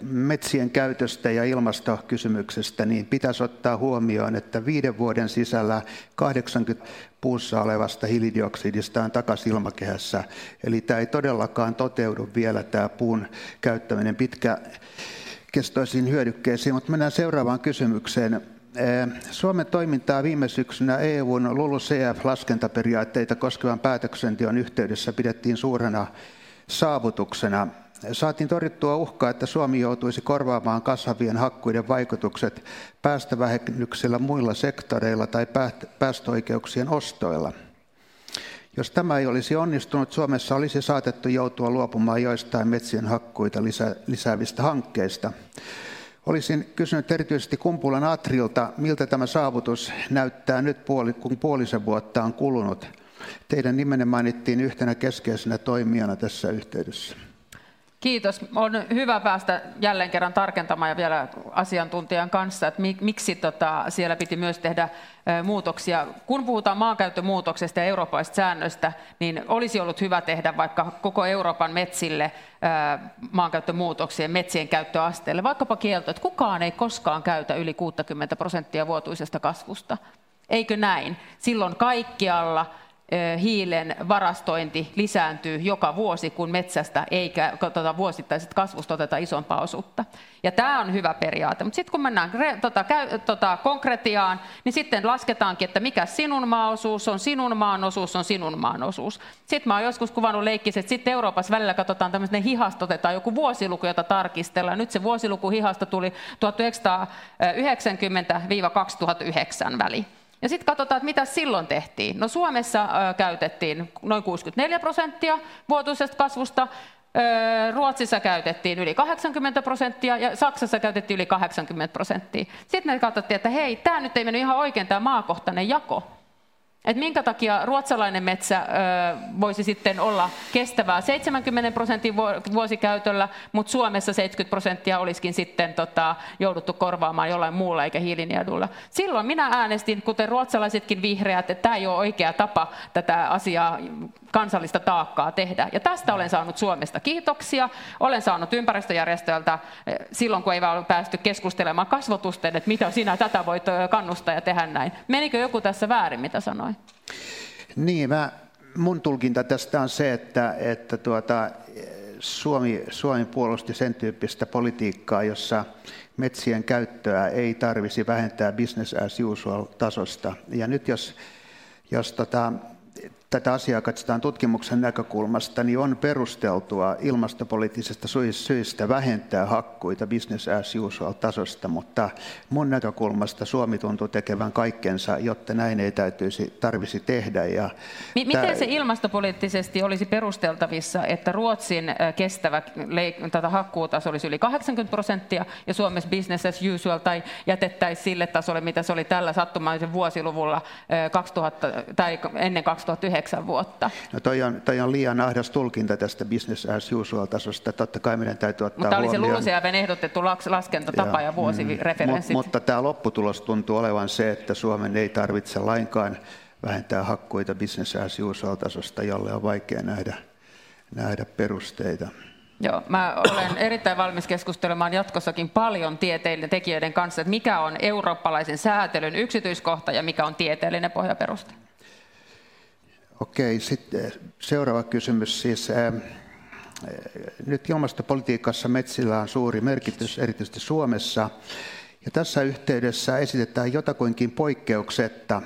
metsien 0.00 0.70
käytöstä 0.70 1.30
ja 1.30 1.44
ilmastokysymyksestä, 1.44 2.86
niin 2.86 3.06
pitäisi 3.06 3.42
ottaa 3.42 3.76
huomioon, 3.76 4.36
että 4.36 4.66
viiden 4.66 4.98
vuoden 4.98 5.28
sisällä 5.28 5.82
80 6.14 6.86
puussa 7.26 7.62
olevasta 7.62 8.06
hiilidioksidista 8.06 9.04
on 9.04 9.10
takaisin 9.10 9.52
ilmakehässä. 9.52 10.24
Eli 10.64 10.80
tämä 10.80 11.00
ei 11.00 11.06
todellakaan 11.06 11.74
toteudu 11.74 12.28
vielä 12.34 12.62
tämä 12.62 12.88
puun 12.88 13.26
käyttäminen 13.60 14.16
pitkäkestoisiin 14.16 16.10
hyödykkeisiin, 16.10 16.74
mutta 16.74 16.90
mennään 16.90 17.12
seuraavaan 17.12 17.60
kysymykseen. 17.60 18.40
Suomen 19.30 19.66
toimintaa 19.66 20.22
viime 20.22 20.48
syksynä 20.48 20.96
EUn 20.96 21.58
LULUCF-laskentaperiaatteita 21.58 23.36
koskevan 23.36 23.80
päätöksenteon 23.80 24.58
yhteydessä 24.58 25.12
pidettiin 25.12 25.56
suurena 25.56 26.06
saavutuksena. 26.68 27.68
Saatiin 28.12 28.48
torjuttua 28.48 28.96
uhkaa, 28.96 29.30
että 29.30 29.46
Suomi 29.46 29.80
joutuisi 29.80 30.20
korvaamaan 30.20 30.82
kasvavien 30.82 31.36
hakkuiden 31.36 31.88
vaikutukset 31.88 32.64
päästövähennyksillä 33.02 34.18
muilla 34.18 34.54
sektoreilla 34.54 35.26
tai 35.26 35.46
päästöoikeuksien 35.98 36.88
ostoilla. 36.88 37.52
Jos 38.76 38.90
tämä 38.90 39.18
ei 39.18 39.26
olisi 39.26 39.56
onnistunut, 39.56 40.12
Suomessa 40.12 40.54
olisi 40.54 40.82
saatettu 40.82 41.28
joutua 41.28 41.70
luopumaan 41.70 42.22
joistain 42.22 42.68
metsien 42.68 43.06
hakkuita 43.06 43.60
lisäävistä 44.06 44.62
hankkeista. 44.62 45.32
Olisin 46.26 46.72
kysynyt 46.76 47.10
erityisesti 47.10 47.56
Kumpulan 47.56 48.04
Atrilta, 48.04 48.72
miltä 48.76 49.06
tämä 49.06 49.26
saavutus 49.26 49.92
näyttää 50.10 50.62
nyt, 50.62 50.76
kun 51.20 51.36
puolisen 51.36 51.86
vuotta 51.86 52.22
on 52.24 52.32
kulunut. 52.32 52.86
Teidän 53.48 53.76
nimenne 53.76 54.04
mainittiin 54.04 54.60
yhtenä 54.60 54.94
keskeisenä 54.94 55.58
toimijana 55.58 56.16
tässä 56.16 56.50
yhteydessä. 56.50 57.16
Kiitos. 58.00 58.40
On 58.54 58.72
hyvä 58.90 59.20
päästä 59.20 59.60
jälleen 59.80 60.10
kerran 60.10 60.32
tarkentamaan 60.32 60.88
ja 60.88 60.96
vielä 60.96 61.28
asiantuntijan 61.52 62.30
kanssa, 62.30 62.66
että 62.66 62.82
miksi 63.00 63.34
tota, 63.34 63.84
siellä 63.88 64.16
piti 64.16 64.36
myös 64.36 64.58
tehdä 64.58 64.88
muutoksia. 65.42 66.06
Kun 66.26 66.44
puhutaan 66.44 66.76
maankäyttömuutoksesta 66.76 67.80
ja 67.80 67.86
eurooppalaisista 67.86 68.36
säännöistä, 68.36 68.92
niin 69.20 69.44
olisi 69.48 69.80
ollut 69.80 70.00
hyvä 70.00 70.20
tehdä 70.20 70.56
vaikka 70.56 70.92
koko 71.02 71.26
Euroopan 71.26 71.72
metsille 71.72 72.32
maankäyttömuutoksien 73.30 74.30
metsien 74.30 74.68
käyttöasteelle, 74.68 75.42
vaikkapa 75.42 75.76
kielto, 75.76 76.10
että 76.10 76.22
kukaan 76.22 76.62
ei 76.62 76.70
koskaan 76.70 77.22
käytä 77.22 77.54
yli 77.54 77.74
60 77.74 78.36
prosenttia 78.36 78.86
vuotuisesta 78.86 79.40
kasvusta. 79.40 79.98
Eikö 80.48 80.76
näin? 80.76 81.16
Silloin 81.38 81.76
kaikkialla 81.76 82.66
hiilen 83.40 83.96
varastointi 84.08 84.92
lisääntyy 84.96 85.56
joka 85.56 85.96
vuosi, 85.96 86.30
kun 86.30 86.50
metsästä 86.50 87.06
eikä 87.10 87.52
tuota, 87.60 87.96
vuosittaiset 87.96 88.54
kasvusta 88.54 88.94
oteta 88.94 89.16
isompaa 89.16 89.60
osuutta. 89.60 90.04
Ja 90.42 90.52
tämä 90.52 90.80
on 90.80 90.92
hyvä 90.92 91.14
periaate. 91.14 91.64
Mutta 91.64 91.76
sitten 91.76 91.92
kun 91.92 92.00
mennään 92.00 92.32
tota, 92.60 92.84
käy, 92.84 93.18
tota, 93.18 93.58
konkretiaan, 93.62 94.40
niin 94.64 94.72
sitten 94.72 95.06
lasketaankin, 95.06 95.68
että 95.68 95.80
mikä 95.80 96.06
sinun 96.06 96.48
maaosuus 96.48 97.08
on, 97.08 97.18
sinun 97.18 97.56
maan 97.56 97.84
osuus 97.84 98.16
on 98.16 98.24
sinun 98.24 98.58
maan 98.58 98.82
osuus. 98.82 99.20
Sitten 99.46 99.68
mä 99.68 99.74
oon 99.74 99.84
joskus 99.84 100.10
kuvannut 100.10 100.44
leikkisesti, 100.44 100.80
että 100.80 100.88
sitten 100.88 101.12
Euroopassa 101.12 101.54
välillä 101.54 101.74
katsotaan 101.74 102.12
tämmöinen 102.12 102.42
hihasta, 102.42 102.84
otetaan 102.84 103.14
joku 103.14 103.34
vuosiluku, 103.34 103.86
jota 103.86 104.04
tarkistellaan. 104.04 104.78
Nyt 104.78 104.90
se 104.90 105.02
vuosiluku 105.02 105.50
hihasta 105.50 105.86
tuli 105.86 106.12
1990-2009 106.12 106.14
väliin. 109.78 110.06
Ja 110.42 110.48
sitten 110.48 110.66
katsotaan, 110.66 110.96
että 110.96 111.04
mitä 111.04 111.24
silloin 111.24 111.66
tehtiin. 111.66 112.20
No 112.20 112.28
Suomessa 112.28 112.88
käytettiin 113.16 113.92
noin 114.02 114.22
64 114.22 114.78
prosenttia 114.80 115.38
vuotuisesta 115.68 116.16
kasvusta, 116.16 116.68
Ruotsissa 117.74 118.20
käytettiin 118.20 118.78
yli 118.78 118.94
80 118.94 119.62
prosenttia 119.62 120.16
ja 120.16 120.36
Saksassa 120.36 120.80
käytettiin 120.80 121.16
yli 121.16 121.26
80 121.26 121.92
prosenttia. 121.92 122.44
Sitten 122.68 122.94
me 122.94 122.98
katsottiin, 122.98 123.36
että 123.36 123.48
hei, 123.48 123.76
tämä 123.76 124.00
nyt 124.00 124.16
ei 124.16 124.24
mennyt 124.24 124.40
ihan 124.40 124.56
oikein 124.56 124.86
tämä 124.86 125.00
maakohtainen 125.00 125.68
jako. 125.68 126.02
Että 126.86 127.00
minkä 127.00 127.22
takia 127.22 127.66
ruotsalainen 127.66 128.22
metsä 128.22 128.58
ö, 128.58 128.66
voisi 129.40 129.64
sitten 129.64 130.00
olla 130.00 130.30
kestävää 130.52 131.00
70 131.00 131.70
prosentin 131.70 132.16
vuosikäytöllä, 132.52 133.28
mutta 133.52 133.72
Suomessa 133.72 134.12
70 134.12 134.50
prosenttia 134.50 134.98
olisikin 134.98 135.34
sitten 135.34 135.74
tota, 135.74 136.16
jouduttu 136.38 136.72
korvaamaan 136.72 137.28
jollain 137.28 137.54
muulla 137.54 137.84
eikä 137.84 137.98
hiilinielulla. 137.98 138.68
Silloin 138.90 139.26
minä 139.26 139.48
äänestin, 139.52 140.02
kuten 140.02 140.28
ruotsalaisetkin 140.28 141.02
vihreät, 141.02 141.50
että 141.50 141.62
tämä 141.62 141.76
ei 141.76 141.86
ole 141.86 141.96
oikea 141.96 142.32
tapa 142.32 142.68
tätä 142.92 143.28
asiaa 143.30 143.78
kansallista 144.32 144.80
taakkaa 144.80 145.32
tehdä. 145.32 145.68
Ja 145.72 145.80
tästä 145.80 146.14
olen 146.14 146.30
saanut 146.30 146.58
Suomesta 146.58 147.00
kiitoksia. 147.00 147.68
Olen 148.00 148.22
saanut 148.22 148.52
ympäristöjärjestöiltä 148.52 149.58
silloin, 150.12 150.42
kun 150.42 150.54
ei 150.54 150.60
vaan 150.60 150.84
päästy 150.84 151.18
keskustelemaan 151.18 151.86
kasvotusten, 151.86 152.56
että 152.56 152.68
mitä 152.68 152.90
sinä 152.90 153.16
tätä 153.16 153.46
voit 153.46 153.62
kannustaa 153.90 154.34
ja 154.34 154.40
tehdä 154.40 154.66
näin. 154.66 154.92
Menikö 155.08 155.38
joku 155.38 155.60
tässä 155.60 155.88
väärin, 155.88 156.20
mitä 156.20 156.40
sanoin? 156.40 156.75
Niin, 157.76 158.08
mä, 158.08 158.32
mun 158.76 159.00
tulkinta 159.00 159.44
tästä 159.44 159.80
on 159.80 159.88
se, 159.88 160.12
että, 160.12 160.54
että 160.58 160.96
tuota, 160.96 161.50
Suomi, 162.20 162.84
Suomi 162.90 163.24
puolusti 163.24 163.74
sen 163.74 163.94
tyyppistä 163.94 164.46
politiikkaa, 164.46 165.22
jossa 165.22 165.64
metsien 166.16 166.64
käyttöä 166.64 167.28
ei 167.28 167.54
tarvisi 167.54 168.06
vähentää 168.06 168.52
business 168.52 168.94
as 168.94 169.20
usual 169.20 169.64
tasosta. 169.64 170.32
Ja 170.48 170.66
nyt 170.66 170.88
jos, 170.88 171.14
jos 171.90 172.12
tota, 172.12 172.52
tätä 173.30 173.52
asiaa 173.52 173.80
katsotaan 173.80 174.20
tutkimuksen 174.20 174.80
näkökulmasta, 174.80 175.64
niin 175.64 175.78
on 175.78 175.96
perusteltua 175.96 176.96
ilmastopoliittisesta 177.00 178.08
syistä 178.30 178.88
vähentää 178.88 179.46
hakkuita 179.46 180.06
business 180.06 180.48
as 180.48 180.74
usual 180.74 181.12
tasosta, 181.12 181.68
mutta 181.68 182.10
mun 182.50 182.70
näkökulmasta 182.70 183.44
Suomi 183.44 183.78
tuntuu 183.78 184.08
tekevän 184.08 184.52
kaikkensa, 184.52 185.18
jotta 185.18 185.54
näin 185.54 185.80
ei 185.80 185.92
täytyisi, 185.92 186.56
tarvisi 186.60 187.00
tehdä. 187.00 187.44
Ja 187.44 187.70
Miten 188.14 188.40
tämä... 188.40 188.54
se 188.54 188.64
ilmastopoliittisesti 188.68 189.82
olisi 189.82 190.06
perusteltavissa, 190.06 191.06
että 191.06 191.32
Ruotsin 191.32 191.94
kestävä 192.16 192.62
tätä 193.32 193.48
hakkuutaso 193.48 194.10
olisi 194.10 194.26
yli 194.26 194.38
80 194.38 194.90
prosenttia 194.90 195.44
ja 195.66 195.74
Suomessa 195.74 196.08
business 196.10 196.46
as 196.46 196.60
usual 196.74 196.98
tai 196.98 197.22
jätettäisiin 197.46 198.04
sille 198.04 198.26
tasolle, 198.26 198.60
mitä 198.60 198.82
se 198.82 198.92
oli 198.92 199.04
tällä 199.04 199.32
sattumaisen 199.32 199.92
vuosiluvulla 199.92 200.62
2000, 201.12 201.72
tai 201.96 202.18
ennen 202.34 202.64
2009 202.64 203.15
kahdeksan 203.16 203.46
vuotta. 203.46 203.90
No 204.12 204.20
toi 204.20 204.42
on, 204.42 204.60
toi 204.60 204.80
on 204.80 204.92
liian 204.92 205.20
ahdas 205.20 205.50
tulkinta 205.50 205.96
tästä 205.96 206.24
business 206.24 206.66
as 206.66 206.92
usual 206.92 207.26
tasosta. 207.26 207.72
Totta 207.72 208.00
kai 208.00 208.16
meidän 208.16 208.38
täytyy 208.38 208.66
ottaa 208.66 208.84
Mutta 208.84 208.98
oli 208.98 209.08
se 209.08 209.18
LULUCFn 209.18 209.74
ehdotettu 209.74 210.24
laskentatapa 210.24 211.20
ja, 211.20 211.26
ja 211.26 211.36
vuosireferenssit. 211.36 212.30
Mm, 212.30 212.36
mutta 212.36 212.60
tämä 212.60 212.82
lopputulos 212.82 213.40
tuntuu 213.40 213.76
olevan 213.76 214.08
se, 214.08 214.30
että 214.30 214.54
Suomen 214.54 214.96
ei 214.96 215.08
tarvitse 215.08 215.60
lainkaan 215.60 216.16
vähentää 216.66 217.02
hakkuita 217.02 217.54
business 217.54 217.96
as 217.96 218.20
usual 218.20 218.54
tasosta, 218.54 219.02
jolle 219.02 219.32
on 219.32 219.42
vaikea 219.42 219.82
nähdä, 219.82 220.16
nähdä 220.94 221.24
perusteita. 221.24 222.08
Joo, 222.60 222.82
mä 222.88 223.16
olen 223.16 223.58
erittäin 223.58 223.96
valmis 223.96 224.26
keskustelemaan 224.26 224.92
jatkossakin 224.92 225.50
paljon 225.50 225.98
tieteiden 225.98 226.50
tekijöiden 226.50 226.92
kanssa, 226.92 227.22
että 227.22 227.30
mikä 227.30 227.60
on 227.60 227.76
eurooppalaisen 227.80 228.58
säätelyn 228.58 229.16
yksityiskohta 229.16 229.92
ja 229.92 230.02
mikä 230.02 230.24
on 230.24 230.34
tieteellinen 230.34 230.90
pohjaperuste. 230.90 231.65
Okei, 233.20 233.60
sitten 233.60 234.12
seuraava 234.38 234.82
kysymys 234.82 235.42
siis. 235.42 235.70
Ää, 235.70 235.92
nyt 237.46 237.70
ilmastopolitiikassa 237.70 238.68
metsillä 238.68 239.20
on 239.20 239.28
suuri 239.28 239.60
merkitys, 239.60 240.18
erityisesti 240.18 240.60
Suomessa. 240.60 241.30
Ja 242.04 242.10
tässä 242.10 242.42
yhteydessä 242.42 243.18
esitetään 243.18 243.72
jotakuinkin 243.72 244.30
poikkeuksetta, 244.30 245.42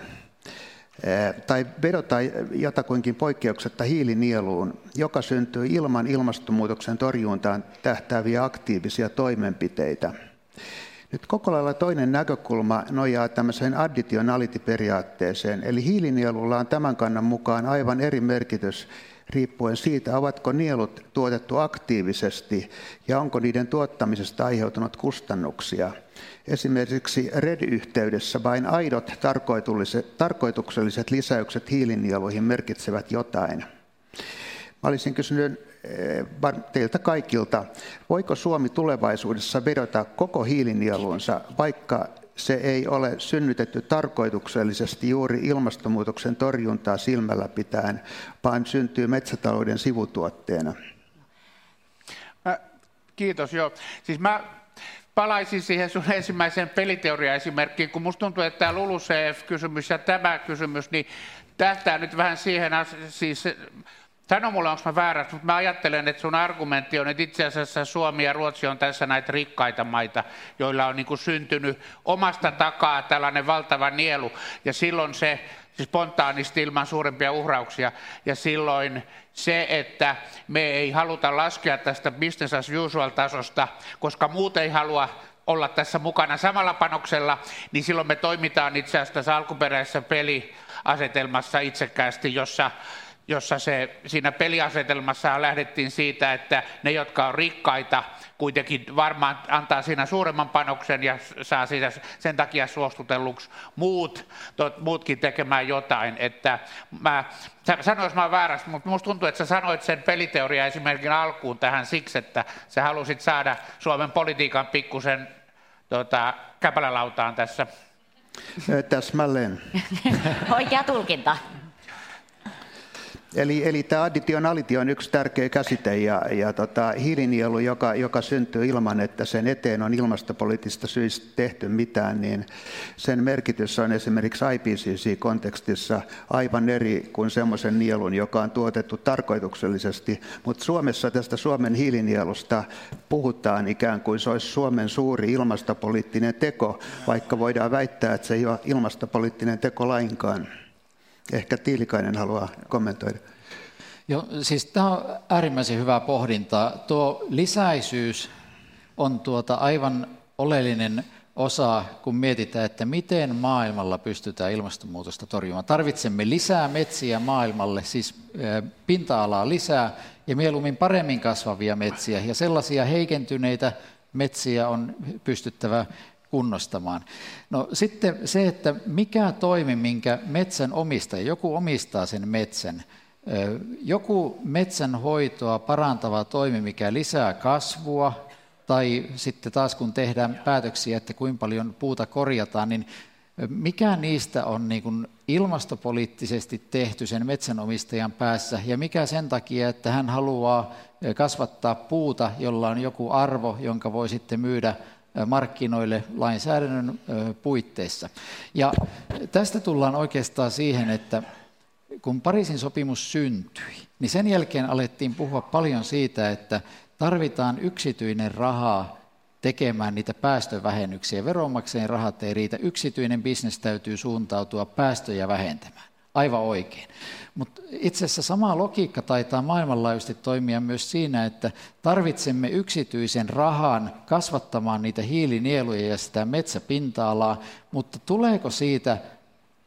tai 1.46 1.66
vedotaan 1.82 2.24
jotakuinkin 2.52 3.14
poikkeuksetta 3.14 3.84
hiilinieluun, 3.84 4.80
joka 4.94 5.22
syntyy 5.22 5.66
ilman 5.66 6.06
ilmastonmuutoksen 6.06 6.98
torjuntaan 6.98 7.64
tähtääviä 7.82 8.44
aktiivisia 8.44 9.08
toimenpiteitä. 9.08 10.12
Nyt 11.12 11.26
koko 11.26 11.52
lailla 11.52 11.74
toinen 11.74 12.12
näkökulma 12.12 12.84
nojaa 12.90 13.28
tämmöiseen 13.28 13.76
additionality-periaatteeseen, 13.76 15.62
eli 15.64 15.84
hiilinielulla 15.84 16.58
on 16.58 16.66
tämän 16.66 16.96
kannan 16.96 17.24
mukaan 17.24 17.66
aivan 17.66 18.00
eri 18.00 18.20
merkitys 18.20 18.88
riippuen 19.30 19.76
siitä, 19.76 20.18
ovatko 20.18 20.52
nielut 20.52 21.04
tuotettu 21.12 21.56
aktiivisesti 21.56 22.70
ja 23.08 23.20
onko 23.20 23.40
niiden 23.40 23.66
tuottamisesta 23.66 24.46
aiheutunut 24.46 24.96
kustannuksia. 24.96 25.92
Esimerkiksi 26.48 27.30
RED-yhteydessä 27.34 28.42
vain 28.42 28.66
aidot 28.66 29.12
tarkoitukselliset 30.18 31.11
lisäykset 31.11 31.70
hiilinieluihin 31.70 32.44
merkitsevät 32.44 33.12
jotain. 33.12 33.64
Mä 34.82 34.88
olisin 34.88 35.14
kysynyt 35.14 35.69
teiltä 36.72 36.99
kaikilta, 36.99 37.64
voiko 38.09 38.35
Suomi 38.35 38.68
tulevaisuudessa 38.68 39.64
vedota 39.64 40.05
koko 40.05 40.45
hiilinielunsa, 40.45 41.41
vaikka 41.59 42.09
se 42.37 42.55
ei 42.55 42.87
ole 42.87 43.14
synnytetty 43.18 43.83
tarkoituksellisesti 43.83 45.09
juuri 45.09 45.39
ilmastonmuutoksen 45.43 46.37
torjuntaa 46.37 46.97
silmällä 46.97 47.49
pitäen, 47.49 48.01
vaan 48.45 48.66
syntyy 48.66 49.07
metsätalouden 49.07 49.78
sivutuotteena? 49.78 50.74
Kiitos, 53.16 53.53
joo. 53.53 53.72
Siis 54.03 54.18
mä 54.18 54.45
palaisin 55.14 55.62
siihen 55.62 55.91
sun 55.91 56.12
ensimmäiseen 56.12 56.68
peliteoria-esimerkkiin, 56.68 57.91
kun 57.91 58.03
musta 58.03 58.20
tuntuu, 58.20 58.45
että 58.45 58.59
tämä 58.59 58.72
LULUCF-kysymys 58.72 59.91
ja 59.91 59.99
tämä 59.99 60.39
kysymys, 60.39 60.91
niin 60.91 61.07
tähtää 61.57 61.99
nyt 61.99 62.16
vähän 62.16 62.37
siihen, 62.37 62.72
siis 63.09 63.45
Sano 64.31 64.51
mulle, 64.51 64.68
onko 64.68 64.83
mä 64.85 64.95
väärässä, 64.95 65.33
mutta 65.33 65.47
mä 65.47 65.57
ajattelen, 65.57 66.09
että 66.09 66.22
sun 66.22 66.35
argumentti 66.35 66.99
on, 66.99 67.09
että 67.09 67.22
itse 67.22 67.45
asiassa 67.45 67.85
Suomi 67.85 68.24
ja 68.24 68.33
Ruotsi 68.33 68.66
on 68.66 68.78
tässä 68.78 69.07
näitä 69.07 69.33
rikkaita 69.33 69.85
maita, 69.85 70.24
joilla 70.59 70.87
on 70.87 70.97
niin 70.97 71.07
kuin 71.07 71.18
syntynyt 71.18 71.81
omasta 72.05 72.53
takaa 72.53 73.03
tällainen 73.03 73.47
valtava 73.47 73.91
nielu, 73.91 74.33
ja 74.64 74.72
silloin 74.72 75.14
se 75.14 75.41
siis 75.72 75.89
spontaanisti 75.89 76.62
ilman 76.62 76.87
suurempia 76.87 77.33
uhrauksia, 77.33 77.93
ja 78.26 78.35
silloin 78.35 79.03
se, 79.33 79.66
että 79.68 80.16
me 80.49 80.61
ei 80.61 80.91
haluta 80.91 81.37
laskea 81.37 81.78
tästä 81.78 82.11
business 82.11 82.55
as 82.55 82.68
usual 82.68 83.11
tasosta, 83.11 83.68
koska 83.99 84.28
muut 84.28 84.57
ei 84.57 84.68
halua 84.68 85.09
olla 85.47 85.68
tässä 85.68 85.99
mukana 85.99 86.37
samalla 86.37 86.74
panoksella, 86.74 87.39
niin 87.72 87.85
silloin 87.85 88.07
me 88.07 88.16
toimitaan 88.16 88.76
itse 88.76 88.99
asiassa 88.99 89.14
tässä 89.14 89.37
alkuperäisessä 89.37 90.03
peliasetelmassa 90.03 91.61
itsekkäästi, 91.61 92.35
jossa 92.35 92.70
jossa 93.28 93.58
se, 93.58 94.00
siinä 94.06 94.32
peliasetelmassa 94.32 95.42
lähdettiin 95.42 95.90
siitä, 95.90 96.32
että 96.32 96.62
ne, 96.82 96.90
jotka 96.90 97.26
on 97.26 97.34
rikkaita, 97.34 98.04
kuitenkin 98.38 98.96
varmaan 98.96 99.38
antaa 99.48 99.82
siinä 99.82 100.06
suuremman 100.06 100.48
panoksen 100.48 101.02
ja 101.02 101.18
saa 101.42 101.66
siitä 101.66 101.92
sen 102.18 102.36
takia 102.36 102.66
suostutelluksi 102.66 103.50
muut, 103.76 104.28
tot, 104.56 104.78
muutkin 104.78 105.18
tekemään 105.18 105.68
jotain. 105.68 106.16
Että 106.18 106.58
mä, 107.00 107.24
sanois 107.80 108.14
mä 108.14 108.30
väärässä, 108.30 108.70
mutta 108.70 108.88
minusta 108.88 109.04
tuntuu, 109.04 109.28
että 109.28 109.38
sä 109.38 109.46
sanoit 109.46 109.82
sen 109.82 110.02
peliteoria 110.02 110.66
esimerkin 110.66 111.12
alkuun 111.12 111.58
tähän 111.58 111.86
siksi, 111.86 112.18
että 112.18 112.44
sä 112.68 112.82
halusit 112.82 113.20
saada 113.20 113.56
Suomen 113.78 114.10
politiikan 114.10 114.66
pikkusen 114.66 115.28
tota, 115.88 116.34
käpälälautaan 116.60 117.34
tässä. 117.34 117.66
Täsmälleen. 118.88 119.62
Oikea 120.56 120.82
tulkinta. 120.84 121.36
Eli, 123.37 123.68
eli 123.68 123.83
tämä 123.83 124.03
additionality 124.03 124.76
on 124.76 124.89
yksi 124.89 125.11
tärkeä 125.11 125.49
käsite 125.49 125.97
ja, 125.97 126.22
ja 126.31 126.53
tota, 126.53 126.93
hiilinielu, 126.93 127.59
joka, 127.59 127.95
joka 127.95 128.22
syntyy 128.22 128.66
ilman, 128.66 129.01
että 129.01 129.24
sen 129.24 129.47
eteen 129.47 129.83
on 129.83 129.95
ilmastopoliittista 129.95 130.87
syistä 130.87 131.26
tehty 131.37 131.68
mitään, 131.68 132.20
niin 132.20 132.47
sen 132.97 133.24
merkitys 133.24 133.78
on 133.78 133.93
esimerkiksi 133.93 134.45
IPCC-kontekstissa 134.55 136.01
aivan 136.31 136.68
eri 136.68 137.11
kuin 137.12 137.31
semmoisen 137.31 137.78
nielun, 137.78 138.14
joka 138.14 138.43
on 138.43 138.51
tuotettu 138.51 138.97
tarkoituksellisesti. 138.97 140.20
Mutta 140.45 140.64
Suomessa 140.64 141.11
tästä 141.11 141.37
Suomen 141.37 141.74
hiilinielusta 141.74 142.64
puhutaan 143.09 143.68
ikään 143.68 144.01
kuin 144.01 144.18
se 144.18 144.31
olisi 144.31 144.47
Suomen 144.47 144.89
suuri 144.89 145.33
ilmastopoliittinen 145.33 146.35
teko, 146.35 146.78
vaikka 147.07 147.39
voidaan 147.39 147.70
väittää, 147.70 148.14
että 148.14 148.26
se 148.26 148.35
ei 148.35 148.47
ole 148.47 148.59
ilmastopoliittinen 148.64 149.59
teko 149.59 149.89
lainkaan. 149.89 150.47
Ehkä 151.33 151.57
Tiilikainen 151.57 152.16
haluaa 152.16 152.49
kommentoida. 152.68 153.18
Joo, 154.09 154.26
siis 154.43 154.64
tämä 154.64 154.91
on 154.91 155.05
äärimmäisen 155.28 155.78
hyvää 155.78 156.01
pohdintaa. 156.01 156.70
Tuo 156.70 157.26
lisäisyys 157.28 158.31
on 158.97 159.20
tuota 159.20 159.55
aivan 159.55 160.07
oleellinen 160.39 161.05
osa, 161.37 161.85
kun 162.03 162.16
mietitään, 162.16 162.64
että 162.64 162.85
miten 162.85 163.37
maailmalla 163.37 163.99
pystytään 163.99 164.53
ilmastonmuutosta 164.53 165.26
torjumaan. 165.26 165.64
Tarvitsemme 165.64 166.28
lisää 166.28 166.68
metsiä 166.68 167.20
maailmalle, 167.20 167.83
siis 167.85 168.14
pinta-alaa 168.87 169.49
lisää 169.49 169.97
ja 170.26 170.37
mieluummin 170.37 170.76
paremmin 170.76 171.20
kasvavia 171.20 171.76
metsiä. 171.76 172.20
Ja 172.20 172.35
sellaisia 172.35 172.85
heikentyneitä 172.85 173.72
metsiä 174.12 174.68
on 174.68 174.95
pystyttävä 175.24 175.87
kunnostamaan. 176.31 177.05
No 177.51 177.68
sitten 177.72 178.18
se, 178.24 178.47
että 178.47 178.74
mikä 178.87 179.33
toimi, 179.33 179.76
minkä 179.76 180.18
metsän 180.26 180.72
omistaja, 180.72 181.22
joku 181.22 181.57
omistaa 181.57 182.07
sen 182.07 182.28
metsän, 182.28 182.83
joku 183.83 184.39
metsän 184.45 184.95
hoitoa 184.95 185.59
parantava 185.59 186.24
toimi, 186.24 186.61
mikä 186.61 186.93
lisää 186.93 187.33
kasvua, 187.33 188.31
tai 188.66 189.07
sitten 189.16 189.53
taas 189.53 189.74
kun 189.74 189.93
tehdään 189.93 190.41
päätöksiä, 190.45 190.97
että 190.97 191.14
kuinka 191.14 191.39
paljon 191.39 191.74
puuta 191.78 192.07
korjataan, 192.07 192.68
niin 192.68 192.87
mikä 193.49 193.97
niistä 193.97 194.45
on 194.45 194.68
niin 194.68 194.83
kuin 194.83 195.07
ilmastopoliittisesti 195.28 196.62
tehty 196.70 197.07
sen 197.07 197.26
metsänomistajan 197.26 198.12
päässä 198.12 198.61
ja 198.66 198.78
mikä 198.78 199.07
sen 199.07 199.28
takia, 199.28 199.68
että 199.68 199.93
hän 199.93 200.09
haluaa 200.09 200.74
kasvattaa 201.14 201.74
puuta, 201.74 202.31
jolla 202.39 202.68
on 202.68 202.78
joku 202.78 203.11
arvo, 203.11 203.57
jonka 203.61 203.93
voi 203.93 204.09
sitten 204.09 204.41
myydä 204.41 204.74
markkinoille 205.26 206.04
lainsäädännön 206.16 207.00
puitteissa. 207.42 208.08
Ja 208.54 208.72
tästä 209.32 209.61
tullaan 209.61 209.94
oikeastaan 209.94 210.50
siihen, 210.50 210.90
että 210.90 211.22
kun 212.02 212.20
Pariisin 212.20 212.58
sopimus 212.58 213.12
syntyi, 213.12 213.74
niin 213.98 214.11
sen 214.11 214.26
jälkeen 214.26 214.70
alettiin 214.70 215.14
puhua 215.14 215.40
paljon 215.40 215.84
siitä, 215.84 216.30
että 216.30 216.61
tarvitaan 216.98 217.58
yksityinen 217.58 218.34
raha 218.34 218.96
tekemään 219.40 219.94
niitä 219.94 220.14
päästövähennyksiä. 220.14 221.24
Veronmaksajien 221.24 221.90
rahat 221.90 222.22
ei 222.22 222.34
riitä. 222.34 222.56
Yksityinen 222.56 223.22
bisnes 223.22 223.58
täytyy 223.58 223.96
suuntautua 223.96 224.64
päästöjä 224.64 225.28
vähentämään. 225.28 225.89
Aivan 226.14 226.40
oikein. 226.40 226.88
Mutta 227.34 227.62
itse 227.70 228.04
asiassa 228.04 228.22
sama 228.22 228.58
logiikka 228.58 229.02
taitaa 229.02 229.42
maailmanlaajuisesti 229.42 230.14
toimia 230.14 230.61
myös 230.61 230.90
siinä, 230.90 231.24
että 231.24 231.50
tarvitsemme 231.82 232.48
yksityisen 232.48 233.28
rahan 233.28 233.92
kasvattamaan 234.06 234.82
niitä 234.82 235.02
hiilinieluja 235.02 235.88
ja 235.88 235.98
sitä 235.98 236.24
metsäpinta-alaa, 236.24 237.40
mutta 237.72 237.98
tuleeko 238.06 238.50
siitä 238.50 238.98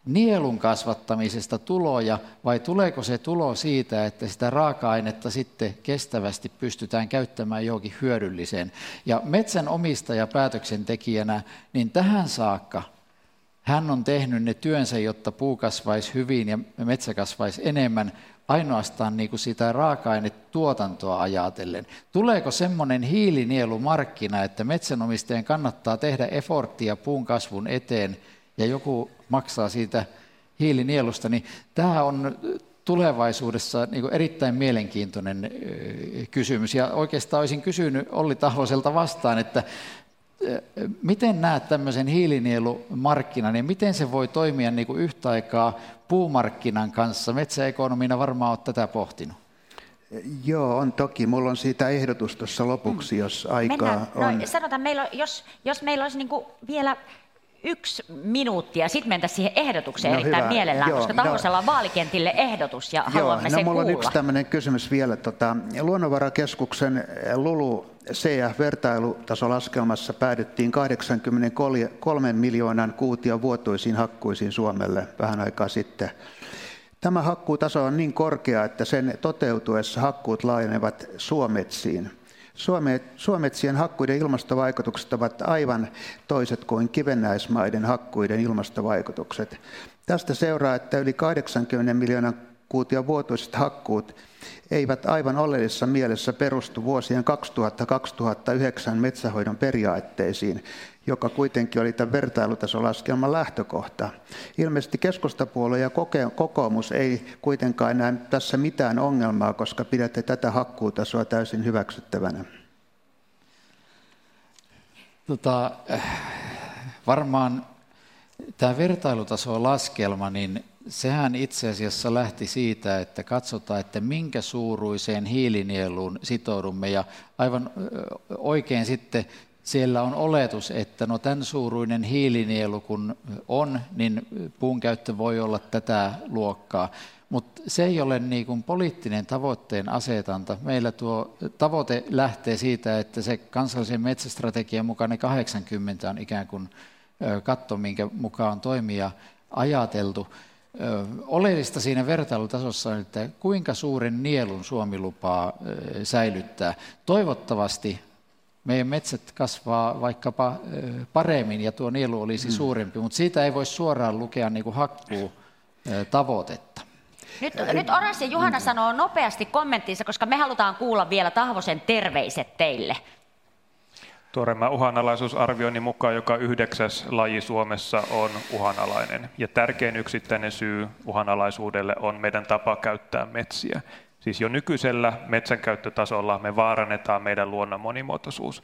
nielun 0.06 0.60
kasvattamisesta 0.60 1.60
tuloja 1.60 2.20
vai 2.46 2.60
tuleeko 2.60 3.04
se 3.04 3.18
tulo 3.18 3.56
siitä, 3.56 4.06
että 4.06 4.28
sitä 4.28 4.50
raaka-ainetta 4.50 5.30
sitten 5.30 5.78
kestävästi 5.84 6.52
pystytään 6.60 7.10
käyttämään 7.10 7.66
johonkin 7.66 7.94
hyödylliseen. 8.02 8.72
Ja 9.06 9.22
metsän 9.24 9.68
omistaja 9.68 10.28
päätöksentekijänä, 10.28 11.42
niin 11.74 11.90
tähän 11.90 12.30
saakka 12.30 12.93
hän 13.64 13.92
on 13.92 14.04
tehnyt 14.04 14.44
ne 14.44 14.54
työnsä, 14.54 15.00
jotta 15.00 15.32
puu 15.32 15.58
kasvaisi 15.58 16.14
hyvin 16.14 16.48
ja 16.48 16.60
metsä 16.78 17.14
kasvaisi 17.14 17.62
enemmän, 17.66 18.12
ainoastaan 18.48 19.18
niin 19.18 19.30
kuin 19.30 19.40
sitä 19.40 19.72
raaka-ainetuotantoa 19.72 21.22
ajatellen. 21.22 21.88
Tuleeko 22.12 22.52
semmoinen 22.52 23.04
hiilinielumarkkina, 23.04 24.44
että 24.44 24.64
metsänomistajan 24.64 25.44
kannattaa 25.44 25.98
tehdä 25.98 26.26
efforttia 26.26 26.96
puun 26.96 27.26
kasvun 27.26 27.68
eteen 27.68 28.18
ja 28.58 28.66
joku 28.66 29.12
maksaa 29.30 29.70
siitä 29.70 30.06
hiilinielusta, 30.60 31.30
niin 31.30 31.46
tämä 31.76 32.04
on 32.04 32.38
tulevaisuudessa 32.86 33.88
niin 33.92 34.14
erittäin 34.14 34.56
mielenkiintoinen 34.56 35.52
kysymys. 36.32 36.76
Ja 36.76 36.88
oikeastaan 36.88 37.40
olisin 37.40 37.62
kysynyt 37.62 38.08
Olli 38.12 38.36
Tahvoselta 38.36 38.94
vastaan, 38.94 39.40
että 39.40 39.64
miten 41.02 41.42
näet 41.42 41.68
tämmöisen 41.68 42.08
hiilinielumarkkinan 42.08 43.56
ja 43.56 43.64
miten 43.64 43.94
se 43.94 44.12
voi 44.12 44.28
toimia 44.28 44.72
niin 44.72 44.88
kuin 44.88 45.00
yhtä 45.00 45.30
aikaa 45.30 45.80
puumarkkinan 46.08 46.92
kanssa? 46.92 47.34
Metsäekonomina 47.34 48.20
varmaan 48.20 48.50
olet 48.52 48.64
tätä 48.64 48.88
pohtinut. 48.88 49.38
Joo, 50.46 50.78
on 50.78 50.92
toki. 50.94 51.28
Mulla 51.28 51.50
on 51.50 51.58
siitä 51.58 51.90
ehdotus 51.90 52.36
tuossa 52.36 52.68
lopuksi, 52.68 53.18
jos 53.18 53.48
aikaa 53.52 53.78
Mennään. 53.78 54.08
on. 54.16 54.40
No, 54.40 54.46
sanotaan, 54.48 54.82
meillä, 54.82 55.08
jos, 55.12 55.44
jos 55.66 55.82
meillä 55.82 56.04
olisi 56.04 56.18
niin 56.18 56.30
vielä 56.68 56.98
yksi 57.64 58.04
minuutti 58.24 58.80
ja 58.80 58.90
sitten 58.90 59.10
mentäisiin 59.10 59.36
siihen 59.36 59.52
ehdotukseen 59.56 60.14
no, 60.14 60.20
erittäin 60.20 60.44
hyvä. 60.44 60.54
mielellään, 60.54 60.90
Joo, 60.90 60.98
koska 60.98 61.14
Tahvosella 61.14 61.58
no, 61.58 61.60
on 61.60 61.66
vaalikentille 61.66 62.34
ehdotus 62.38 62.94
ja 62.94 63.02
Joo, 63.02 63.12
haluamme 63.12 63.50
no, 63.50 63.56
sen 63.56 63.66
mulla 63.66 63.82
kuulla. 63.82 63.98
on 63.98 64.00
yksi 64.00 64.12
tämmöinen 64.12 64.46
kysymys 64.46 64.92
vielä. 64.92 65.16
Tota, 65.16 65.56
Luonnonvarakeskuksen 65.82 67.08
Lulu 67.36 67.93
CF-vertailutasolaskelmassa 68.12 70.14
päädyttiin 70.14 70.72
83 70.72 72.34
miljoonan 72.34 72.94
kuution 72.94 73.42
vuotuisiin 73.42 73.96
hakkuisiin 73.96 74.52
Suomelle 74.52 75.08
vähän 75.20 75.40
aikaa 75.40 75.68
sitten. 75.68 76.12
Tämä 77.02 77.22
hakkuutaso 77.22 77.84
on 77.84 77.98
niin 77.98 78.14
korkea, 78.14 78.64
että 78.64 78.86
sen 78.86 79.18
toteutuessa 79.22 80.02
hakkuut 80.02 80.44
laajenevat 80.44 81.06
suometsiin. 81.18 82.12
Suometsien 83.16 83.76
hakkuiden 83.76 84.18
ilmastovaikutukset 84.18 85.14
ovat 85.14 85.42
aivan 85.42 85.88
toiset 86.28 86.66
kuin 86.66 86.90
kivennäismaiden 86.90 87.86
hakkuiden 87.86 88.40
ilmastovaikutukset. 88.40 89.60
Tästä 90.06 90.34
seuraa, 90.34 90.76
että 90.76 91.00
yli 91.00 91.14
80 91.14 91.94
miljoonan 91.94 92.34
kuution 92.70 93.08
vuotuiset 93.08 93.56
hakkuut 93.56 94.16
eivät 94.72 95.06
aivan 95.06 95.38
oleellisessa 95.38 95.88
mielessä 95.88 96.34
perustu 96.34 96.84
vuosien 96.84 97.24
2000-2009 98.92 98.96
metsähoidon 98.96 99.58
periaatteisiin, 99.58 100.64
joka 101.08 101.30
kuitenkin 101.30 101.82
oli 101.82 101.94
tämän 101.94 102.12
vertailutasolaskelman 102.12 103.32
lähtökohta. 103.32 104.10
Ilmeisesti 104.58 104.98
keskustapuolue 104.98 105.80
ja 105.80 105.90
kokoomus 106.36 106.92
ei 106.92 107.26
kuitenkaan 107.42 107.98
näe 107.98 108.14
tässä 108.30 108.58
mitään 108.58 109.00
ongelmaa, 109.00 109.54
koska 109.54 109.86
pidätte 109.86 110.22
tätä 110.22 110.52
hakkuutasoa 110.52 111.26
täysin 111.26 111.66
hyväksyttävänä. 111.66 112.46
Tota, 115.28 115.72
varmaan 117.08 117.66
tämä 118.58 118.78
vertailutasolaskelma, 118.78 120.30
niin 120.30 120.64
sehän 120.88 121.36
itse 121.36 121.70
asiassa 121.70 122.14
lähti 122.14 122.48
siitä, 122.48 123.00
että 123.00 123.24
katsotaan, 123.24 123.80
että 123.80 124.02
minkä 124.02 124.42
suuruiseen 124.42 125.26
hiilinieluun 125.26 126.20
sitoudumme 126.24 126.90
ja 126.90 127.04
aivan 127.38 127.70
oikein 128.38 128.86
sitten 128.86 129.26
siellä 129.64 130.02
on 130.02 130.16
oletus, 130.16 130.72
että 130.72 131.08
no 131.08 131.20
tämän 131.20 131.44
suuruinen 131.44 132.04
hiilinielu 132.04 132.82
kun 132.82 133.16
on, 133.48 133.80
niin 133.96 134.28
puun 134.60 134.80
käyttö 134.80 135.18
voi 135.18 135.40
olla 135.40 135.60
tätä 135.60 136.14
luokkaa. 136.30 136.92
Mutta 137.30 137.62
se 137.68 137.86
ei 137.86 138.02
ole 138.02 138.20
niin 138.20 138.46
kuin 138.46 138.64
poliittinen 138.64 139.26
tavoitteen 139.26 139.90
asetanta. 139.90 140.58
Meillä 140.62 140.92
tuo 140.92 141.38
tavoite 141.58 142.04
lähtee 142.10 142.58
siitä, 142.58 143.00
että 143.00 143.22
se 143.22 143.38
kansallisen 143.38 144.02
metsästrategian 144.02 144.86
mukainen 144.86 145.18
80 145.18 146.10
on 146.10 146.18
ikään 146.18 146.48
kuin 146.48 146.70
katto, 147.44 147.78
minkä 147.78 148.10
mukaan 148.14 148.62
toimia 148.62 149.12
ajateltu. 149.52 150.28
Oleellista 151.28 151.80
siinä 151.80 152.06
vertailutasossa 152.06 152.90
on, 152.90 153.00
että 153.00 153.30
kuinka 153.40 153.74
suuren 153.74 154.24
nielun 154.24 154.64
Suomi 154.64 154.98
lupaa 154.98 155.54
säilyttää. 156.04 156.74
Toivottavasti 157.06 158.00
meidän 158.64 158.88
metsät 158.88 159.22
kasvaa 159.36 160.02
vaikkapa 160.02 160.56
paremmin 161.14 161.62
ja 161.62 161.72
tuo 161.72 161.90
nielu 161.90 162.22
olisi 162.22 162.48
mm. 162.48 162.54
suurempi, 162.54 163.00
mutta 163.00 163.16
siitä 163.16 163.46
ei 163.46 163.54
voi 163.54 163.66
suoraan 163.66 164.20
lukea 164.20 164.50
niin 164.50 164.64
kuin 164.64 164.76
hakkuu 164.76 165.32
tavoitetta. 166.12 166.82
Nyt, 167.42 167.54
nyt 167.74 167.90
Oras 167.90 168.22
ja 168.22 168.28
Juhana 168.28 168.60
mm. 168.60 168.64
sanoo 168.64 168.92
nopeasti 168.92 169.46
kommenttinsa, 169.46 170.04
koska 170.04 170.26
me 170.26 170.36
halutaan 170.36 170.76
kuulla 170.76 171.10
vielä 171.10 171.32
Tahvosen 171.32 171.82
terveiset 171.82 172.58
teille. 172.58 172.98
Tuoreimman 174.34 174.72
uhanalaisuusarvioinnin 174.72 175.84
mukaan 175.84 176.16
joka 176.16 176.36
yhdeksäs 176.36 177.06
laji 177.12 177.42
Suomessa 177.42 178.04
on 178.12 178.30
uhanalainen. 178.52 179.30
Ja 179.38 179.48
tärkein 179.48 179.96
yksittäinen 179.96 180.52
syy 180.52 180.88
uhanalaisuudelle 181.06 181.96
on 182.00 182.16
meidän 182.16 182.46
tapa 182.46 182.76
käyttää 182.76 183.26
metsiä. 183.26 183.82
Siis 184.20 184.42
jo 184.42 184.48
nykyisellä 184.48 185.14
metsänkäyttötasolla 185.28 186.40
me 186.40 186.56
vaarannetaan 186.56 187.22
meidän 187.22 187.52
luonnon 187.52 187.80
monimuotoisuus. 187.80 188.64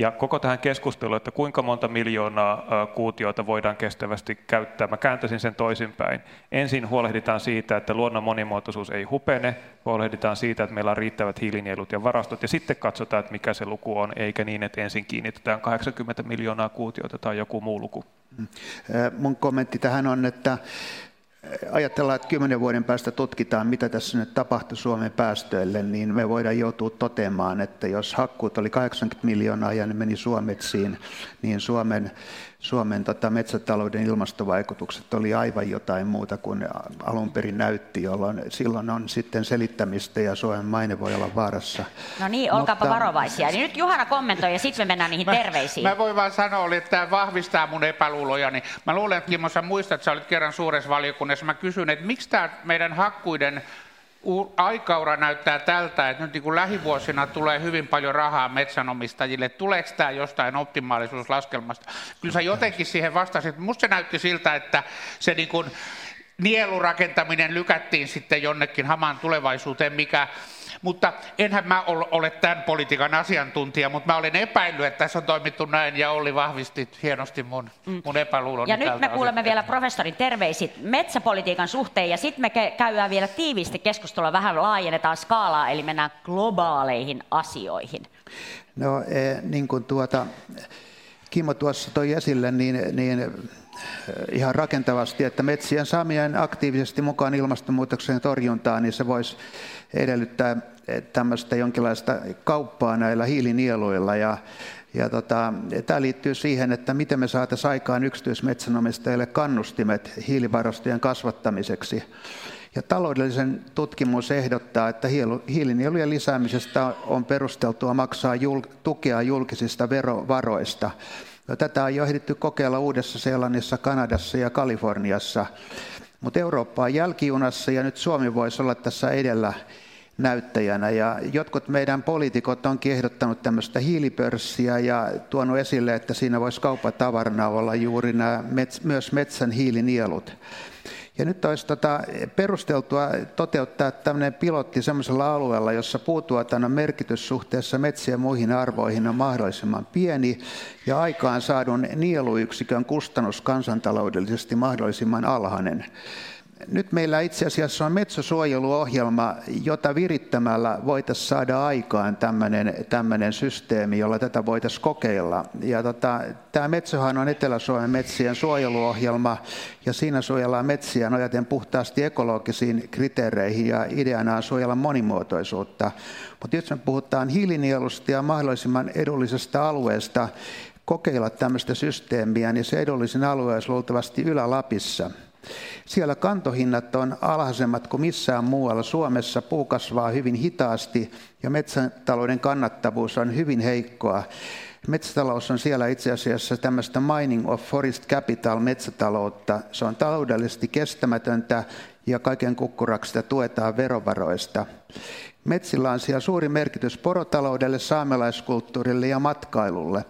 Ja 0.00 0.10
koko 0.10 0.38
tähän 0.38 0.58
keskusteluun, 0.58 1.16
että 1.16 1.30
kuinka 1.30 1.62
monta 1.62 1.88
miljoonaa 1.88 2.86
kuutiota 2.94 3.46
voidaan 3.46 3.76
kestävästi 3.76 4.34
käyttää, 4.34 4.86
mä 4.86 4.96
kääntäisin 4.96 5.40
sen 5.40 5.54
toisinpäin. 5.54 6.20
Ensin 6.52 6.88
huolehditaan 6.88 7.40
siitä, 7.40 7.76
että 7.76 7.94
luonnon 7.94 8.22
monimuotoisuus 8.22 8.90
ei 8.90 9.02
hupene, 9.02 9.56
huolehditaan 9.84 10.36
siitä, 10.36 10.62
että 10.62 10.74
meillä 10.74 10.90
on 10.90 10.96
riittävät 10.96 11.40
hiilinielut 11.40 11.92
ja 11.92 12.02
varastot, 12.02 12.42
ja 12.42 12.48
sitten 12.48 12.76
katsotaan, 12.76 13.20
että 13.20 13.32
mikä 13.32 13.54
se 13.54 13.64
luku 13.64 13.98
on, 13.98 14.12
eikä 14.16 14.44
niin, 14.44 14.62
että 14.62 14.80
ensin 14.80 15.04
kiinnitetään 15.04 15.60
80 15.60 16.22
miljoonaa 16.22 16.68
kuutiota 16.68 17.18
tai 17.18 17.38
joku 17.38 17.60
muu 17.60 17.80
luku. 17.80 18.04
Mm. 18.38 18.46
Mun 19.18 19.36
kommentti 19.36 19.78
tähän 19.78 20.06
on, 20.06 20.26
että 20.26 20.58
ajatellaan, 21.72 22.16
että 22.16 22.28
kymmenen 22.28 22.60
vuoden 22.60 22.84
päästä 22.84 23.10
tutkitaan, 23.10 23.66
mitä 23.66 23.88
tässä 23.88 24.18
nyt 24.18 24.34
tapahtui 24.34 24.76
Suomen 24.76 25.10
päästöille, 25.10 25.82
niin 25.82 26.14
me 26.14 26.28
voidaan 26.28 26.58
joutua 26.58 26.90
toteamaan, 26.90 27.60
että 27.60 27.88
jos 27.88 28.14
hakkuut 28.14 28.58
oli 28.58 28.70
80 28.70 29.26
miljoonaa 29.26 29.72
ja 29.72 29.86
ne 29.86 29.94
meni 29.94 30.16
suometsiin, 30.16 30.98
niin 31.42 31.60
Suomen 31.60 32.10
Suomen 32.60 33.04
tota, 33.04 33.30
metsätalouden 33.30 34.02
ilmastovaikutukset 34.02 35.14
oli 35.14 35.34
aivan 35.34 35.70
jotain 35.70 36.06
muuta 36.06 36.36
kuin 36.36 36.68
alun 37.04 37.32
perin 37.32 37.58
näytti, 37.58 38.02
jolloin 38.02 38.42
silloin 38.48 38.90
on 38.90 39.08
sitten 39.08 39.44
selittämistä 39.44 40.20
ja 40.20 40.34
Suomen 40.34 40.64
maine 40.64 41.00
voi 41.00 41.14
olla 41.14 41.34
vaarassa. 41.34 41.84
No 42.20 42.28
niin, 42.28 42.52
olkaapa 42.52 42.84
Mutta... 42.84 42.94
varovaisia. 42.94 43.48
Niin 43.48 43.60
nyt 43.60 43.76
Juhana 43.76 44.06
kommentoi 44.06 44.52
ja 44.52 44.58
sitten 44.58 44.86
me 44.86 44.90
mennään 44.90 45.10
niihin 45.10 45.26
mä, 45.26 45.32
terveisiin. 45.32 45.88
Mä 45.88 45.98
voin 45.98 46.16
vaan 46.16 46.32
sanoa, 46.32 46.74
että 46.74 46.90
tämä 46.90 47.10
vahvistaa 47.10 47.66
mun 47.66 47.84
epäluuloja. 47.84 48.50
Niin 48.50 48.62
mä 48.86 48.94
luulen, 48.94 49.18
että 49.18 49.30
Kimmo, 49.30 49.48
sä 49.48 49.62
muistat, 49.62 49.94
että 49.94 50.04
sä 50.04 50.12
olit 50.12 50.26
kerran 50.26 50.52
suuressa 50.52 50.90
valiokunnassa. 50.90 51.44
Mä 51.44 51.54
kysyn, 51.54 51.90
että 51.90 52.06
miksi 52.06 52.28
tämä 52.28 52.50
meidän 52.64 52.92
hakkuiden 52.92 53.62
aikaura 54.56 55.16
näyttää 55.16 55.58
tältä, 55.58 56.10
että 56.10 56.22
nyt 56.22 56.32
niin 56.32 56.42
kuin 56.42 56.56
lähivuosina 56.56 57.26
tulee 57.26 57.62
hyvin 57.62 57.88
paljon 57.88 58.14
rahaa 58.14 58.48
metsänomistajille. 58.48 59.48
Tuleeko 59.48 59.90
tämä 59.96 60.10
jostain 60.10 60.56
optimaalisuuslaskelmasta? 60.56 61.90
Kyllä 62.20 62.32
sä 62.32 62.40
jotenkin 62.40 62.86
siihen 62.86 63.14
vastasit. 63.14 63.58
Musta 63.58 63.80
se 63.80 63.88
näytti 63.88 64.18
siltä, 64.18 64.54
että 64.54 64.82
se 65.18 65.34
niin 65.34 65.48
kuin 65.48 65.70
nielurakentaminen 66.38 67.54
lykättiin 67.54 68.08
sitten 68.08 68.42
jonnekin 68.42 68.86
hamaan 68.86 69.18
tulevaisuuteen, 69.18 69.92
mikä 69.92 70.28
mutta 70.82 71.12
enhän 71.38 71.68
mä 71.68 71.82
ole 71.86 72.30
tämän 72.30 72.62
politiikan 72.62 73.14
asiantuntija, 73.14 73.88
mutta 73.88 74.12
mä 74.12 74.16
olen 74.16 74.36
epäillyt, 74.36 74.86
että 74.86 74.98
tässä 74.98 75.18
on 75.18 75.24
toimittu 75.24 75.64
näin 75.64 75.96
ja 75.96 76.10
Olli 76.10 76.34
vahvisti 76.34 76.88
hienosti 77.02 77.42
mun, 77.42 77.70
mm. 77.86 78.02
mun 78.04 78.16
epäluuloni. 78.16 78.70
Ja 78.70 78.76
nyt 78.76 79.00
me 79.00 79.08
kuulemme 79.08 79.44
vielä 79.44 79.62
professorin 79.62 80.14
terveisit 80.14 80.72
metsäpolitiikan 80.82 81.68
suhteen 81.68 82.10
ja 82.10 82.16
sitten 82.16 82.40
me 82.40 82.50
käydään 82.50 83.10
vielä 83.10 83.28
tiiviisti 83.28 83.78
keskustelua, 83.78 84.32
vähän 84.32 84.62
laajennetaan 84.62 85.16
skaalaa, 85.16 85.70
eli 85.70 85.82
mennään 85.82 86.10
globaaleihin 86.24 87.22
asioihin. 87.30 88.02
No 88.76 89.02
eh, 89.02 89.42
niin 89.42 89.68
kuin 89.68 89.84
tuota, 89.84 90.26
Kimmo 91.30 91.54
tuossa 91.54 91.90
toi 91.90 92.12
esille, 92.12 92.50
niin, 92.50 92.96
niin 92.96 93.32
ihan 94.32 94.54
rakentavasti, 94.54 95.24
että 95.24 95.42
metsien 95.42 95.86
saaminen 95.86 96.36
aktiivisesti 96.36 97.02
mukaan 97.02 97.34
ilmastonmuutoksen 97.34 98.20
torjuntaan, 98.20 98.82
niin 98.82 98.92
se 98.92 99.06
voisi 99.06 99.36
edellyttää 99.94 100.56
tämmöistä 101.12 101.56
jonkinlaista 101.56 102.16
kauppaa 102.44 102.96
näillä 102.96 103.24
hiilinieluilla. 103.24 104.16
Ja, 104.16 104.38
ja 104.94 105.08
tota, 105.08 105.54
tämä 105.86 106.02
liittyy 106.02 106.34
siihen, 106.34 106.72
että 106.72 106.94
miten 106.94 107.20
me 107.20 107.28
saataisiin 107.28 107.70
aikaan 107.70 108.04
yksityismetsänomistajille 108.04 109.26
kannustimet 109.26 110.10
hiilivarastojen 110.28 111.00
kasvattamiseksi. 111.00 112.02
Ja 112.74 112.82
taloudellisen 112.82 113.64
tutkimus 113.74 114.30
ehdottaa, 114.30 114.88
että 114.88 115.08
hiilinielujen 115.48 116.10
lisäämisestä 116.10 116.94
on 117.06 117.24
perusteltua 117.24 117.94
maksaa 117.94 118.34
jul- 118.34 118.68
tukea 118.82 119.22
julkisista 119.22 119.90
verovaroista. 119.90 120.90
No, 121.48 121.56
tätä 121.56 121.84
on 121.84 121.94
jo 121.94 122.04
ehditty 122.04 122.34
kokeilla 122.34 122.78
Uudessa-Seelannissa, 122.78 123.78
Kanadassa 123.78 124.38
ja 124.38 124.50
Kaliforniassa. 124.50 125.46
Mutta 126.20 126.40
Eurooppa 126.40 126.82
on 126.82 126.94
jälkijunassa 126.94 127.70
ja 127.70 127.82
nyt 127.82 127.96
Suomi 127.96 128.34
voisi 128.34 128.62
olla 128.62 128.74
tässä 128.74 129.10
edellä 129.10 129.52
näyttäjänä. 130.18 130.90
Ja 130.90 131.18
jotkut 131.32 131.68
meidän 131.68 132.02
poliitikot 132.02 132.66
on 132.66 132.78
ehdottanut 132.84 133.42
tämmöistä 133.42 133.78
hiilipörssiä 133.78 134.78
ja 134.78 135.12
tuonut 135.30 135.58
esille, 135.58 135.94
että 135.94 136.14
siinä 136.14 136.40
voisi 136.40 136.60
kauppatavarana 136.60 137.48
olla 137.48 137.74
juuri 137.74 138.12
nämä 138.12 138.44
mets, 138.50 138.84
myös 138.84 139.12
metsän 139.12 139.50
hiilinielut. 139.50 140.36
Ja 141.20 141.26
nyt 141.26 141.44
olisi 141.44 141.66
tota 141.66 142.00
perusteltua 142.36 143.10
toteuttaa 143.36 143.90
tämmöinen 143.90 144.34
pilotti 144.34 144.82
sellaisella 144.82 145.34
alueella, 145.34 145.72
jossa 145.72 145.98
puutuotannon 145.98 146.72
merkitys 146.72 147.28
suhteessa 147.28 147.78
metsien 147.78 148.20
muihin 148.20 148.52
arvoihin 148.52 149.06
on 149.06 149.14
mahdollisimman 149.14 149.86
pieni 149.86 150.38
ja 150.86 151.00
aikaan 151.00 151.42
saadun 151.42 151.86
nieluyksikön 151.96 152.84
kustannus 152.84 153.40
kansantaloudellisesti 153.40 154.56
mahdollisimman 154.56 155.24
alhainen. 155.24 155.84
Nyt 156.68 156.92
meillä 156.92 157.20
itse 157.20 157.46
asiassa 157.46 157.86
on 157.86 157.92
metsäsuojeluohjelma, 157.92 159.36
jota 159.62 159.94
virittämällä 159.94 160.78
voitaisiin 160.86 161.28
saada 161.28 161.66
aikaan 161.66 162.16
tämmöinen 162.88 163.32
systeemi, 163.32 163.98
jolla 163.98 164.18
tätä 164.18 164.46
voitaisiin 164.46 164.82
kokeilla. 164.82 165.44
Ja 165.62 165.82
tota, 165.82 166.20
tämä 166.52 166.68
Metsähän 166.68 167.18
on 167.18 167.28
Etelä-Suomen 167.28 167.90
metsien 167.90 168.34
suojeluohjelma, 168.34 169.36
ja 169.86 169.92
siinä 169.92 170.22
suojellaan 170.22 170.66
metsiä 170.66 171.10
nojaten 171.10 171.46
puhtaasti 171.46 172.04
ekologisiin 172.04 172.88
kriteereihin, 172.90 173.66
ja 173.66 173.86
ideana 173.88 174.36
on 174.36 174.42
suojella 174.42 174.74
monimuotoisuutta. 174.74 175.90
Mutta 176.42 176.56
jos 176.56 176.70
me 176.70 176.76
puhutaan 176.76 177.28
hiilinielusta 177.28 178.10
ja 178.10 178.22
mahdollisimman 178.22 178.88
edullisesta 178.88 179.68
alueesta, 179.68 180.28
kokeilla 180.84 181.30
tämmöistä 181.30 181.74
systeemiä, 181.74 182.52
niin 182.52 182.64
se 182.64 182.80
edullisin 182.80 183.24
alue 183.24 183.54
olisi 183.54 183.68
luultavasti 183.68 184.22
Ylä-Lapissa– 184.22 185.10
siellä 185.86 186.14
kantohinnat 186.14 186.94
on 186.94 187.16
alhaisemmat 187.20 187.86
kuin 187.86 188.00
missään 188.00 188.44
muualla. 188.44 188.82
Suomessa 188.82 189.42
puu 189.42 189.64
kasvaa 189.64 190.10
hyvin 190.10 190.34
hitaasti 190.34 191.10
ja 191.42 191.50
metsätalouden 191.50 192.40
kannattavuus 192.40 193.18
on 193.18 193.36
hyvin 193.36 193.60
heikkoa. 193.60 194.22
Metsätalous 194.88 195.50
on 195.50 195.58
siellä 195.58 195.88
itse 195.88 196.12
asiassa 196.12 196.56
tämmöistä 196.56 197.00
mining 197.00 197.48
of 197.48 197.62
forest 197.62 198.06
capital 198.06 198.60
metsätaloutta. 198.60 199.60
Se 199.72 199.84
on 199.84 199.96
taloudellisesti 199.96 200.68
kestämätöntä 200.68 201.64
ja 202.06 202.18
kaiken 202.18 202.56
kukkuraksi 202.56 203.08
sitä 203.08 203.22
tuetaan 203.22 203.76
verovaroista. 203.76 204.66
Metsillä 205.44 205.90
on 205.90 206.00
siellä 206.00 206.20
suuri 206.20 206.48
merkitys 206.48 206.98
porotaloudelle, 206.98 207.78
saamelaiskulttuurille 207.78 209.08
ja 209.08 209.18
matkailulle. 209.18 210.04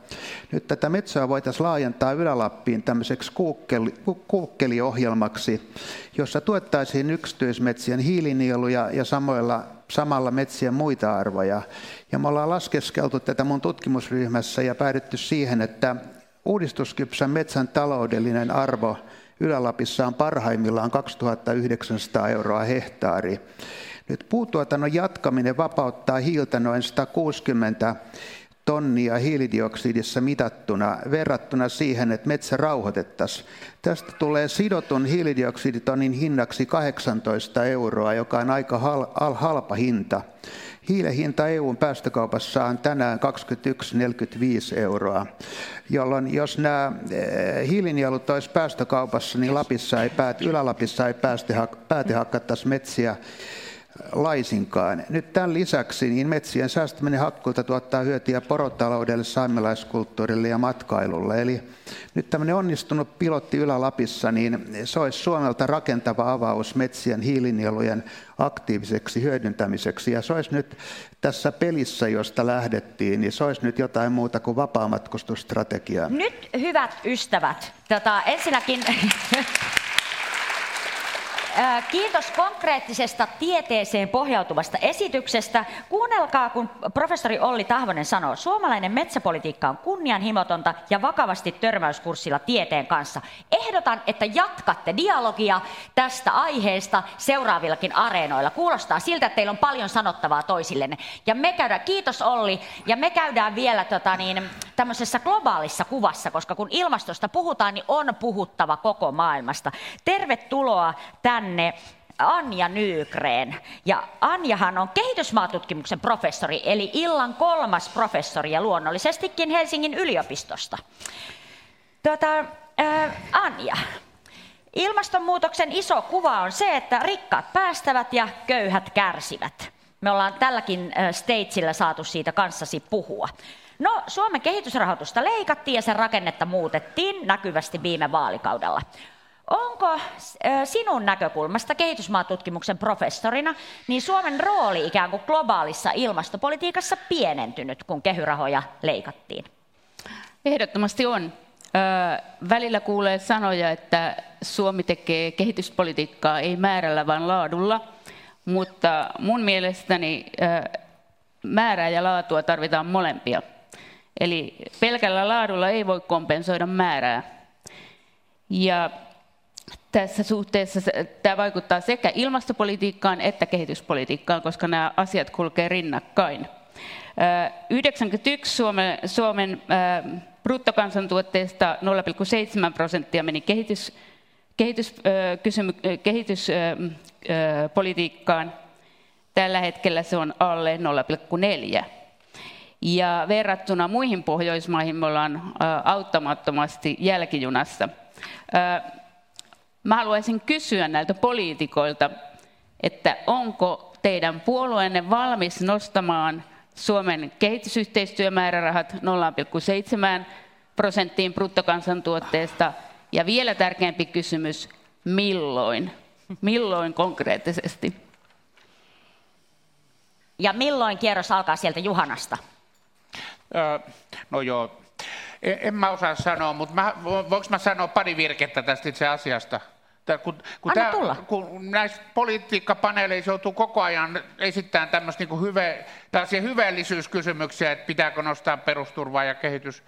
Nyt 0.52 0.66
tätä 0.66 0.88
metsää 0.88 1.28
voitaisiin 1.28 1.66
laajentaa 1.66 2.12
Ylä-Lappiin 2.12 2.82
tämmöiseksi 2.82 3.32
kuukkeli, 3.32 3.94
kuukkeliohjelmaksi, 4.28 5.72
jossa 6.18 6.40
tuettaisiin 6.40 7.10
yksityismetsien 7.10 8.00
hiilinieluja 8.00 8.90
ja 8.92 9.04
samoilla, 9.04 9.64
samalla 9.90 10.30
metsien 10.30 10.74
muita 10.74 11.16
arvoja. 11.16 11.62
Ja 12.12 12.18
me 12.18 12.28
ollaan 12.28 12.50
laskeskeltu 12.50 13.20
tätä 13.20 13.44
mun 13.44 13.60
tutkimusryhmässä 13.60 14.62
ja 14.62 14.74
päädytty 14.74 15.16
siihen, 15.16 15.62
että 15.62 15.96
uudistuskypsän 16.44 17.30
metsän 17.30 17.68
taloudellinen 17.68 18.50
arvo 18.50 18.96
Ylä-Lapissa 19.40 20.06
on 20.06 20.14
parhaimmillaan 20.14 20.90
2900 20.90 22.28
euroa 22.28 22.60
hehtaari. 22.60 23.40
Nyt 24.10 24.26
puutuotannon 24.28 24.94
jatkaminen 24.94 25.56
vapauttaa 25.56 26.18
hiiltä 26.18 26.60
noin 26.60 26.82
160 26.82 27.96
tonnia 28.64 29.18
hiilidioksidissa 29.18 30.20
mitattuna 30.20 30.98
verrattuna 31.10 31.68
siihen, 31.68 32.12
että 32.12 32.28
metsä 32.28 32.56
rauhoitettaisiin. 32.56 33.46
Tästä 33.82 34.12
tulee 34.18 34.48
sidotun 34.48 35.06
hiilidioksiditonnin 35.06 36.12
hinnaksi 36.12 36.66
18 36.66 37.64
euroa, 37.64 38.14
joka 38.14 38.38
on 38.38 38.50
aika 38.50 38.78
hal- 38.78 39.34
halpa 39.34 39.74
hinta. 39.74 40.22
Hiilen 40.88 41.12
hinta 41.12 41.48
EUn 41.48 41.76
päästökaupassa 41.76 42.64
on 42.64 42.78
tänään 42.78 43.20
21,45 44.72 44.78
euroa, 44.78 45.26
jolloin 45.90 46.34
jos 46.34 46.58
nämä 46.58 46.92
eh, 47.10 47.68
hiilinielut 47.68 48.30
olisi 48.30 48.50
päästökaupassa, 48.50 49.38
niin 49.38 49.54
Lapissa 49.54 50.02
ei 50.02 50.10
päät, 50.10 50.42
Ylä-Lapissa 50.42 51.08
ei 51.08 51.14
päätehakkattaisi 51.88 52.68
metsiä 52.68 53.16
laisinkaan. 54.12 55.04
Nyt 55.08 55.32
tämän 55.32 55.54
lisäksi 55.54 56.10
niin 56.10 56.28
metsien 56.28 56.68
säästäminen 56.68 57.20
hakkuilta 57.20 57.64
tuottaa 57.64 58.02
hyötyä 58.02 58.40
porotaloudelle, 58.40 59.24
saamelaiskulttuurille 59.24 60.48
ja 60.48 60.58
matkailulle. 60.58 61.42
Eli 61.42 61.62
nyt 62.14 62.30
tämmöinen 62.30 62.54
onnistunut 62.54 63.18
pilotti 63.18 63.56
Ylä-Lapissa, 63.56 64.32
niin 64.32 64.66
se 64.84 65.00
olisi 65.00 65.18
Suomelta 65.18 65.66
rakentava 65.66 66.32
avaus 66.32 66.74
metsien 66.74 67.20
hiilinielujen 67.20 68.04
aktiiviseksi 68.38 69.22
hyödyntämiseksi. 69.22 70.12
Ja 70.12 70.22
se 70.22 70.32
olisi 70.32 70.52
nyt 70.52 70.76
tässä 71.20 71.52
pelissä, 71.52 72.08
josta 72.08 72.46
lähdettiin, 72.46 73.20
niin 73.20 73.32
se 73.32 73.44
olisi 73.44 73.62
nyt 73.62 73.78
jotain 73.78 74.12
muuta 74.12 74.40
kuin 74.40 74.56
vapaamatkustusstrategia. 74.56 76.08
Nyt 76.08 76.48
hyvät 76.60 76.98
ystävät, 77.04 77.72
tota, 77.88 78.22
ensinnäkin 78.22 78.80
Kiitos 81.90 82.30
konkreettisesta 82.30 83.28
tieteeseen 83.38 84.08
pohjautuvasta 84.08 84.78
esityksestä. 84.78 85.64
Kuunnelkaa, 85.88 86.50
kun 86.50 86.70
professori 86.94 87.38
Olli 87.38 87.64
Tahvonen 87.64 88.04
sanoo, 88.04 88.36
suomalainen 88.36 88.92
metsäpolitiikka 88.92 89.68
on 89.68 89.76
kunnianhimotonta 89.76 90.74
ja 90.90 91.02
vakavasti 91.02 91.52
törmäyskurssilla 91.52 92.38
tieteen 92.38 92.86
kanssa. 92.86 93.20
Ehdotan, 93.52 94.02
että 94.06 94.24
jatkatte 94.24 94.96
dialogia 94.96 95.60
tästä 95.94 96.32
aiheesta 96.32 97.02
seuraavillakin 97.18 97.96
areenoilla. 97.96 98.50
Kuulostaa 98.50 99.00
siltä, 99.00 99.26
että 99.26 99.36
teillä 99.36 99.50
on 99.50 99.58
paljon 99.58 99.88
sanottavaa 99.88 100.42
toisillenne. 100.42 100.98
Ja 101.26 101.34
me 101.34 101.52
käydään, 101.52 101.80
kiitos 101.80 102.22
Olli, 102.22 102.60
ja 102.86 102.96
me 102.96 103.10
käydään 103.10 103.54
vielä 103.54 103.84
tota 103.84 104.16
niin, 104.16 104.50
tämmöisessä 104.76 105.18
globaalissa 105.18 105.84
kuvassa, 105.84 106.30
koska 106.30 106.54
kun 106.54 106.68
ilmastosta 106.70 107.28
puhutaan, 107.28 107.74
niin 107.74 107.84
on 107.88 108.14
puhuttava 108.20 108.76
koko 108.76 109.12
maailmasta. 109.12 109.72
Tervetuloa 110.04 110.94
tänne 111.22 111.39
tänne 111.40 111.74
Anja 112.18 112.68
Nygren. 112.68 113.56
Ja 113.84 114.02
Anjahan 114.20 114.78
on 114.78 114.88
kehitysmaatutkimuksen 114.88 116.00
professori, 116.00 116.62
eli 116.64 116.90
illan 116.92 117.34
kolmas 117.34 117.88
professori 117.88 118.50
ja 118.50 118.60
luonnollisestikin 118.60 119.50
Helsingin 119.50 119.94
yliopistosta. 119.94 120.78
Tuota, 122.02 122.38
äh, 122.80 123.16
Anja, 123.32 123.74
ilmastonmuutoksen 124.76 125.72
iso 125.72 126.02
kuva 126.02 126.40
on 126.40 126.52
se, 126.52 126.76
että 126.76 126.98
rikkaat 126.98 127.52
päästävät 127.52 128.12
ja 128.12 128.28
köyhät 128.46 128.90
kärsivät. 128.90 129.72
Me 130.00 130.10
ollaan 130.10 130.34
tälläkin 130.34 130.92
äh, 130.98 131.14
stageillä 131.14 131.72
saatu 131.72 132.04
siitä 132.04 132.32
kanssasi 132.32 132.80
puhua. 132.80 133.28
No, 133.78 134.02
Suomen 134.06 134.40
kehitysrahoitusta 134.40 135.24
leikattiin 135.24 135.74
ja 135.74 135.82
sen 135.82 135.96
rakennetta 135.96 136.46
muutettiin 136.46 137.26
näkyvästi 137.26 137.82
viime 137.82 138.12
vaalikaudella. 138.12 138.80
Onko 139.50 140.00
sinun 140.64 141.06
näkökulmasta 141.06 141.74
kehitysmaatutkimuksen 141.74 142.78
professorina, 142.78 143.54
niin 143.88 144.02
Suomen 144.02 144.40
rooli 144.40 144.86
ikään 144.86 145.10
kuin 145.10 145.22
globaalissa 145.26 145.90
ilmastopolitiikassa 145.94 146.96
pienentynyt, 147.08 147.84
kun 147.84 148.02
kehyrahoja 148.02 148.62
leikattiin? 148.82 149.44
Ehdottomasti 150.44 151.06
on. 151.06 151.32
Välillä 152.48 152.80
kuulee 152.80 153.18
sanoja, 153.18 153.70
että 153.70 154.16
Suomi 154.42 154.82
tekee 154.82 155.30
kehityspolitiikkaa 155.30 156.40
ei 156.40 156.56
määrällä, 156.56 157.06
vaan 157.06 157.28
laadulla, 157.28 157.80
mutta 158.44 159.10
mun 159.18 159.40
mielestäni 159.40 160.26
määrää 161.42 161.88
ja 161.88 162.04
laatua 162.04 162.42
tarvitaan 162.42 162.86
molempia. 162.86 163.42
Eli 164.20 164.56
pelkällä 164.80 165.28
laadulla 165.28 165.68
ei 165.68 165.86
voi 165.86 166.00
kompensoida 166.00 166.66
määrää. 166.66 167.22
Ja 168.50 168.90
tässä 169.92 170.22
suhteessa 170.22 170.80
tämä 171.22 171.36
vaikuttaa 171.36 171.80
sekä 171.80 172.12
ilmastopolitiikkaan 172.14 173.20
että 173.20 173.46
kehityspolitiikkaan, 173.46 174.42
koska 174.42 174.68
nämä 174.68 174.92
asiat 174.96 175.30
kulkevat 175.30 175.70
rinnakkain. 175.70 176.46
91 177.70 178.56
Suomen, 178.56 178.98
Suomen 179.06 179.62
bruttokansantuotteesta 180.42 181.76
0,7 181.82 181.88
prosenttia 182.74 183.22
meni 183.22 183.40
kehitys, 183.40 183.92
kehityspolitiikkaan. 186.02 188.52
Tällä 189.34 189.60
hetkellä 189.60 190.02
se 190.02 190.16
on 190.16 190.34
alle 190.38 190.78
0,4. 191.78 191.84
Ja 192.80 193.24
verrattuna 193.28 193.88
muihin 193.88 194.22
Pohjoismaihin 194.22 194.96
me 194.96 195.06
ollaan 195.06 195.52
auttamattomasti 195.84 196.96
jälkijunassa. 196.98 197.88
Mä 199.84 199.96
haluaisin 199.96 200.40
kysyä 200.40 200.88
näiltä 200.88 201.14
poliitikoilta, 201.14 202.10
että 202.82 203.16
onko 203.26 203.92
teidän 204.02 204.40
puolueenne 204.40 205.10
valmis 205.10 205.60
nostamaan 205.60 206.44
Suomen 206.74 207.32
kehitysyhteistyömäärärahat 207.38 208.92
0,7 208.92 210.24
prosenttiin 210.76 211.34
bruttokansantuotteesta? 211.34 212.72
Ja 213.12 213.26
vielä 213.26 213.54
tärkeämpi 213.54 214.06
kysymys, 214.06 214.68
milloin? 215.04 215.90
Milloin 216.40 216.94
konkreettisesti? 216.94 217.96
Ja 220.38 220.52
milloin 220.52 220.98
kierros 220.98 221.30
alkaa 221.30 221.56
sieltä 221.56 221.80
Juhanasta? 221.80 222.36
Öö, 223.54 223.78
no 224.30 224.40
joo, 224.40 224.80
en, 225.42 225.58
en 225.60 225.74
mä 225.74 225.90
osaa 225.90 226.14
sanoa, 226.14 226.52
mutta 226.52 226.74
mä, 226.74 226.94
voinko 227.04 227.46
mä 227.50 227.58
sanoa 227.58 227.88
pari 227.88 228.16
virkettä 228.16 228.62
tästä 228.62 228.88
itse 228.88 229.08
asiasta? 229.08 229.60
kun, 230.22 230.42
kun, 230.60 230.72
tämä, 230.72 230.92
kun 231.26 231.70
näissä 231.70 232.02
politiikkapaneeleissa 232.14 233.30
joutuu 233.30 233.52
koko 233.52 233.82
ajan 233.82 234.20
esittämään 234.38 234.88
tämmöistä 234.88 235.24
niin 235.24 235.40
hyve, 235.40 235.84
hyveellisyyskysymyksiä, 236.42 237.72
että 237.72 237.86
pitääkö 237.86 238.22
nostaa 238.22 238.56
perusturvaa 238.56 239.24
ja 239.24 239.34
kehitys, 239.34 239.82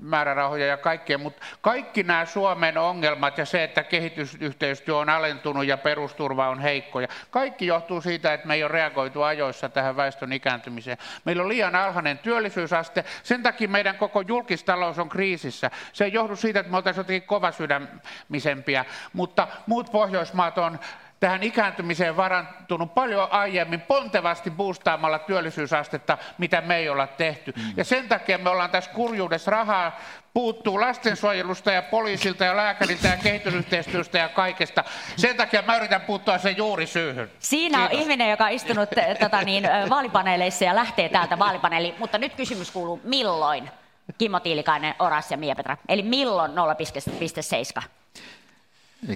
määrärahoja 0.00 0.66
ja 0.66 0.76
kaikkea, 0.76 1.18
mutta 1.18 1.46
kaikki 1.60 2.02
nämä 2.02 2.26
Suomen 2.26 2.78
ongelmat 2.78 3.38
ja 3.38 3.46
se, 3.46 3.64
että 3.64 3.82
kehitysyhteistyö 3.82 4.96
on 4.96 5.08
alentunut 5.08 5.66
ja 5.66 5.78
perusturva 5.78 6.48
on 6.48 6.58
heikko, 6.58 7.00
ja 7.00 7.08
kaikki 7.30 7.66
johtuu 7.66 8.00
siitä, 8.00 8.32
että 8.32 8.46
me 8.46 8.54
ei 8.54 8.62
ole 8.62 8.72
reagoitu 8.72 9.22
ajoissa 9.22 9.68
tähän 9.68 9.96
väestön 9.96 10.32
ikääntymiseen. 10.32 10.98
Meillä 11.24 11.42
on 11.42 11.48
liian 11.48 11.74
alhainen 11.74 12.18
työllisyysaste, 12.18 13.04
sen 13.22 13.42
takia 13.42 13.68
meidän 13.68 13.96
koko 13.96 14.20
julkistalous 14.20 14.98
on 14.98 15.08
kriisissä. 15.08 15.70
Se 15.92 16.04
ei 16.04 16.12
johdu 16.12 16.36
siitä, 16.36 16.60
että 16.60 16.70
me 16.70 16.76
oltaisiin 16.76 17.00
jotenkin 17.00 17.28
kovasydämisempiä, 17.28 18.84
mutta 19.12 19.48
muut 19.66 19.92
Pohjoismaat 19.92 20.58
on 20.58 20.78
tähän 21.22 21.42
ikääntymiseen 21.42 22.16
varantunut 22.16 22.94
paljon 22.94 23.28
aiemmin 23.30 23.80
pontevasti 23.80 24.50
boostaamalla 24.50 25.18
työllisyysastetta, 25.18 26.18
mitä 26.38 26.60
me 26.60 26.76
ei 26.76 26.88
olla 26.88 27.06
tehty. 27.06 27.52
Mm. 27.56 27.62
Ja 27.76 27.84
sen 27.84 28.08
takia 28.08 28.38
me 28.38 28.50
ollaan 28.50 28.70
tässä 28.70 28.90
kurjuudessa 28.90 29.50
rahaa 29.50 30.00
puuttuu 30.34 30.80
lastensuojelusta 30.80 31.72
ja 31.72 31.82
poliisilta 31.82 32.44
ja 32.44 32.56
lääkäriltä 32.56 33.08
ja 33.08 33.16
kehitysyhteistyöstä 33.16 34.18
ja 34.18 34.28
kaikesta. 34.28 34.84
Sen 35.16 35.36
takia 35.36 35.62
mä 35.62 35.76
yritän 35.76 36.00
puuttua 36.00 36.38
sen 36.38 36.56
juuri 36.56 36.86
syyhyn. 36.86 37.30
Siinä 37.38 37.78
Kiitos. 37.78 37.96
on 37.96 38.02
ihminen, 38.02 38.30
joka 38.30 38.44
on 38.44 38.50
istunut 38.50 38.88
tota 39.20 39.42
niin, 39.42 39.68
vaalipaneeleissa 39.90 40.64
ja 40.64 40.74
lähtee 40.74 41.08
täältä 41.08 41.38
vaalipaneeliin. 41.38 41.94
Mutta 41.98 42.18
nyt 42.18 42.34
kysymys 42.34 42.70
kuuluu, 42.70 43.00
milloin? 43.04 43.70
Kimmo 44.18 44.40
Tiilikainen, 44.40 44.94
Oras 44.98 45.30
ja 45.30 45.36
Miepetra. 45.36 45.76
Eli 45.88 46.02
milloin 46.02 46.52
0,7? 46.52 48.01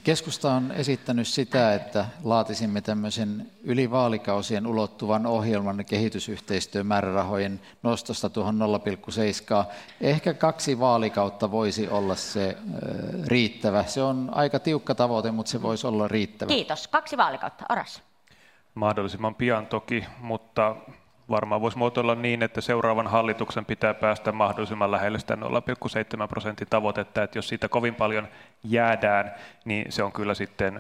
Keskusta 0.05 0.53
on 0.53 0.73
esittänyt 0.73 1.29
sitä, 1.29 1.75
että 1.75 2.07
laatisimme 2.25 2.81
tämmöisen 2.81 3.51
yli 3.63 3.91
vaalikausien 3.91 4.67
ulottuvan 4.67 5.27
ohjelman 5.27 5.85
kehitysyhteistyömäärärahojen 5.85 7.61
nostosta 7.83 8.31
tuohon 8.31 8.59
0,7. 9.67 9.73
Ehkä 10.01 10.35
kaksi 10.35 10.79
vaalikautta 10.79 11.51
voisi 11.51 11.89
olla 11.89 12.15
se 12.15 12.57
riittävä. 13.27 13.85
Se 13.85 14.03
on 14.03 14.31
aika 14.33 14.59
tiukka 14.59 14.95
tavoite, 14.95 15.31
mutta 15.31 15.51
se 15.51 15.63
voisi 15.63 15.87
olla 15.87 16.09
riittävä. 16.09 16.49
Kiitos. 16.49 16.89
Kaksi 16.89 17.17
vaalikautta. 17.17 17.65
Oras. 17.69 18.03
Mahdollisimman 18.75 19.35
pian 19.35 19.67
toki, 19.67 20.05
mutta 20.21 20.77
varmaan 21.31 21.61
voisi 21.61 21.79
muotoilla 21.79 22.15
niin, 22.15 22.43
että 22.43 22.61
seuraavan 22.61 23.07
hallituksen 23.07 23.65
pitää 23.65 23.95
päästä 23.95 24.33
mahdollisimman 24.33 24.91
lähelle 24.91 25.19
sitä 25.19 25.35
0,7 25.35 26.29
prosentin 26.29 26.67
tavoitetta, 26.71 27.23
että 27.23 27.39
jos 27.39 27.49
siitä 27.49 27.69
kovin 27.69 27.95
paljon 27.95 28.29
jäädään, 28.65 29.35
niin 29.65 29.93
se 29.93 30.03
on 30.03 30.13
kyllä 30.13 30.35
sitten 30.35 30.79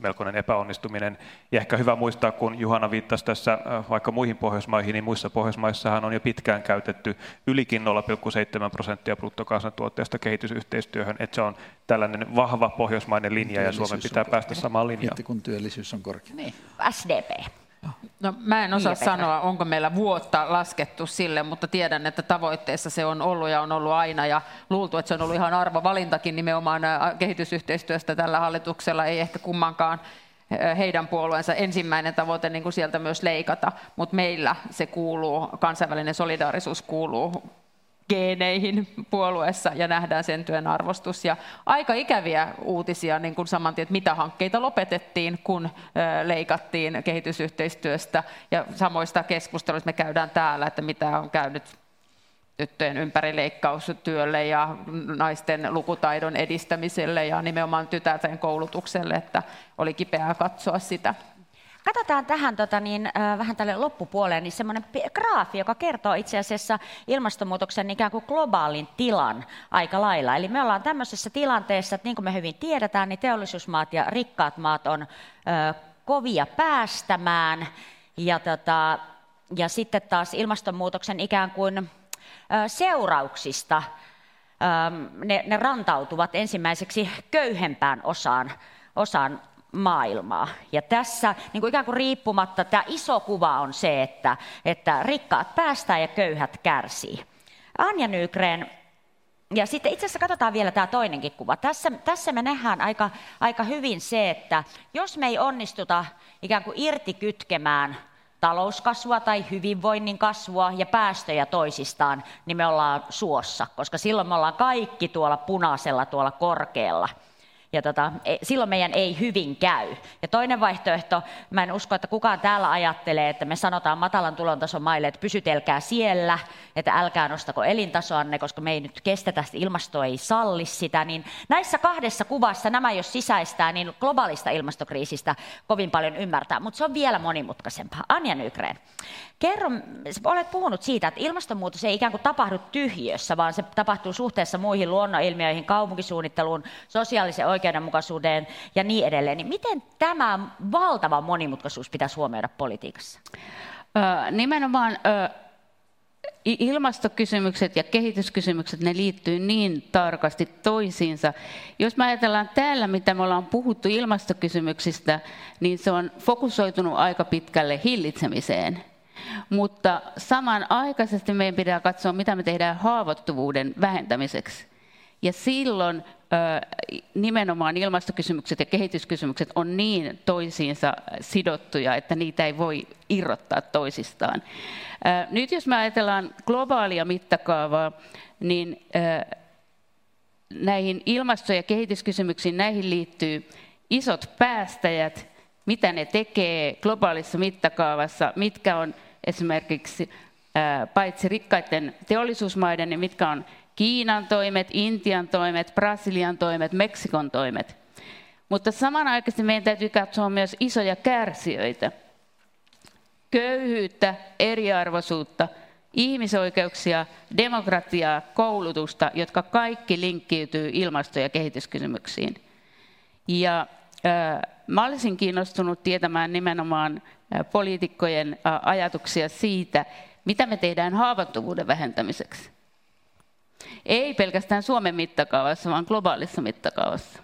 melkoinen 0.00 0.36
epäonnistuminen. 0.36 1.18
Ja 1.52 1.60
ehkä 1.60 1.76
hyvä 1.76 1.96
muistaa, 1.96 2.32
kun 2.32 2.58
Juhana 2.58 2.90
viittasi 2.90 3.24
tässä 3.24 3.58
vaikka 3.90 4.12
muihin 4.12 4.36
Pohjoismaihin, 4.36 4.92
niin 4.92 5.04
muissa 5.04 5.30
Pohjoismaissahan 5.30 6.04
on 6.04 6.12
jo 6.12 6.20
pitkään 6.20 6.62
käytetty 6.62 7.16
ylikin 7.46 7.82
0,7 7.82 8.70
prosenttia 8.72 9.16
bruttokansantuotteesta 9.16 10.18
kehitysyhteistyöhön, 10.18 11.16
että 11.18 11.34
se 11.34 11.42
on 11.42 11.56
tällainen 11.86 12.36
vahva 12.36 12.68
pohjoismainen 12.68 13.34
linja 13.34 13.62
ja 13.62 13.72
Suomen 13.72 14.00
pitää 14.02 14.24
päästä 14.24 14.54
samaan 14.54 14.86
linjaan. 14.86 15.12
Heti 15.12 15.22
kun 15.22 15.42
työllisyys 15.42 15.94
on 15.94 16.02
korkea. 16.02 16.36
Niin. 16.36 16.54
SDP. 16.90 17.46
No, 18.20 18.34
mä 18.38 18.64
en 18.64 18.74
osaa 18.74 18.94
sanoa, 18.94 19.40
onko 19.40 19.64
meillä 19.64 19.94
vuotta 19.94 20.52
laskettu 20.52 21.06
sille, 21.06 21.42
mutta 21.42 21.68
tiedän, 21.68 22.06
että 22.06 22.22
tavoitteessa 22.22 22.90
se 22.90 23.04
on 23.04 23.22
ollut 23.22 23.48
ja 23.48 23.60
on 23.60 23.72
ollut 23.72 23.92
aina. 23.92 24.26
Ja 24.26 24.40
luultu, 24.70 24.96
että 24.96 25.08
se 25.08 25.14
on 25.14 25.22
ollut 25.22 25.36
ihan 25.36 25.54
arvovalintakin 25.54 26.36
nimenomaan 26.36 26.82
kehitysyhteistyöstä 27.18 28.16
tällä 28.16 28.40
hallituksella, 28.40 29.04
ei 29.04 29.20
ehkä 29.20 29.38
kummankaan 29.38 30.00
heidän 30.78 31.08
puolueensa 31.08 31.54
ensimmäinen 31.54 32.14
tavoite 32.14 32.48
niin 32.48 32.62
kuin 32.62 32.72
sieltä 32.72 32.98
myös 32.98 33.22
leikata, 33.22 33.72
mutta 33.96 34.16
meillä 34.16 34.56
se 34.70 34.86
kuuluu, 34.86 35.46
kansainvälinen 35.46 36.14
solidaarisuus 36.14 36.82
kuuluu 36.82 37.42
geeneihin 38.08 38.88
puolueessa 39.10 39.70
ja 39.74 39.88
nähdään 39.88 40.24
sen 40.24 40.44
työn 40.44 40.66
arvostus. 40.66 41.24
Ja 41.24 41.36
aika 41.66 41.94
ikäviä 41.94 42.48
uutisia 42.64 43.18
niin 43.18 43.34
kuin 43.34 43.48
saman 43.48 43.74
tien, 43.74 43.82
että 43.82 43.92
mitä 43.92 44.14
hankkeita 44.14 44.62
lopetettiin, 44.62 45.38
kun 45.44 45.68
leikattiin 46.24 47.02
kehitysyhteistyöstä 47.04 48.24
ja 48.50 48.64
samoista 48.74 49.22
keskusteluista 49.22 49.88
me 49.88 49.92
käydään 49.92 50.30
täällä, 50.30 50.66
että 50.66 50.82
mitä 50.82 51.18
on 51.18 51.30
käynyt 51.30 51.62
tyttöjen 52.56 52.96
ympärileikkaustyölle 52.96 54.46
ja 54.46 54.76
naisten 55.16 55.74
lukutaidon 55.74 56.36
edistämiselle 56.36 57.26
ja 57.26 57.42
nimenomaan 57.42 57.88
tytärten 57.88 58.38
koulutukselle, 58.38 59.14
että 59.14 59.42
oli 59.78 59.94
kipeää 59.94 60.34
katsoa 60.34 60.78
sitä. 60.78 61.14
Katsotaan 61.84 62.26
tähän 62.26 62.56
tota, 62.56 62.80
niin, 62.80 63.06
äh, 63.06 63.38
vähän 63.38 63.56
tälle 63.56 63.76
loppupuoleen, 63.76 64.42
niin 64.42 64.52
semmoinen 64.52 64.84
graafi, 65.14 65.58
joka 65.58 65.74
kertoo 65.74 66.14
itse 66.14 66.38
asiassa 66.38 66.78
ilmastonmuutoksen 67.06 67.90
ikään 67.90 68.10
kuin 68.10 68.24
globaalin 68.28 68.88
tilan 68.96 69.44
aika 69.70 70.00
lailla. 70.00 70.36
Eli 70.36 70.48
me 70.48 70.62
ollaan 70.62 70.82
tämmöisessä 70.82 71.30
tilanteessa, 71.30 71.94
että 71.94 72.08
niin 72.08 72.16
kuin 72.16 72.24
me 72.24 72.34
hyvin 72.34 72.54
tiedetään, 72.54 73.08
niin 73.08 73.18
teollisuusmaat 73.18 73.92
ja 73.92 74.04
rikkaat 74.08 74.56
maat 74.56 74.86
on 74.86 75.02
äh, 75.02 75.74
kovia 76.04 76.46
päästämään. 76.46 77.66
Ja, 78.16 78.38
tota, 78.38 78.98
ja 79.56 79.68
sitten 79.68 80.02
taas 80.02 80.34
ilmastonmuutoksen 80.34 81.20
ikään 81.20 81.50
kuin 81.50 81.78
äh, 81.78 81.86
seurauksista 82.66 83.82
ne, 85.24 85.44
ne 85.46 85.56
rantautuvat 85.56 86.34
ensimmäiseksi 86.34 87.10
köyhempään 87.30 88.00
osaan, 88.04 88.52
osaan 88.96 89.40
maailmaa. 89.72 90.48
Ja 90.72 90.82
tässä 90.82 91.34
niin 91.52 91.60
kuin 91.60 91.68
ikään 91.68 91.84
kuin 91.84 91.96
riippumatta 91.96 92.64
tämä 92.64 92.84
iso 92.86 93.20
kuva 93.20 93.60
on 93.60 93.72
se, 93.72 94.02
että, 94.02 94.36
että 94.64 95.02
rikkaat 95.02 95.54
päästään 95.54 96.00
ja 96.00 96.08
köyhät 96.08 96.58
kärsii. 96.62 97.24
Anja 97.78 98.08
Nygren, 98.08 98.70
ja 99.54 99.66
sitten 99.66 99.92
itse 99.92 100.06
asiassa 100.06 100.18
katsotaan 100.18 100.52
vielä 100.52 100.70
tämä 100.70 100.86
toinenkin 100.86 101.32
kuva. 101.32 101.56
Tässä, 101.56 101.90
tässä 101.90 102.32
me 102.32 102.42
nähdään 102.42 102.80
aika, 102.80 103.10
aika 103.40 103.62
hyvin 103.62 104.00
se, 104.00 104.30
että 104.30 104.64
jos 104.94 105.18
me 105.18 105.26
ei 105.26 105.38
onnistuta 105.38 106.04
ikään 106.42 106.64
kuin 106.64 106.78
irtikytkemään 106.78 107.96
talouskasvua 108.40 109.20
tai 109.20 109.44
hyvinvoinnin 109.50 110.18
kasvua 110.18 110.72
ja 110.76 110.86
päästöjä 110.86 111.46
toisistaan, 111.46 112.24
niin 112.46 112.56
me 112.56 112.66
ollaan 112.66 113.04
suossa, 113.08 113.66
koska 113.76 113.98
silloin 113.98 114.28
me 114.28 114.34
ollaan 114.34 114.54
kaikki 114.54 115.08
tuolla 115.08 115.36
punaisella, 115.36 116.06
tuolla 116.06 116.30
korkealla– 116.30 117.08
ja 117.72 117.82
tota, 117.82 118.12
e, 118.24 118.36
silloin 118.42 118.70
meidän 118.70 118.92
ei 118.94 119.20
hyvin 119.20 119.56
käy. 119.56 119.96
Ja 120.22 120.28
toinen 120.28 120.60
vaihtoehto, 120.60 121.22
mä 121.50 121.62
en 121.62 121.72
usko, 121.72 121.94
että 121.94 122.06
kukaan 122.08 122.40
täällä 122.40 122.70
ajattelee, 122.70 123.30
että 123.30 123.44
me 123.44 123.56
sanotaan 123.56 123.98
matalan 123.98 124.36
tulontason 124.36 124.82
maille, 124.82 125.08
että 125.08 125.20
pysytelkää 125.20 125.80
siellä, 125.80 126.38
että 126.76 126.92
älkää 126.92 127.28
nostako 127.28 127.64
elintasoanne, 127.64 128.38
koska 128.38 128.60
me 128.60 128.72
ei 128.72 128.80
nyt 128.80 129.00
kestetä, 129.00 129.44
ilmasto 129.52 130.02
ei 130.02 130.18
salli 130.18 130.64
sitä. 130.64 131.04
Niin 131.04 131.24
näissä 131.48 131.78
kahdessa 131.78 132.24
kuvassa 132.24 132.70
nämä, 132.70 132.92
jos 132.92 133.12
sisäistää, 133.12 133.72
niin 133.72 133.92
globaalista 134.00 134.50
ilmastokriisistä 134.50 135.36
kovin 135.66 135.90
paljon 135.90 136.16
ymmärtää, 136.16 136.60
mutta 136.60 136.76
se 136.76 136.84
on 136.84 136.94
vielä 136.94 137.18
monimutkaisempaa. 137.18 138.04
Anja 138.08 138.34
Nygren, 138.34 138.78
kerro, 139.42 139.70
olet 140.24 140.50
puhunut 140.50 140.82
siitä, 140.82 141.08
että 141.08 141.20
ilmastonmuutos 141.20 141.84
ei 141.84 141.94
ikään 141.94 142.12
kuin 142.12 142.22
tapahdu 142.22 142.58
tyhjössä, 142.72 143.36
vaan 143.36 143.52
se 143.52 143.62
tapahtuu 143.62 144.12
suhteessa 144.12 144.58
muihin 144.58 144.90
luonnonilmiöihin, 144.90 145.64
kaupunkisuunnitteluun, 145.64 146.62
sosiaalisen 146.88 147.46
oikeudenmukaisuuteen 147.46 148.46
ja 148.74 148.84
niin 148.84 149.06
edelleen. 149.06 149.36
Niin 149.36 149.48
miten 149.48 149.82
tämä 149.98 150.38
valtava 150.72 151.20
monimutkaisuus 151.20 151.90
pitäisi 151.90 152.16
huomioida 152.16 152.48
politiikassa? 152.48 153.20
Ö, 153.96 154.30
nimenomaan 154.30 154.92
ö, 154.92 155.28
ilmastokysymykset 156.44 157.76
ja 157.76 157.82
kehityskysymykset, 157.82 158.80
ne 158.80 158.94
liittyy 158.94 159.38
niin 159.38 159.88
tarkasti 159.92 160.46
toisiinsa. 160.46 161.32
Jos 161.78 161.96
me 161.96 162.04
ajatellaan 162.04 162.50
täällä, 162.54 162.86
mitä 162.86 163.14
me 163.14 163.22
ollaan 163.22 163.46
puhuttu 163.46 163.88
ilmastokysymyksistä, 163.88 165.20
niin 165.60 165.78
se 165.78 165.90
on 165.90 166.10
fokusoitunut 166.18 166.98
aika 166.98 167.24
pitkälle 167.24 167.80
hillitsemiseen. 167.84 168.91
Mutta 169.50 170.00
samanaikaisesti 170.16 171.32
meidän 171.32 171.54
pitää 171.54 171.80
katsoa, 171.80 172.12
mitä 172.12 172.36
me 172.36 172.42
tehdään 172.42 172.76
haavoittuvuuden 172.76 173.74
vähentämiseksi. 173.80 174.66
Ja 175.22 175.32
silloin 175.32 176.04
nimenomaan 177.14 177.76
ilmastokysymykset 177.76 178.60
ja 178.60 178.66
kehityskysymykset 178.66 179.52
on 179.54 179.76
niin 179.76 180.20
toisiinsa 180.24 180.94
sidottuja, 181.20 181.96
että 181.96 182.14
niitä 182.14 182.46
ei 182.46 182.58
voi 182.58 182.86
irrottaa 183.08 183.60
toisistaan. 183.60 184.42
Nyt 185.30 185.52
jos 185.52 185.66
me 185.66 185.76
ajatellaan 185.76 186.34
globaalia 186.46 187.04
mittakaavaa, 187.04 187.92
niin 188.40 188.86
näihin 190.54 191.02
ilmasto- 191.06 191.52
ja 191.52 191.62
kehityskysymyksiin 191.62 192.56
näihin 192.56 192.90
liittyy 192.90 193.48
isot 193.90 194.30
päästäjät, 194.38 195.28
mitä 195.66 195.92
ne 195.92 196.04
tekee 196.04 196.74
globaalissa 196.74 197.38
mittakaavassa, 197.38 198.32
mitkä 198.36 198.76
on 198.76 198.94
esimerkiksi 199.26 200.10
paitsi 200.94 201.28
rikkaiden 201.28 201.94
teollisuusmaiden, 202.06 202.90
niin 202.90 203.00
mitkä 203.00 203.28
on 203.28 203.44
Kiinan 203.76 204.26
toimet, 204.26 204.68
Intian 204.70 205.28
toimet, 205.28 205.72
Brasilian 205.74 206.38
toimet, 206.38 206.72
Meksikon 206.72 207.30
toimet. 207.30 207.76
Mutta 208.48 208.72
samanaikaisesti 208.72 209.42
meidän 209.42 209.62
täytyy 209.62 209.88
katsoa 209.88 210.30
myös 210.30 210.56
isoja 210.60 210.96
kärsijöitä. 210.96 211.92
Köyhyyttä, 213.30 214.14
eriarvoisuutta, 214.38 215.48
ihmisoikeuksia, 215.92 217.06
demokratiaa, 217.36 218.20
koulutusta, 218.34 219.10
jotka 219.14 219.42
kaikki 219.42 220.00
linkkiytyy 220.00 220.70
ilmasto- 220.72 221.20
ja 221.20 221.28
kehityskysymyksiin. 221.28 222.34
Ja 223.28 223.66
äh, 224.06 224.42
mä 224.66 224.84
olisin 224.84 225.16
kiinnostunut 225.16 225.82
tietämään 225.82 226.32
nimenomaan 226.32 227.02
poliitikkojen 227.52 228.38
ajatuksia 228.62 229.28
siitä, 229.28 229.86
mitä 230.24 230.46
me 230.46 230.56
tehdään 230.56 230.94
haavoittuvuuden 230.94 231.66
vähentämiseksi. 231.66 232.50
Ei 233.86 234.14
pelkästään 234.14 234.62
Suomen 234.62 234.94
mittakaavassa, 234.94 235.70
vaan 235.70 235.84
globaalissa 235.88 236.42
mittakaavassa. 236.42 237.22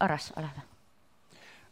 Aras, 0.00 0.32
ole 0.36 0.46
hyvä. 0.50 0.69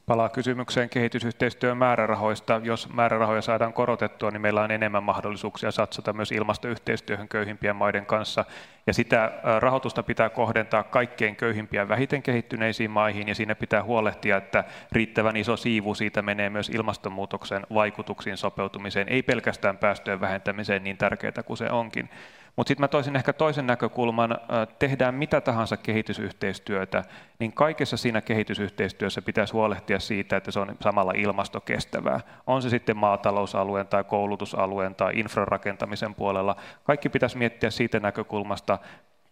Palaa 0.09 0.29
kysymykseen 0.29 0.89
kehitysyhteistyön 0.89 1.77
määrärahoista. 1.77 2.61
Jos 2.65 2.93
määrärahoja 2.93 3.43
saadaan 3.43 3.73
korotettua, 3.73 4.31
niin 4.31 4.41
meillä 4.41 4.63
on 4.63 4.71
enemmän 4.71 5.03
mahdollisuuksia 5.03 5.71
satsata 5.71 6.13
myös 6.13 6.33
ilmastoyhteistyöhön 6.33 7.29
köyhimpien 7.29 7.77
maiden 7.77 8.07
kanssa. 8.07 8.45
Ja 8.87 8.95
sitä 8.95 9.33
rahoitusta 9.59 10.03
pitää 10.03 10.29
kohdentaa 10.29 10.83
kaikkein 10.83 11.37
köyhimpiä 11.37 11.89
vähiten 11.89 12.23
kehittyneisiin 12.23 12.91
maihin, 12.91 13.29
ja 13.29 13.35
siinä 13.35 13.55
pitää 13.55 13.83
huolehtia, 13.83 14.37
että 14.37 14.65
riittävän 14.93 15.37
iso 15.37 15.57
siivu 15.57 15.95
siitä 15.95 16.23
menee 16.23 16.51
myös 16.51 16.69
ilmastonmuutoksen 16.69 17.67
vaikutuksiin 17.75 18.37
sopeutumiseen, 18.37 19.09
ei 19.09 19.23
pelkästään 19.23 19.79
päästöjen 19.79 20.21
vähentämiseen 20.21 20.85
niin 20.85 20.97
tärkeää 20.97 21.43
kuin 21.47 21.57
se 21.57 21.71
onkin. 21.71 22.11
Mutta 22.59 22.69
sitten 22.69 22.83
mä 22.83 22.89
toisin 22.89 23.17
ehkä 23.17 23.33
toisen 23.33 23.67
näkökulman, 23.67 24.39
tehdään 24.79 25.15
mitä 25.15 25.41
tahansa 25.41 25.77
kehitysyhteistyötä, 25.77 27.05
niin 27.39 27.53
kaikessa 27.53 27.97
siinä 27.97 28.21
kehitysyhteistyössä 28.21 29.23
pitäisi 29.23 29.53
huolehtia 29.53 30.01
siitä, 30.01 30.37
että 30.37 30.51
se 30.51 30.61
on 30.61 30.77
samalla 30.81 31.13
ilmastokestävää. 31.17 32.21
On 32.47 32.63
se 32.63 32.71
sitten 32.71 32.97
maatalousalueen 32.97 33.87
tai 33.87 34.05
koulutusalueen 34.05 34.95
tai 34.95 35.13
infrarakentamisen 35.15 36.15
puolella. 36.15 36.57
Kaikki 36.85 37.09
pitäisi 37.09 37.39
miettiä 37.39 37.71
siitä 37.71 38.01
näkökulmasta, 38.01 38.79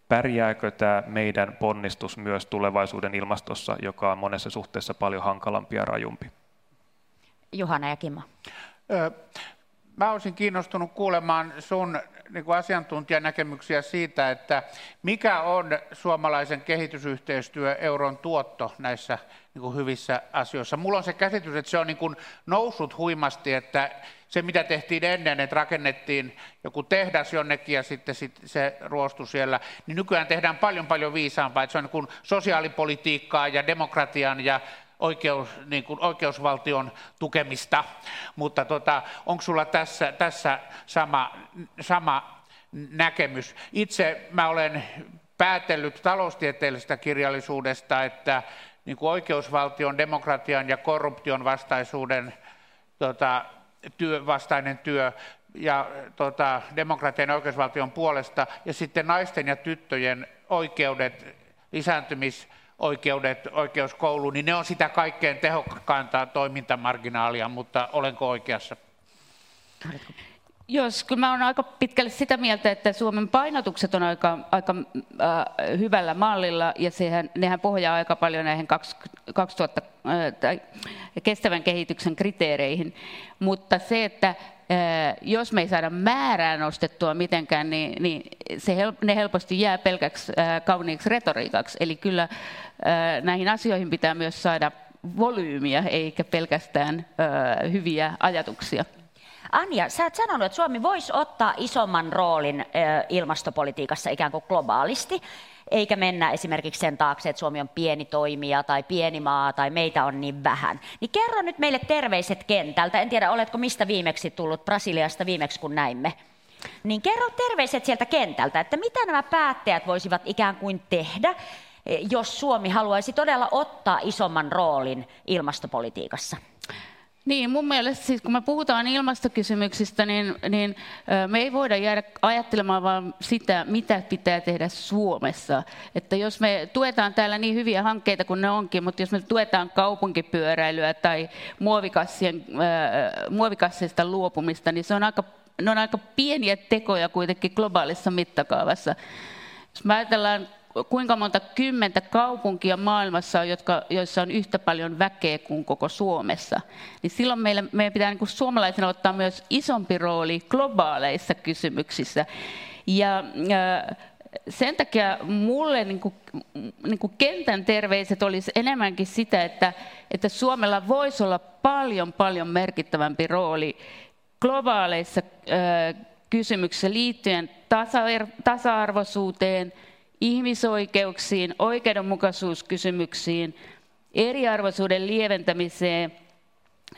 pärjääkö 0.09 0.71
tämä 0.71 1.03
meidän 1.07 1.57
ponnistus 1.59 2.17
myös 2.17 2.45
tulevaisuuden 2.45 3.15
ilmastossa, 3.15 3.75
joka 3.81 4.11
on 4.11 4.17
monessa 4.17 4.49
suhteessa 4.49 4.93
paljon 4.93 5.23
hankalampi 5.23 5.75
ja 5.75 5.85
rajumpi. 5.85 6.31
Juhana 7.53 7.89
ja 7.89 7.95
Kimmo. 7.95 8.21
Mä 9.97 10.11
olisin 10.11 10.33
kiinnostunut 10.33 10.93
kuulemaan 10.93 11.53
sun 11.59 11.99
niin 12.29 12.45
kuin 12.45 12.57
asiantuntijanäkemyksiä 12.57 13.81
siitä, 13.81 14.31
että 14.31 14.63
mikä 15.03 15.41
on 15.41 15.79
suomalaisen 15.91 16.61
kehitysyhteistyö 16.61 17.75
euron 17.75 18.17
tuotto 18.17 18.73
näissä 18.77 19.17
niin 19.53 19.61
kuin 19.61 19.75
hyvissä 19.75 20.21
asioissa. 20.33 20.77
Mulla 20.77 20.97
on 20.97 21.03
se 21.03 21.13
käsitys, 21.13 21.55
että 21.55 21.71
se 21.71 21.77
on 21.77 21.87
niin 21.87 21.97
kuin 21.97 22.15
noussut 22.45 22.97
huimasti, 22.97 23.53
että 23.53 23.91
se 24.27 24.41
mitä 24.41 24.63
tehtiin 24.63 25.03
ennen, 25.03 25.39
että 25.39 25.55
rakennettiin 25.55 26.37
joku 26.63 26.83
tehdas 26.83 27.33
jonnekin 27.33 27.75
ja 27.75 27.83
sitten 27.83 28.15
se 28.45 28.77
ruostui 28.81 29.27
siellä, 29.27 29.59
niin 29.87 29.95
nykyään 29.95 30.27
tehdään 30.27 30.57
paljon 30.57 30.87
paljon 30.87 31.13
viisaampaa, 31.13 31.63
että 31.63 31.71
se 31.71 31.77
on 31.77 31.83
niin 31.83 31.91
kuin 31.91 32.07
sosiaalipolitiikkaa 32.23 33.47
ja 33.47 33.67
demokratian 33.67 34.45
ja 34.45 34.59
oikeus, 34.99 35.49
niin 35.65 35.83
kuin 35.83 35.99
oikeusvaltion 36.03 36.91
tukemista, 37.19 37.83
mutta 38.35 38.65
tota, 38.65 39.01
onko 39.25 39.41
sulla 39.41 39.65
tässä, 39.65 40.11
tässä 40.11 40.59
sama, 40.85 41.37
sama 41.81 42.43
näkemys? 42.71 43.55
Itse 43.73 44.27
mä 44.31 44.49
olen 44.49 44.83
päätellyt 45.37 46.01
taloustieteellisestä 46.01 46.97
kirjallisuudesta, 46.97 48.03
että 48.03 48.43
niin 48.85 48.97
kuin 48.97 49.09
oikeusvaltion, 49.09 49.97
demokratian 49.97 50.69
ja 50.69 50.77
korruption 50.77 51.43
vastaisuuden 51.43 52.33
tota, 52.99 53.45
työ, 53.97 54.25
vastainen 54.25 54.77
työ 54.77 55.11
ja 55.55 55.87
tota, 56.15 56.61
demokratian 56.75 57.29
ja 57.29 57.35
oikeusvaltion 57.35 57.91
puolesta, 57.91 58.47
ja 58.65 58.73
sitten 58.73 59.07
naisten 59.07 59.47
ja 59.47 59.55
tyttöjen 59.55 60.27
oikeudet, 60.49 61.35
lisääntymis- 61.71 62.47
oikeudet, 62.79 63.47
oikeuskoulu, 63.51 64.29
niin 64.29 64.45
ne 64.45 64.55
on 64.55 64.65
sitä 64.65 64.89
kaikkein 64.89 65.37
tehokkainta 65.37 66.25
toimintamarginaalia, 66.25 67.49
mutta 67.49 67.89
olenko 67.93 68.29
oikeassa? 68.29 68.77
Jos, 70.69 71.03
kyllä 71.03 71.19
mä 71.19 71.29
olen 71.29 71.41
aika 71.41 71.63
pitkälle 71.63 72.09
sitä 72.09 72.37
mieltä, 72.37 72.71
että 72.71 72.93
Suomen 72.93 73.27
painotukset 73.27 73.95
on 73.95 74.03
aika, 74.03 74.39
aika 74.51 74.75
äh, 75.21 75.79
hyvällä 75.79 76.13
mallilla 76.13 76.73
ja 76.79 76.91
sehän, 76.91 77.29
nehän 77.37 77.59
pohjaa 77.59 77.95
aika 77.95 78.15
paljon 78.15 78.45
näihin 78.45 78.67
2000, 79.33 79.81
äh, 80.07 80.33
tai 80.39 80.61
kestävän 81.23 81.63
kehityksen 81.63 82.15
kriteereihin. 82.15 82.95
Mutta 83.39 83.79
se, 83.79 84.05
että 84.05 84.35
jos 85.21 85.53
me 85.53 85.61
ei 85.61 85.67
saada 85.67 85.89
määrää 85.89 86.57
nostettua 86.57 87.13
mitenkään, 87.13 87.69
niin, 87.69 88.03
niin 88.03 88.23
se 88.57 88.75
hel, 88.75 88.93
ne 89.03 89.15
helposti 89.15 89.59
jää 89.59 89.77
pelkäksi 89.77 90.31
kauniiksi 90.65 91.09
retoriikaksi. 91.09 91.77
Eli 91.79 91.95
kyllä 91.95 92.27
näihin 93.21 93.49
asioihin 93.49 93.89
pitää 93.89 94.15
myös 94.15 94.43
saada 94.43 94.71
volyymiä, 95.17 95.83
eikä 95.89 96.23
pelkästään 96.23 97.05
hyviä 97.71 98.13
ajatuksia. 98.19 98.85
Anja, 99.51 99.89
sä 99.89 100.03
oot 100.03 100.15
sanonut, 100.15 100.45
että 100.45 100.55
Suomi 100.55 100.83
voisi 100.83 101.11
ottaa 101.15 101.53
isomman 101.57 102.13
roolin 102.13 102.65
ilmastopolitiikassa 103.09 104.09
ikään 104.09 104.31
kuin 104.31 104.43
globaalisti 104.47 105.21
eikä 105.71 105.95
mennä 105.95 106.31
esimerkiksi 106.31 106.79
sen 106.79 106.97
taakse, 106.97 107.29
että 107.29 107.39
Suomi 107.39 107.61
on 107.61 107.69
pieni 107.69 108.05
toimija 108.05 108.63
tai 108.63 108.83
pieni 108.83 109.19
maa 109.19 109.53
tai 109.53 109.69
meitä 109.69 110.05
on 110.05 110.21
niin 110.21 110.43
vähän. 110.43 110.79
Niin 110.99 111.11
kerro 111.11 111.41
nyt 111.41 111.59
meille 111.59 111.79
terveiset 111.79 112.43
kentältä. 112.43 113.01
En 113.01 113.09
tiedä, 113.09 113.31
oletko 113.31 113.57
mistä 113.57 113.87
viimeksi 113.87 114.31
tullut 114.31 114.65
Brasiliasta 114.65 115.25
viimeksi, 115.25 115.59
kun 115.59 115.75
näimme. 115.75 116.13
Niin 116.83 117.01
kerro 117.01 117.29
terveiset 117.29 117.85
sieltä 117.85 118.05
kentältä, 118.05 118.59
että 118.59 118.77
mitä 118.77 118.99
nämä 119.05 119.23
päättäjät 119.23 119.87
voisivat 119.87 120.21
ikään 120.25 120.55
kuin 120.55 120.81
tehdä, 120.89 121.35
jos 122.11 122.39
Suomi 122.39 122.69
haluaisi 122.69 123.13
todella 123.13 123.47
ottaa 123.51 123.99
isomman 124.03 124.51
roolin 124.51 125.07
ilmastopolitiikassa? 125.27 126.37
Niin, 127.27 127.49
mun 127.49 127.67
mielestä 127.67 128.05
siis 128.05 128.21
kun 128.21 128.31
me 128.31 128.41
puhutaan 128.41 128.87
ilmastokysymyksistä, 128.87 130.05
niin, 130.05 130.35
niin 130.49 130.75
me 131.27 131.39
ei 131.39 131.53
voida 131.53 131.77
jäädä 131.77 132.03
ajattelemaan 132.21 132.83
vaan 132.83 133.13
sitä, 133.21 133.65
mitä 133.67 134.01
pitää 134.09 134.41
tehdä 134.41 134.69
Suomessa. 134.69 135.63
Että 135.95 136.15
jos 136.15 136.39
me 136.39 136.69
tuetaan 136.73 137.13
täällä 137.13 137.37
niin 137.37 137.55
hyviä 137.55 137.83
hankkeita 137.83 138.25
kuin 138.25 138.41
ne 138.41 138.49
onkin, 138.49 138.83
mutta 138.83 139.01
jos 139.01 139.11
me 139.11 139.21
tuetaan 139.21 139.71
kaupunkipyöräilyä 139.75 140.93
tai 140.93 141.29
muovikassien, 141.59 142.45
muovikassista 143.29 144.05
luopumista, 144.05 144.71
niin 144.71 144.83
se 144.83 144.95
on 144.95 145.03
aika, 145.03 145.23
ne 145.61 145.71
on 145.71 145.77
aika 145.77 145.99
pieniä 146.15 146.57
tekoja 146.57 147.09
kuitenkin 147.09 147.51
globaalissa 147.55 148.11
mittakaavassa. 148.11 148.95
Jos 149.75 149.83
me 149.83 149.93
ajatellaan 149.93 150.47
kuinka 150.83 151.15
monta 151.15 151.39
kymmentä 151.39 152.01
kaupunkia 152.01 152.77
maailmassa 152.77 153.39
on, 153.39 153.49
jotka, 153.49 153.81
joissa 153.89 154.21
on 154.21 154.31
yhtä 154.31 154.59
paljon 154.59 154.99
väkeä 154.99 155.39
kuin 155.39 155.65
koko 155.65 155.89
Suomessa, 155.89 156.61
niin 157.01 157.11
silloin 157.11 157.39
meillä, 157.39 157.63
meidän 157.71 157.93
pitää 157.93 158.13
niin 158.13 158.27
suomalaisena 158.27 158.87
ottaa 158.87 159.13
myös 159.13 159.43
isompi 159.49 159.97
rooli 159.97 160.39
globaaleissa 160.49 161.33
kysymyksissä. 161.33 162.25
Ja, 162.87 163.23
ja 163.47 163.83
sen 164.49 164.75
takia 164.75 165.17
mulle 165.23 165.83
niin 165.83 165.99
kuin, 165.99 166.13
niin 166.83 166.99
kuin 166.99 167.13
kentän 167.17 167.65
terveiset 167.65 168.23
olisi 168.23 168.51
enemmänkin 168.55 169.05
sitä, 169.05 169.43
että, 169.43 169.73
että 170.11 170.29
Suomella 170.29 170.87
voisi 170.87 171.23
olla 171.23 171.39
paljon, 171.39 172.13
paljon 172.13 172.47
merkittävämpi 172.47 173.27
rooli 173.27 173.77
globaaleissa 174.41 175.21
kysymyksissä 176.29 176.89
liittyen 176.89 177.49
tasa-arvoisuuteen, 178.43 179.73
ihmisoikeuksiin, 180.21 181.55
oikeudenmukaisuuskysymyksiin, 181.59 183.55
eriarvoisuuden 184.13 185.07
lieventämiseen, 185.07 186.11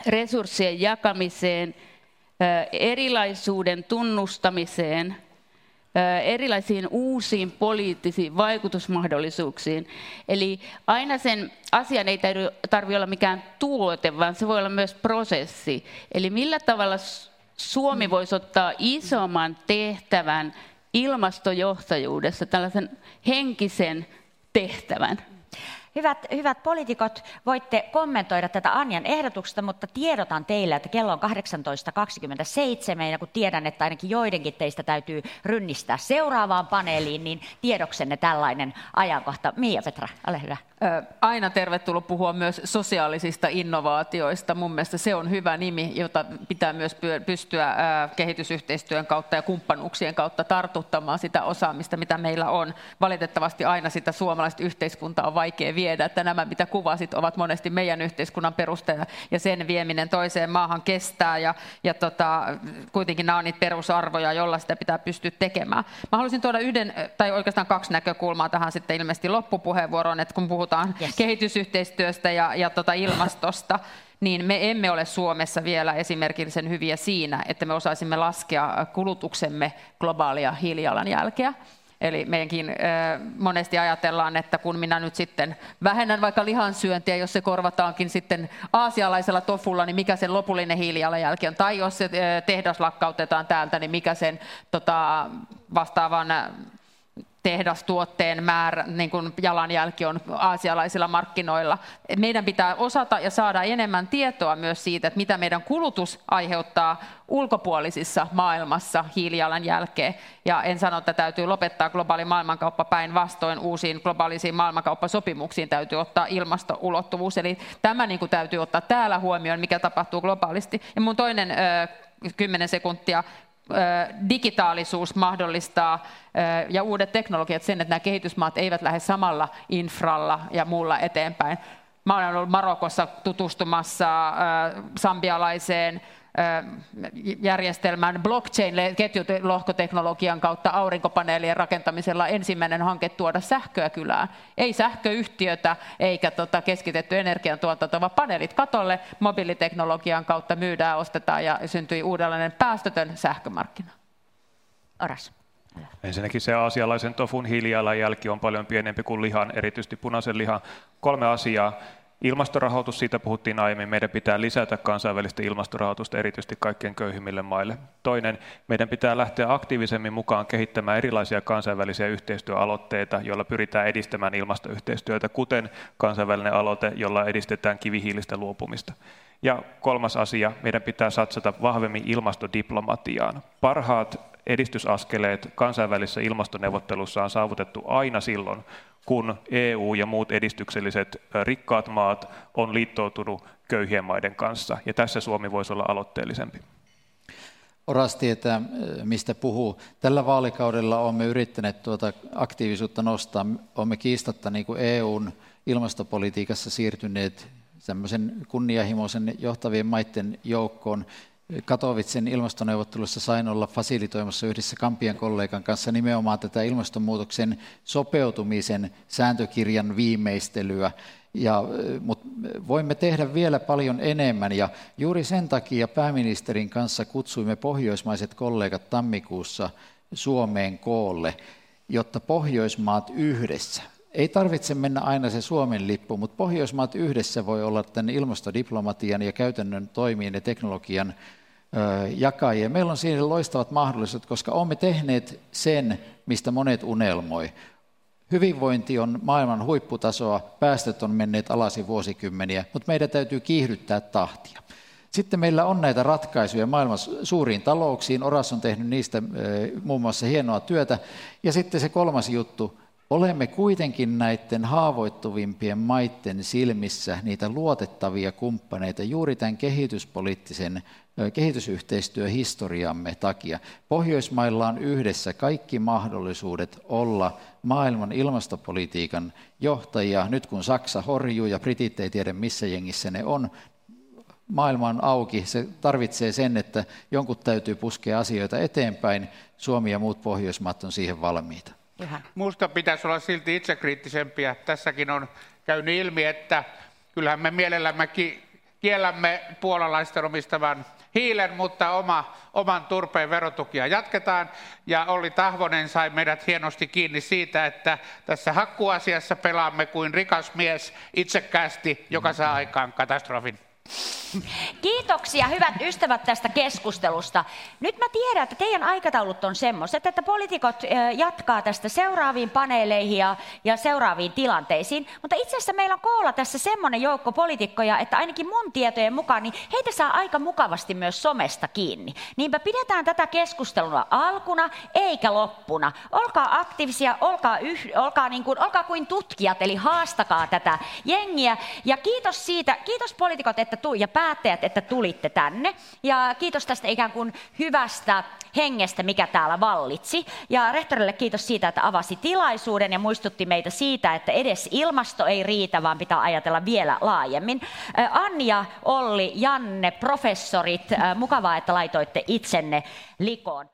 resurssien 0.07 0.81
jakamiseen, 0.81 1.75
erilaisuuden 2.71 3.83
tunnustamiseen, 3.83 5.15
erilaisiin 6.23 6.87
uusiin 6.91 7.51
poliittisiin 7.51 8.37
vaikutusmahdollisuuksiin. 8.37 9.87
Eli 10.27 10.59
aina 10.87 11.17
sen 11.17 11.51
asian 11.71 12.07
ei 12.07 12.19
tarvitse 12.69 12.95
olla 12.95 13.07
mikään 13.07 13.43
tuote, 13.59 14.17
vaan 14.17 14.35
se 14.35 14.47
voi 14.47 14.57
olla 14.57 14.69
myös 14.69 14.93
prosessi. 14.93 15.85
Eli 16.13 16.29
millä 16.29 16.59
tavalla 16.59 16.95
Suomi 17.57 18.09
voisi 18.09 18.35
ottaa 18.35 18.73
isomman 18.77 19.57
tehtävän 19.67 20.53
ilmastojohtajuudessa, 20.93 22.45
tällaisen 22.45 22.89
henkisen 23.27 24.05
tehtävän? 24.53 25.17
Hyvät, 25.95 26.27
hyvät 26.31 26.63
poliitikot, 26.63 27.23
voitte 27.45 27.89
kommentoida 27.91 28.49
tätä 28.49 28.79
Anjan 28.79 29.05
ehdotuksesta, 29.05 29.61
mutta 29.61 29.87
tiedotan 29.87 30.45
teille, 30.45 30.75
että 30.75 30.89
kello 30.89 31.11
on 31.11 31.19
18.27 31.19 33.01
ja 33.01 33.19
kun 33.19 33.27
tiedän, 33.33 33.67
että 33.67 33.83
ainakin 33.83 34.09
joidenkin 34.09 34.53
teistä 34.53 34.83
täytyy 34.83 35.21
rynnistää 35.45 35.97
seuraavaan 35.97 36.67
paneeliin, 36.67 37.23
niin 37.23 37.41
tiedoksenne 37.61 38.17
tällainen 38.17 38.73
ajankohta. 38.95 39.53
Mia 39.55 39.81
Petra, 39.85 40.07
ole 40.27 40.41
hyvä. 40.41 40.57
Aina 41.21 41.49
tervetullut 41.49 42.07
puhua 42.07 42.33
myös 42.33 42.61
sosiaalisista 42.63 43.47
innovaatioista. 43.51 44.55
Mun 44.55 44.71
mielestä 44.71 44.97
se 44.97 45.15
on 45.15 45.29
hyvä 45.29 45.57
nimi, 45.57 45.91
jota 45.95 46.25
pitää 46.47 46.73
myös 46.73 46.95
pystyä 47.25 47.75
kehitysyhteistyön 48.15 49.05
kautta 49.05 49.35
ja 49.35 49.41
kumppanuuksien 49.41 50.15
kautta 50.15 50.43
tartuttamaan 50.43 51.19
sitä 51.19 51.43
osaamista, 51.43 51.97
mitä 51.97 52.17
meillä 52.17 52.49
on. 52.49 52.73
Valitettavasti 53.01 53.65
aina 53.65 53.89
sitä 53.89 54.11
suomalaista 54.11 54.63
yhteiskuntaa 54.63 55.27
on 55.27 55.35
vaikea 55.35 55.75
viedä, 55.81 56.05
että 56.05 56.23
nämä 56.23 56.45
mitä 56.45 56.65
kuvasit 56.65 57.13
ovat 57.13 57.37
monesti 57.37 57.69
meidän 57.69 58.01
yhteiskunnan 58.01 58.53
perusteena 58.53 59.05
ja 59.31 59.39
sen 59.39 59.67
vieminen 59.67 60.09
toiseen 60.09 60.49
maahan 60.49 60.81
kestää 60.81 61.37
ja, 61.37 61.55
ja 61.83 61.93
tota, 61.93 62.43
kuitenkin 62.91 63.25
nämä 63.25 63.37
on 63.37 63.43
niitä 63.43 63.59
perusarvoja, 63.59 64.33
joilla 64.33 64.59
sitä 64.59 64.75
pitää 64.75 64.99
pystyä 64.99 65.31
tekemään. 65.31 65.83
Mä 66.11 66.17
haluaisin 66.17 66.41
tuoda 66.41 66.59
yhden, 66.59 66.93
tai 67.17 67.31
oikeastaan 67.31 67.67
kaksi 67.67 67.93
näkökulmaa 67.93 68.49
tähän 68.49 68.71
sitten 68.71 68.97
ilmeisesti 68.97 69.29
loppupuheenvuoroon, 69.29 70.19
että 70.19 70.33
kun 70.33 70.47
puhutaan 70.47 70.95
yes. 71.01 71.15
kehitysyhteistyöstä 71.15 72.31
ja, 72.31 72.55
ja 72.55 72.69
tota 72.69 72.93
ilmastosta, 72.93 73.79
niin 74.19 74.45
me 74.45 74.71
emme 74.71 74.91
ole 74.91 75.05
Suomessa 75.05 75.63
vielä 75.63 75.93
esimerkillisen 75.93 76.69
hyviä 76.69 76.95
siinä, 76.95 77.43
että 77.47 77.65
me 77.65 77.73
osaisimme 77.73 78.15
laskea 78.15 78.85
kulutuksemme 78.93 79.73
globaalia 79.99 80.51
hiilijalanjälkeä. 80.51 81.53
Eli 82.01 82.25
meidänkin 82.25 82.75
monesti 83.37 83.77
ajatellaan, 83.77 84.37
että 84.37 84.57
kun 84.57 84.79
minä 84.79 84.99
nyt 84.99 85.15
sitten 85.15 85.55
vähennän 85.83 86.21
vaikka 86.21 86.45
lihansyöntiä, 86.45 87.15
jos 87.15 87.33
se 87.33 87.41
korvataankin 87.41 88.09
sitten 88.09 88.49
aasialaisella 88.73 89.41
tofulla, 89.41 89.85
niin 89.85 89.95
mikä 89.95 90.15
sen 90.15 90.33
lopullinen 90.33 90.77
hiilijalanjälki 90.77 91.47
on. 91.47 91.55
Tai 91.55 91.77
jos 91.77 91.97
se 91.97 92.09
tehdas 92.45 92.79
lakkautetaan 92.79 93.47
täältä, 93.47 93.79
niin 93.79 93.91
mikä 93.91 94.13
sen 94.13 94.39
tota, 94.71 95.25
vastaavan 95.73 96.27
tehdastuotteen 97.43 98.43
määrä, 98.43 98.83
niin 98.87 99.09
kuin 99.09 99.33
jalanjälki 99.41 100.05
on 100.05 100.19
aasialaisilla 100.37 101.07
markkinoilla. 101.07 101.77
Meidän 102.17 102.45
pitää 102.45 102.75
osata 102.75 103.19
ja 103.19 103.29
saada 103.29 103.63
enemmän 103.63 104.07
tietoa 104.07 104.55
myös 104.55 104.83
siitä, 104.83 105.07
että 105.07 105.17
mitä 105.17 105.37
meidän 105.37 105.63
kulutus 105.63 106.19
aiheuttaa 106.31 107.01
ulkopuolisissa 107.27 108.27
maailmassa 108.31 109.05
hiilijalanjälkeen. 109.15 110.15
Ja 110.45 110.63
en 110.63 110.79
sano, 110.79 110.97
että 110.97 111.13
täytyy 111.13 111.45
lopettaa 111.45 111.89
globaali 111.89 112.25
maailmankauppa 112.25 112.85
päinvastoin 112.85 113.59
uusiin 113.59 114.01
globaalisiin 114.03 114.55
maailmankauppasopimuksiin 114.55 115.69
täytyy 115.69 115.99
ottaa 115.99 116.25
ilmastoulottuvuus. 116.29 117.37
Eli 117.37 117.57
tämä 117.81 118.07
niin 118.07 118.19
kuin 118.19 118.29
täytyy 118.29 118.59
ottaa 118.59 118.81
täällä 118.81 119.19
huomioon, 119.19 119.59
mikä 119.59 119.79
tapahtuu 119.79 120.21
globaalisti. 120.21 120.81
Ja 120.95 121.01
mun 121.01 121.15
toinen 121.15 121.55
10 122.37 122.67
sekuntia 122.67 123.23
digitaalisuus 124.29 125.15
mahdollistaa 125.15 126.03
ja 126.69 126.83
uudet 126.83 127.11
teknologiat 127.11 127.63
sen, 127.63 127.81
että 127.81 127.89
nämä 127.89 127.99
kehitysmaat 127.99 128.57
eivät 128.57 128.81
lähde 128.81 128.99
samalla 128.99 129.49
infralla 129.69 130.39
ja 130.51 130.65
muulla 130.65 130.99
eteenpäin. 130.99 131.57
Mä 132.05 132.17
olen 132.17 132.35
ollut 132.35 132.49
Marokossa 132.49 133.07
tutustumassa 133.23 134.33
sambialaiseen 134.97 136.01
järjestelmän 137.41 138.23
blockchain-ketjulohkoteknologian 138.23 140.41
kautta 140.41 140.69
aurinkopaneelien 140.69 141.57
rakentamisella 141.57 142.27
ensimmäinen 142.27 142.81
hanke 142.81 143.09
tuoda 143.09 143.39
sähköä 143.39 143.89
kylään. 143.89 144.29
Ei 144.57 144.73
sähköyhtiötä 144.73 145.75
eikä 145.99 146.31
tota 146.31 146.61
keskitetty 146.61 147.19
energiantuotanto, 147.19 148.01
vaan 148.01 148.11
paneelit 148.11 148.53
katolle 148.53 148.99
mobiiliteknologian 149.19 150.25
kautta 150.25 150.55
myydään, 150.55 150.97
ostetaan 150.97 151.45
ja 151.45 151.59
syntyi 151.65 152.03
uudenlainen 152.03 152.51
päästötön 152.51 153.17
sähkömarkkina. 153.17 153.91
Oras. 155.01 155.39
Ensinnäkin 156.03 156.41
se 156.41 156.53
aasialaisen 156.53 157.13
tofun 157.13 157.45
hiilijalanjälki 157.45 158.29
on 158.29 158.39
paljon 158.39 158.65
pienempi 158.65 159.03
kuin 159.03 159.21
lihan, 159.21 159.51
erityisesti 159.55 159.95
punaisen 159.95 160.37
lihan. 160.37 160.61
Kolme 160.99 161.27
asiaa. 161.27 161.73
Ilmastorahoitus, 162.23 162.99
siitä 162.99 163.19
puhuttiin 163.19 163.59
aiemmin, 163.59 163.89
meidän 163.89 164.09
pitää 164.09 164.41
lisätä 164.41 164.77
kansainvälistä 164.77 165.43
ilmastorahoitusta 165.43 166.17
erityisesti 166.17 166.55
kaikkien 166.59 166.95
köyhimmille 166.95 167.41
maille. 167.41 167.77
Toinen, 168.03 168.37
meidän 168.67 168.89
pitää 168.89 169.17
lähteä 169.17 169.53
aktiivisemmin 169.53 170.13
mukaan 170.13 170.45
kehittämään 170.45 170.97
erilaisia 170.97 171.41
kansainvälisiä 171.41 172.07
yhteistyöaloitteita, 172.07 173.21
joilla 173.23 173.43
pyritään 173.43 173.87
edistämään 173.87 174.35
ilmastoyhteistyötä, 174.35 175.29
kuten 175.29 175.69
kansainvälinen 175.97 176.53
aloite, 176.53 176.91
jolla 176.95 177.25
edistetään 177.25 177.79
kivihiilistä 177.79 178.37
luopumista. 178.37 178.93
Ja 179.41 179.63
kolmas 179.81 180.17
asia, 180.17 180.51
meidän 180.63 180.81
pitää 180.81 181.09
satsata 181.09 181.53
vahvemmin 181.61 182.03
ilmastodiplomatiaan. 182.05 183.43
Parhaat 183.61 184.19
edistysaskeleet 184.47 185.51
kansainvälisissä 185.55 186.21
ilmastoneuvotteluissa 186.21 187.23
on 187.23 187.29
saavutettu 187.29 187.83
aina 187.87 188.21
silloin, 188.21 188.63
kun 189.09 189.35
EU 189.51 189.93
ja 189.93 190.05
muut 190.05 190.31
edistykselliset 190.31 191.21
rikkaat 191.43 191.87
maat 191.87 192.29
on 192.53 192.73
liittoutunut 192.73 193.43
köyhien 193.67 194.03
maiden 194.03 194.35
kanssa. 194.35 194.77
Ja 194.85 194.93
tässä 194.93 195.19
Suomi 195.19 195.51
voisi 195.51 195.73
olla 195.73 195.85
aloitteellisempi. 195.87 196.59
Oras 197.87 198.15
tietää, 198.15 198.61
mistä 199.03 199.35
puhuu. 199.35 199.81
Tällä 199.99 200.25
vaalikaudella 200.25 200.99
olemme 200.99 201.25
yrittäneet 201.25 201.83
tuota 201.83 202.13
aktiivisuutta 202.35 203.01
nostaa. 203.01 203.45
Olemme 203.75 203.97
kiistatta 203.97 204.49
niin 204.49 204.65
kuin 204.65 204.79
EUn 204.79 205.31
ilmastopolitiikassa 205.65 206.69
siirtyneet 206.69 207.47
semmoisen 207.79 208.45
kunnianhimoisen 208.47 209.35
johtavien 209.39 209.85
maiden 209.85 210.39
joukkoon. 210.43 211.05
Katovitsen 211.65 212.27
ilmastoneuvottelussa 212.27 213.19
sain 213.19 213.47
olla 213.47 213.67
fasilitoimassa 213.67 214.47
yhdessä 214.47 214.75
Kampian 214.79 215.15
kollegan 215.15 215.63
kanssa 215.63 215.91
nimenomaan 215.91 216.39
tätä 216.39 216.63
ilmastonmuutoksen 216.63 217.59
sopeutumisen 217.83 218.91
sääntökirjan 219.07 219.95
viimeistelyä. 219.95 220.91
Ja, 221.33 221.63
mutta 221.99 222.27
voimme 222.67 222.95
tehdä 222.95 223.33
vielä 223.33 223.59
paljon 223.59 223.99
enemmän 224.01 224.51
ja 224.51 224.69
juuri 224.97 225.23
sen 225.23 225.49
takia 225.49 225.87
pääministerin 225.87 226.69
kanssa 226.69 227.05
kutsuimme 227.05 227.55
pohjoismaiset 227.55 228.33
kollegat 228.33 228.89
tammikuussa 228.89 229.69
Suomeen 230.13 230.79
koolle, 230.79 231.37
jotta 231.89 232.19
Pohjoismaat 232.19 233.11
yhdessä 233.15 233.83
ei 234.11 234.27
tarvitse 234.27 234.75
mennä 234.75 235.01
aina 235.01 235.29
se 235.29 235.41
Suomen 235.41 235.87
lippu, 235.87 236.17
mutta 236.17 236.35
Pohjoismaat 236.37 236.95
yhdessä 236.95 237.45
voi 237.45 237.63
olla 237.63 237.83
tämän 237.83 238.09
ilmastodiplomatian 238.09 239.21
ja 239.21 239.31
käytännön 239.31 239.87
toimien 239.87 240.33
ja 240.33 240.41
teknologian 240.41 241.13
jakajia. 242.15 242.69
Meillä 242.69 242.91
on 242.91 242.97
siinä 242.97 243.29
loistavat 243.29 243.71
mahdollisuudet, 243.71 244.25
koska 244.29 244.51
olemme 244.51 244.75
tehneet 244.75 245.39
sen, 245.51 245.99
mistä 246.25 246.51
monet 246.51 246.83
unelmoi. 246.83 247.51
Hyvinvointi 248.31 248.99
on 248.99 249.19
maailman 249.23 249.65
huipputasoa, 249.65 250.39
päästöt 250.59 251.03
on 251.03 251.11
menneet 251.11 251.51
alasi 251.51 251.87
vuosikymmeniä, 251.87 252.65
mutta 252.73 252.91
meidän 252.91 253.09
täytyy 253.09 253.39
kiihdyttää 253.39 254.01
tahtia. 254.01 254.61
Sitten 255.11 255.39
meillä 255.39 255.65
on 255.65 255.81
näitä 255.81 256.03
ratkaisuja 256.03 256.67
maailman 256.67 256.97
suuriin 257.23 257.61
talouksiin. 257.61 258.23
Oras 258.23 258.53
on 258.53 258.61
tehnyt 258.61 258.87
niistä 258.87 259.23
muun 259.83 260.01
muassa 260.01 260.25
hienoa 260.25 260.59
työtä. 260.59 260.99
Ja 261.43 261.53
sitten 261.53 261.81
se 261.81 261.89
kolmas 261.89 262.29
juttu, 262.29 262.79
olemme 263.09 263.47
kuitenkin 263.47 264.17
näiden 264.17 264.65
haavoittuvimpien 264.65 265.77
maiden 265.77 266.43
silmissä 266.43 267.17
niitä 267.23 267.49
luotettavia 267.49 268.31
kumppaneita 268.31 269.03
juuri 269.03 269.35
tämän 269.35 269.57
kehityspoliittisen 269.57 270.83
kehitysyhteistyöhistoriamme 271.33 273.15
takia. 273.15 273.59
Pohjoismailla 273.89 274.67
on 274.67 274.77
yhdessä 274.77 275.33
kaikki 275.33 275.79
mahdollisuudet 275.79 276.79
olla 276.83 277.37
maailman 277.63 278.11
ilmastopolitiikan 278.11 279.33
johtajia. 279.59 280.27
Nyt 280.29 280.47
kun 280.47 280.63
Saksa 280.63 281.01
horjuu 281.01 281.47
ja 281.47 281.59
Britit 281.59 281.99
ei 281.99 282.09
tiedä 282.09 282.33
missä 282.33 282.67
jengissä 282.67 283.11
ne 283.11 283.23
on, 283.23 283.51
maailma 284.47 284.89
on 284.89 285.03
auki. 285.03 285.43
Se 285.45 285.67
tarvitsee 285.81 286.31
sen, 286.31 286.57
että 286.57 286.83
jonkun 287.11 287.37
täytyy 287.37 287.75
puskea 287.75 288.19
asioita 288.19 288.59
eteenpäin. 288.59 289.27
Suomi 289.57 289.91
ja 289.91 289.99
muut 289.99 290.21
Pohjoismaat 290.21 290.83
on 290.83 290.91
siihen 290.91 291.21
valmiita. 291.21 291.71
Minusta 292.35 292.69
pitäisi 292.69 293.07
olla 293.07 293.19
silti 293.19 293.55
itsekriittisempiä. 293.55 294.55
Tässäkin 294.55 295.09
on 295.09 295.27
käynyt 295.65 295.95
ilmi, 295.95 296.23
että 296.23 296.63
kyllähän 297.15 297.39
me 297.39 297.51
mielellämme 297.51 298.09
kiellämme 298.79 299.41
puolalaisten 299.61 300.25
omistavan 300.25 300.85
hiilen, 301.15 301.53
mutta 301.53 301.91
oma, 301.91 302.35
oman 302.53 302.85
turpeen 302.85 303.29
verotukia 303.29 303.87
jatketaan. 303.87 304.49
Ja 304.87 305.05
Olli 305.05 305.31
Tahvonen 305.31 305.89
sai 305.89 306.09
meidät 306.09 306.47
hienosti 306.47 306.87
kiinni 306.87 307.21
siitä, 307.21 307.65
että 307.65 307.97
tässä 308.25 308.53
hakkuasiassa 308.53 309.35
pelaamme 309.35 309.85
kuin 309.85 310.13
rikas 310.13 310.55
mies 310.55 310.93
itsekkäästi, 311.15 312.05
joka 312.09 312.33
saa 312.33 312.53
aikaan 312.53 312.93
katastrofin. 312.93 313.68
Kiitoksia 314.81 315.47
hyvät 315.47 315.73
ystävät 315.81 316.23
tästä 316.23 316.49
keskustelusta. 316.49 317.45
Nyt 317.79 317.97
mä 317.97 318.05
tiedän, 318.11 318.43
että 318.43 318.55
teidän 318.55 318.83
aikataulut 318.83 319.43
on 319.43 319.55
semmoiset, 319.55 320.05
että 320.05 320.23
poliitikot 320.23 320.75
jatkaa 321.15 321.61
tästä 321.61 321.89
seuraaviin 321.89 322.49
paneeleihin 322.49 323.17
ja, 323.17 323.35
ja 323.63 323.77
seuraaviin 323.77 324.31
tilanteisiin. 324.31 325.07
Mutta 325.21 325.35
itse 325.35 325.57
asiassa 325.57 325.73
meillä 325.73 325.93
on 325.93 325.99
koolla 325.99 326.33
tässä 326.33 326.57
semmoinen 326.57 327.01
joukko 327.01 327.31
poliitikkoja, 327.31 327.99
että 327.99 328.17
ainakin 328.17 328.47
mun 328.47 328.71
tietojen 328.71 329.13
mukaan 329.13 329.43
niin 329.43 329.53
heitä 329.73 329.91
saa 329.91 330.11
aika 330.11 330.39
mukavasti 330.39 330.93
myös 330.93 331.21
somesta 331.21 331.67
kiinni. 331.67 332.13
Niinpä 332.35 332.59
pidetään 332.59 333.05
tätä 333.05 333.27
keskustelua 333.27 334.07
alkuna 334.09 334.69
eikä 334.93 335.33
loppuna. 335.33 335.91
Olkaa 336.11 336.59
aktiivisia, 336.59 337.17
olkaa, 337.21 337.59
yh, 337.59 337.87
olkaa, 337.95 338.29
niin 338.29 338.43
kuin, 338.43 338.63
olkaa 338.63 338.83
kuin 338.83 339.07
tutkijat, 339.07 339.61
eli 339.61 339.75
haastakaa 339.75 340.47
tätä 340.47 340.79
jengiä. 341.05 341.57
Ja 341.85 341.97
kiitos 341.97 342.45
siitä, 342.45 342.77
kiitos 342.85 343.13
poliitikot, 343.13 343.59
että 343.59 343.77
tu- 343.81 343.93
ja 343.93 344.07
päättäjät, 344.07 344.63
että 344.63 344.81
tulitte 344.81 345.29
tänne. 345.29 345.75
Ja 346.03 346.35
kiitos 346.39 346.65
tästä 346.65 346.87
ikään 346.87 347.11
kuin 347.11 347.33
hyvästä 347.59 348.23
hengestä, 348.55 349.03
mikä 349.03 349.27
täällä 349.27 349.59
vallitsi. 349.59 350.25
Ja 350.49 350.71
rehtorille 350.71 351.13
kiitos 351.13 351.47
siitä, 351.47 351.67
että 351.67 351.87
avasi 351.87 352.15
tilaisuuden 352.15 352.91
ja 352.91 352.99
muistutti 352.99 353.45
meitä 353.45 353.69
siitä, 353.69 354.15
että 354.15 354.31
edes 354.31 354.69
ilmasto 354.71 355.25
ei 355.25 355.43
riitä, 355.43 355.83
vaan 355.83 355.97
pitää 355.97 356.21
ajatella 356.21 356.65
vielä 356.65 356.97
laajemmin. 357.01 357.61
Anja, 358.11 358.65
Olli, 358.85 359.31
Janne, 359.35 359.91
professorit, 359.91 360.81
mukavaa, 361.15 361.57
että 361.57 361.73
laitoitte 361.73 362.23
itsenne 362.27 362.83
likoon. 363.19 363.69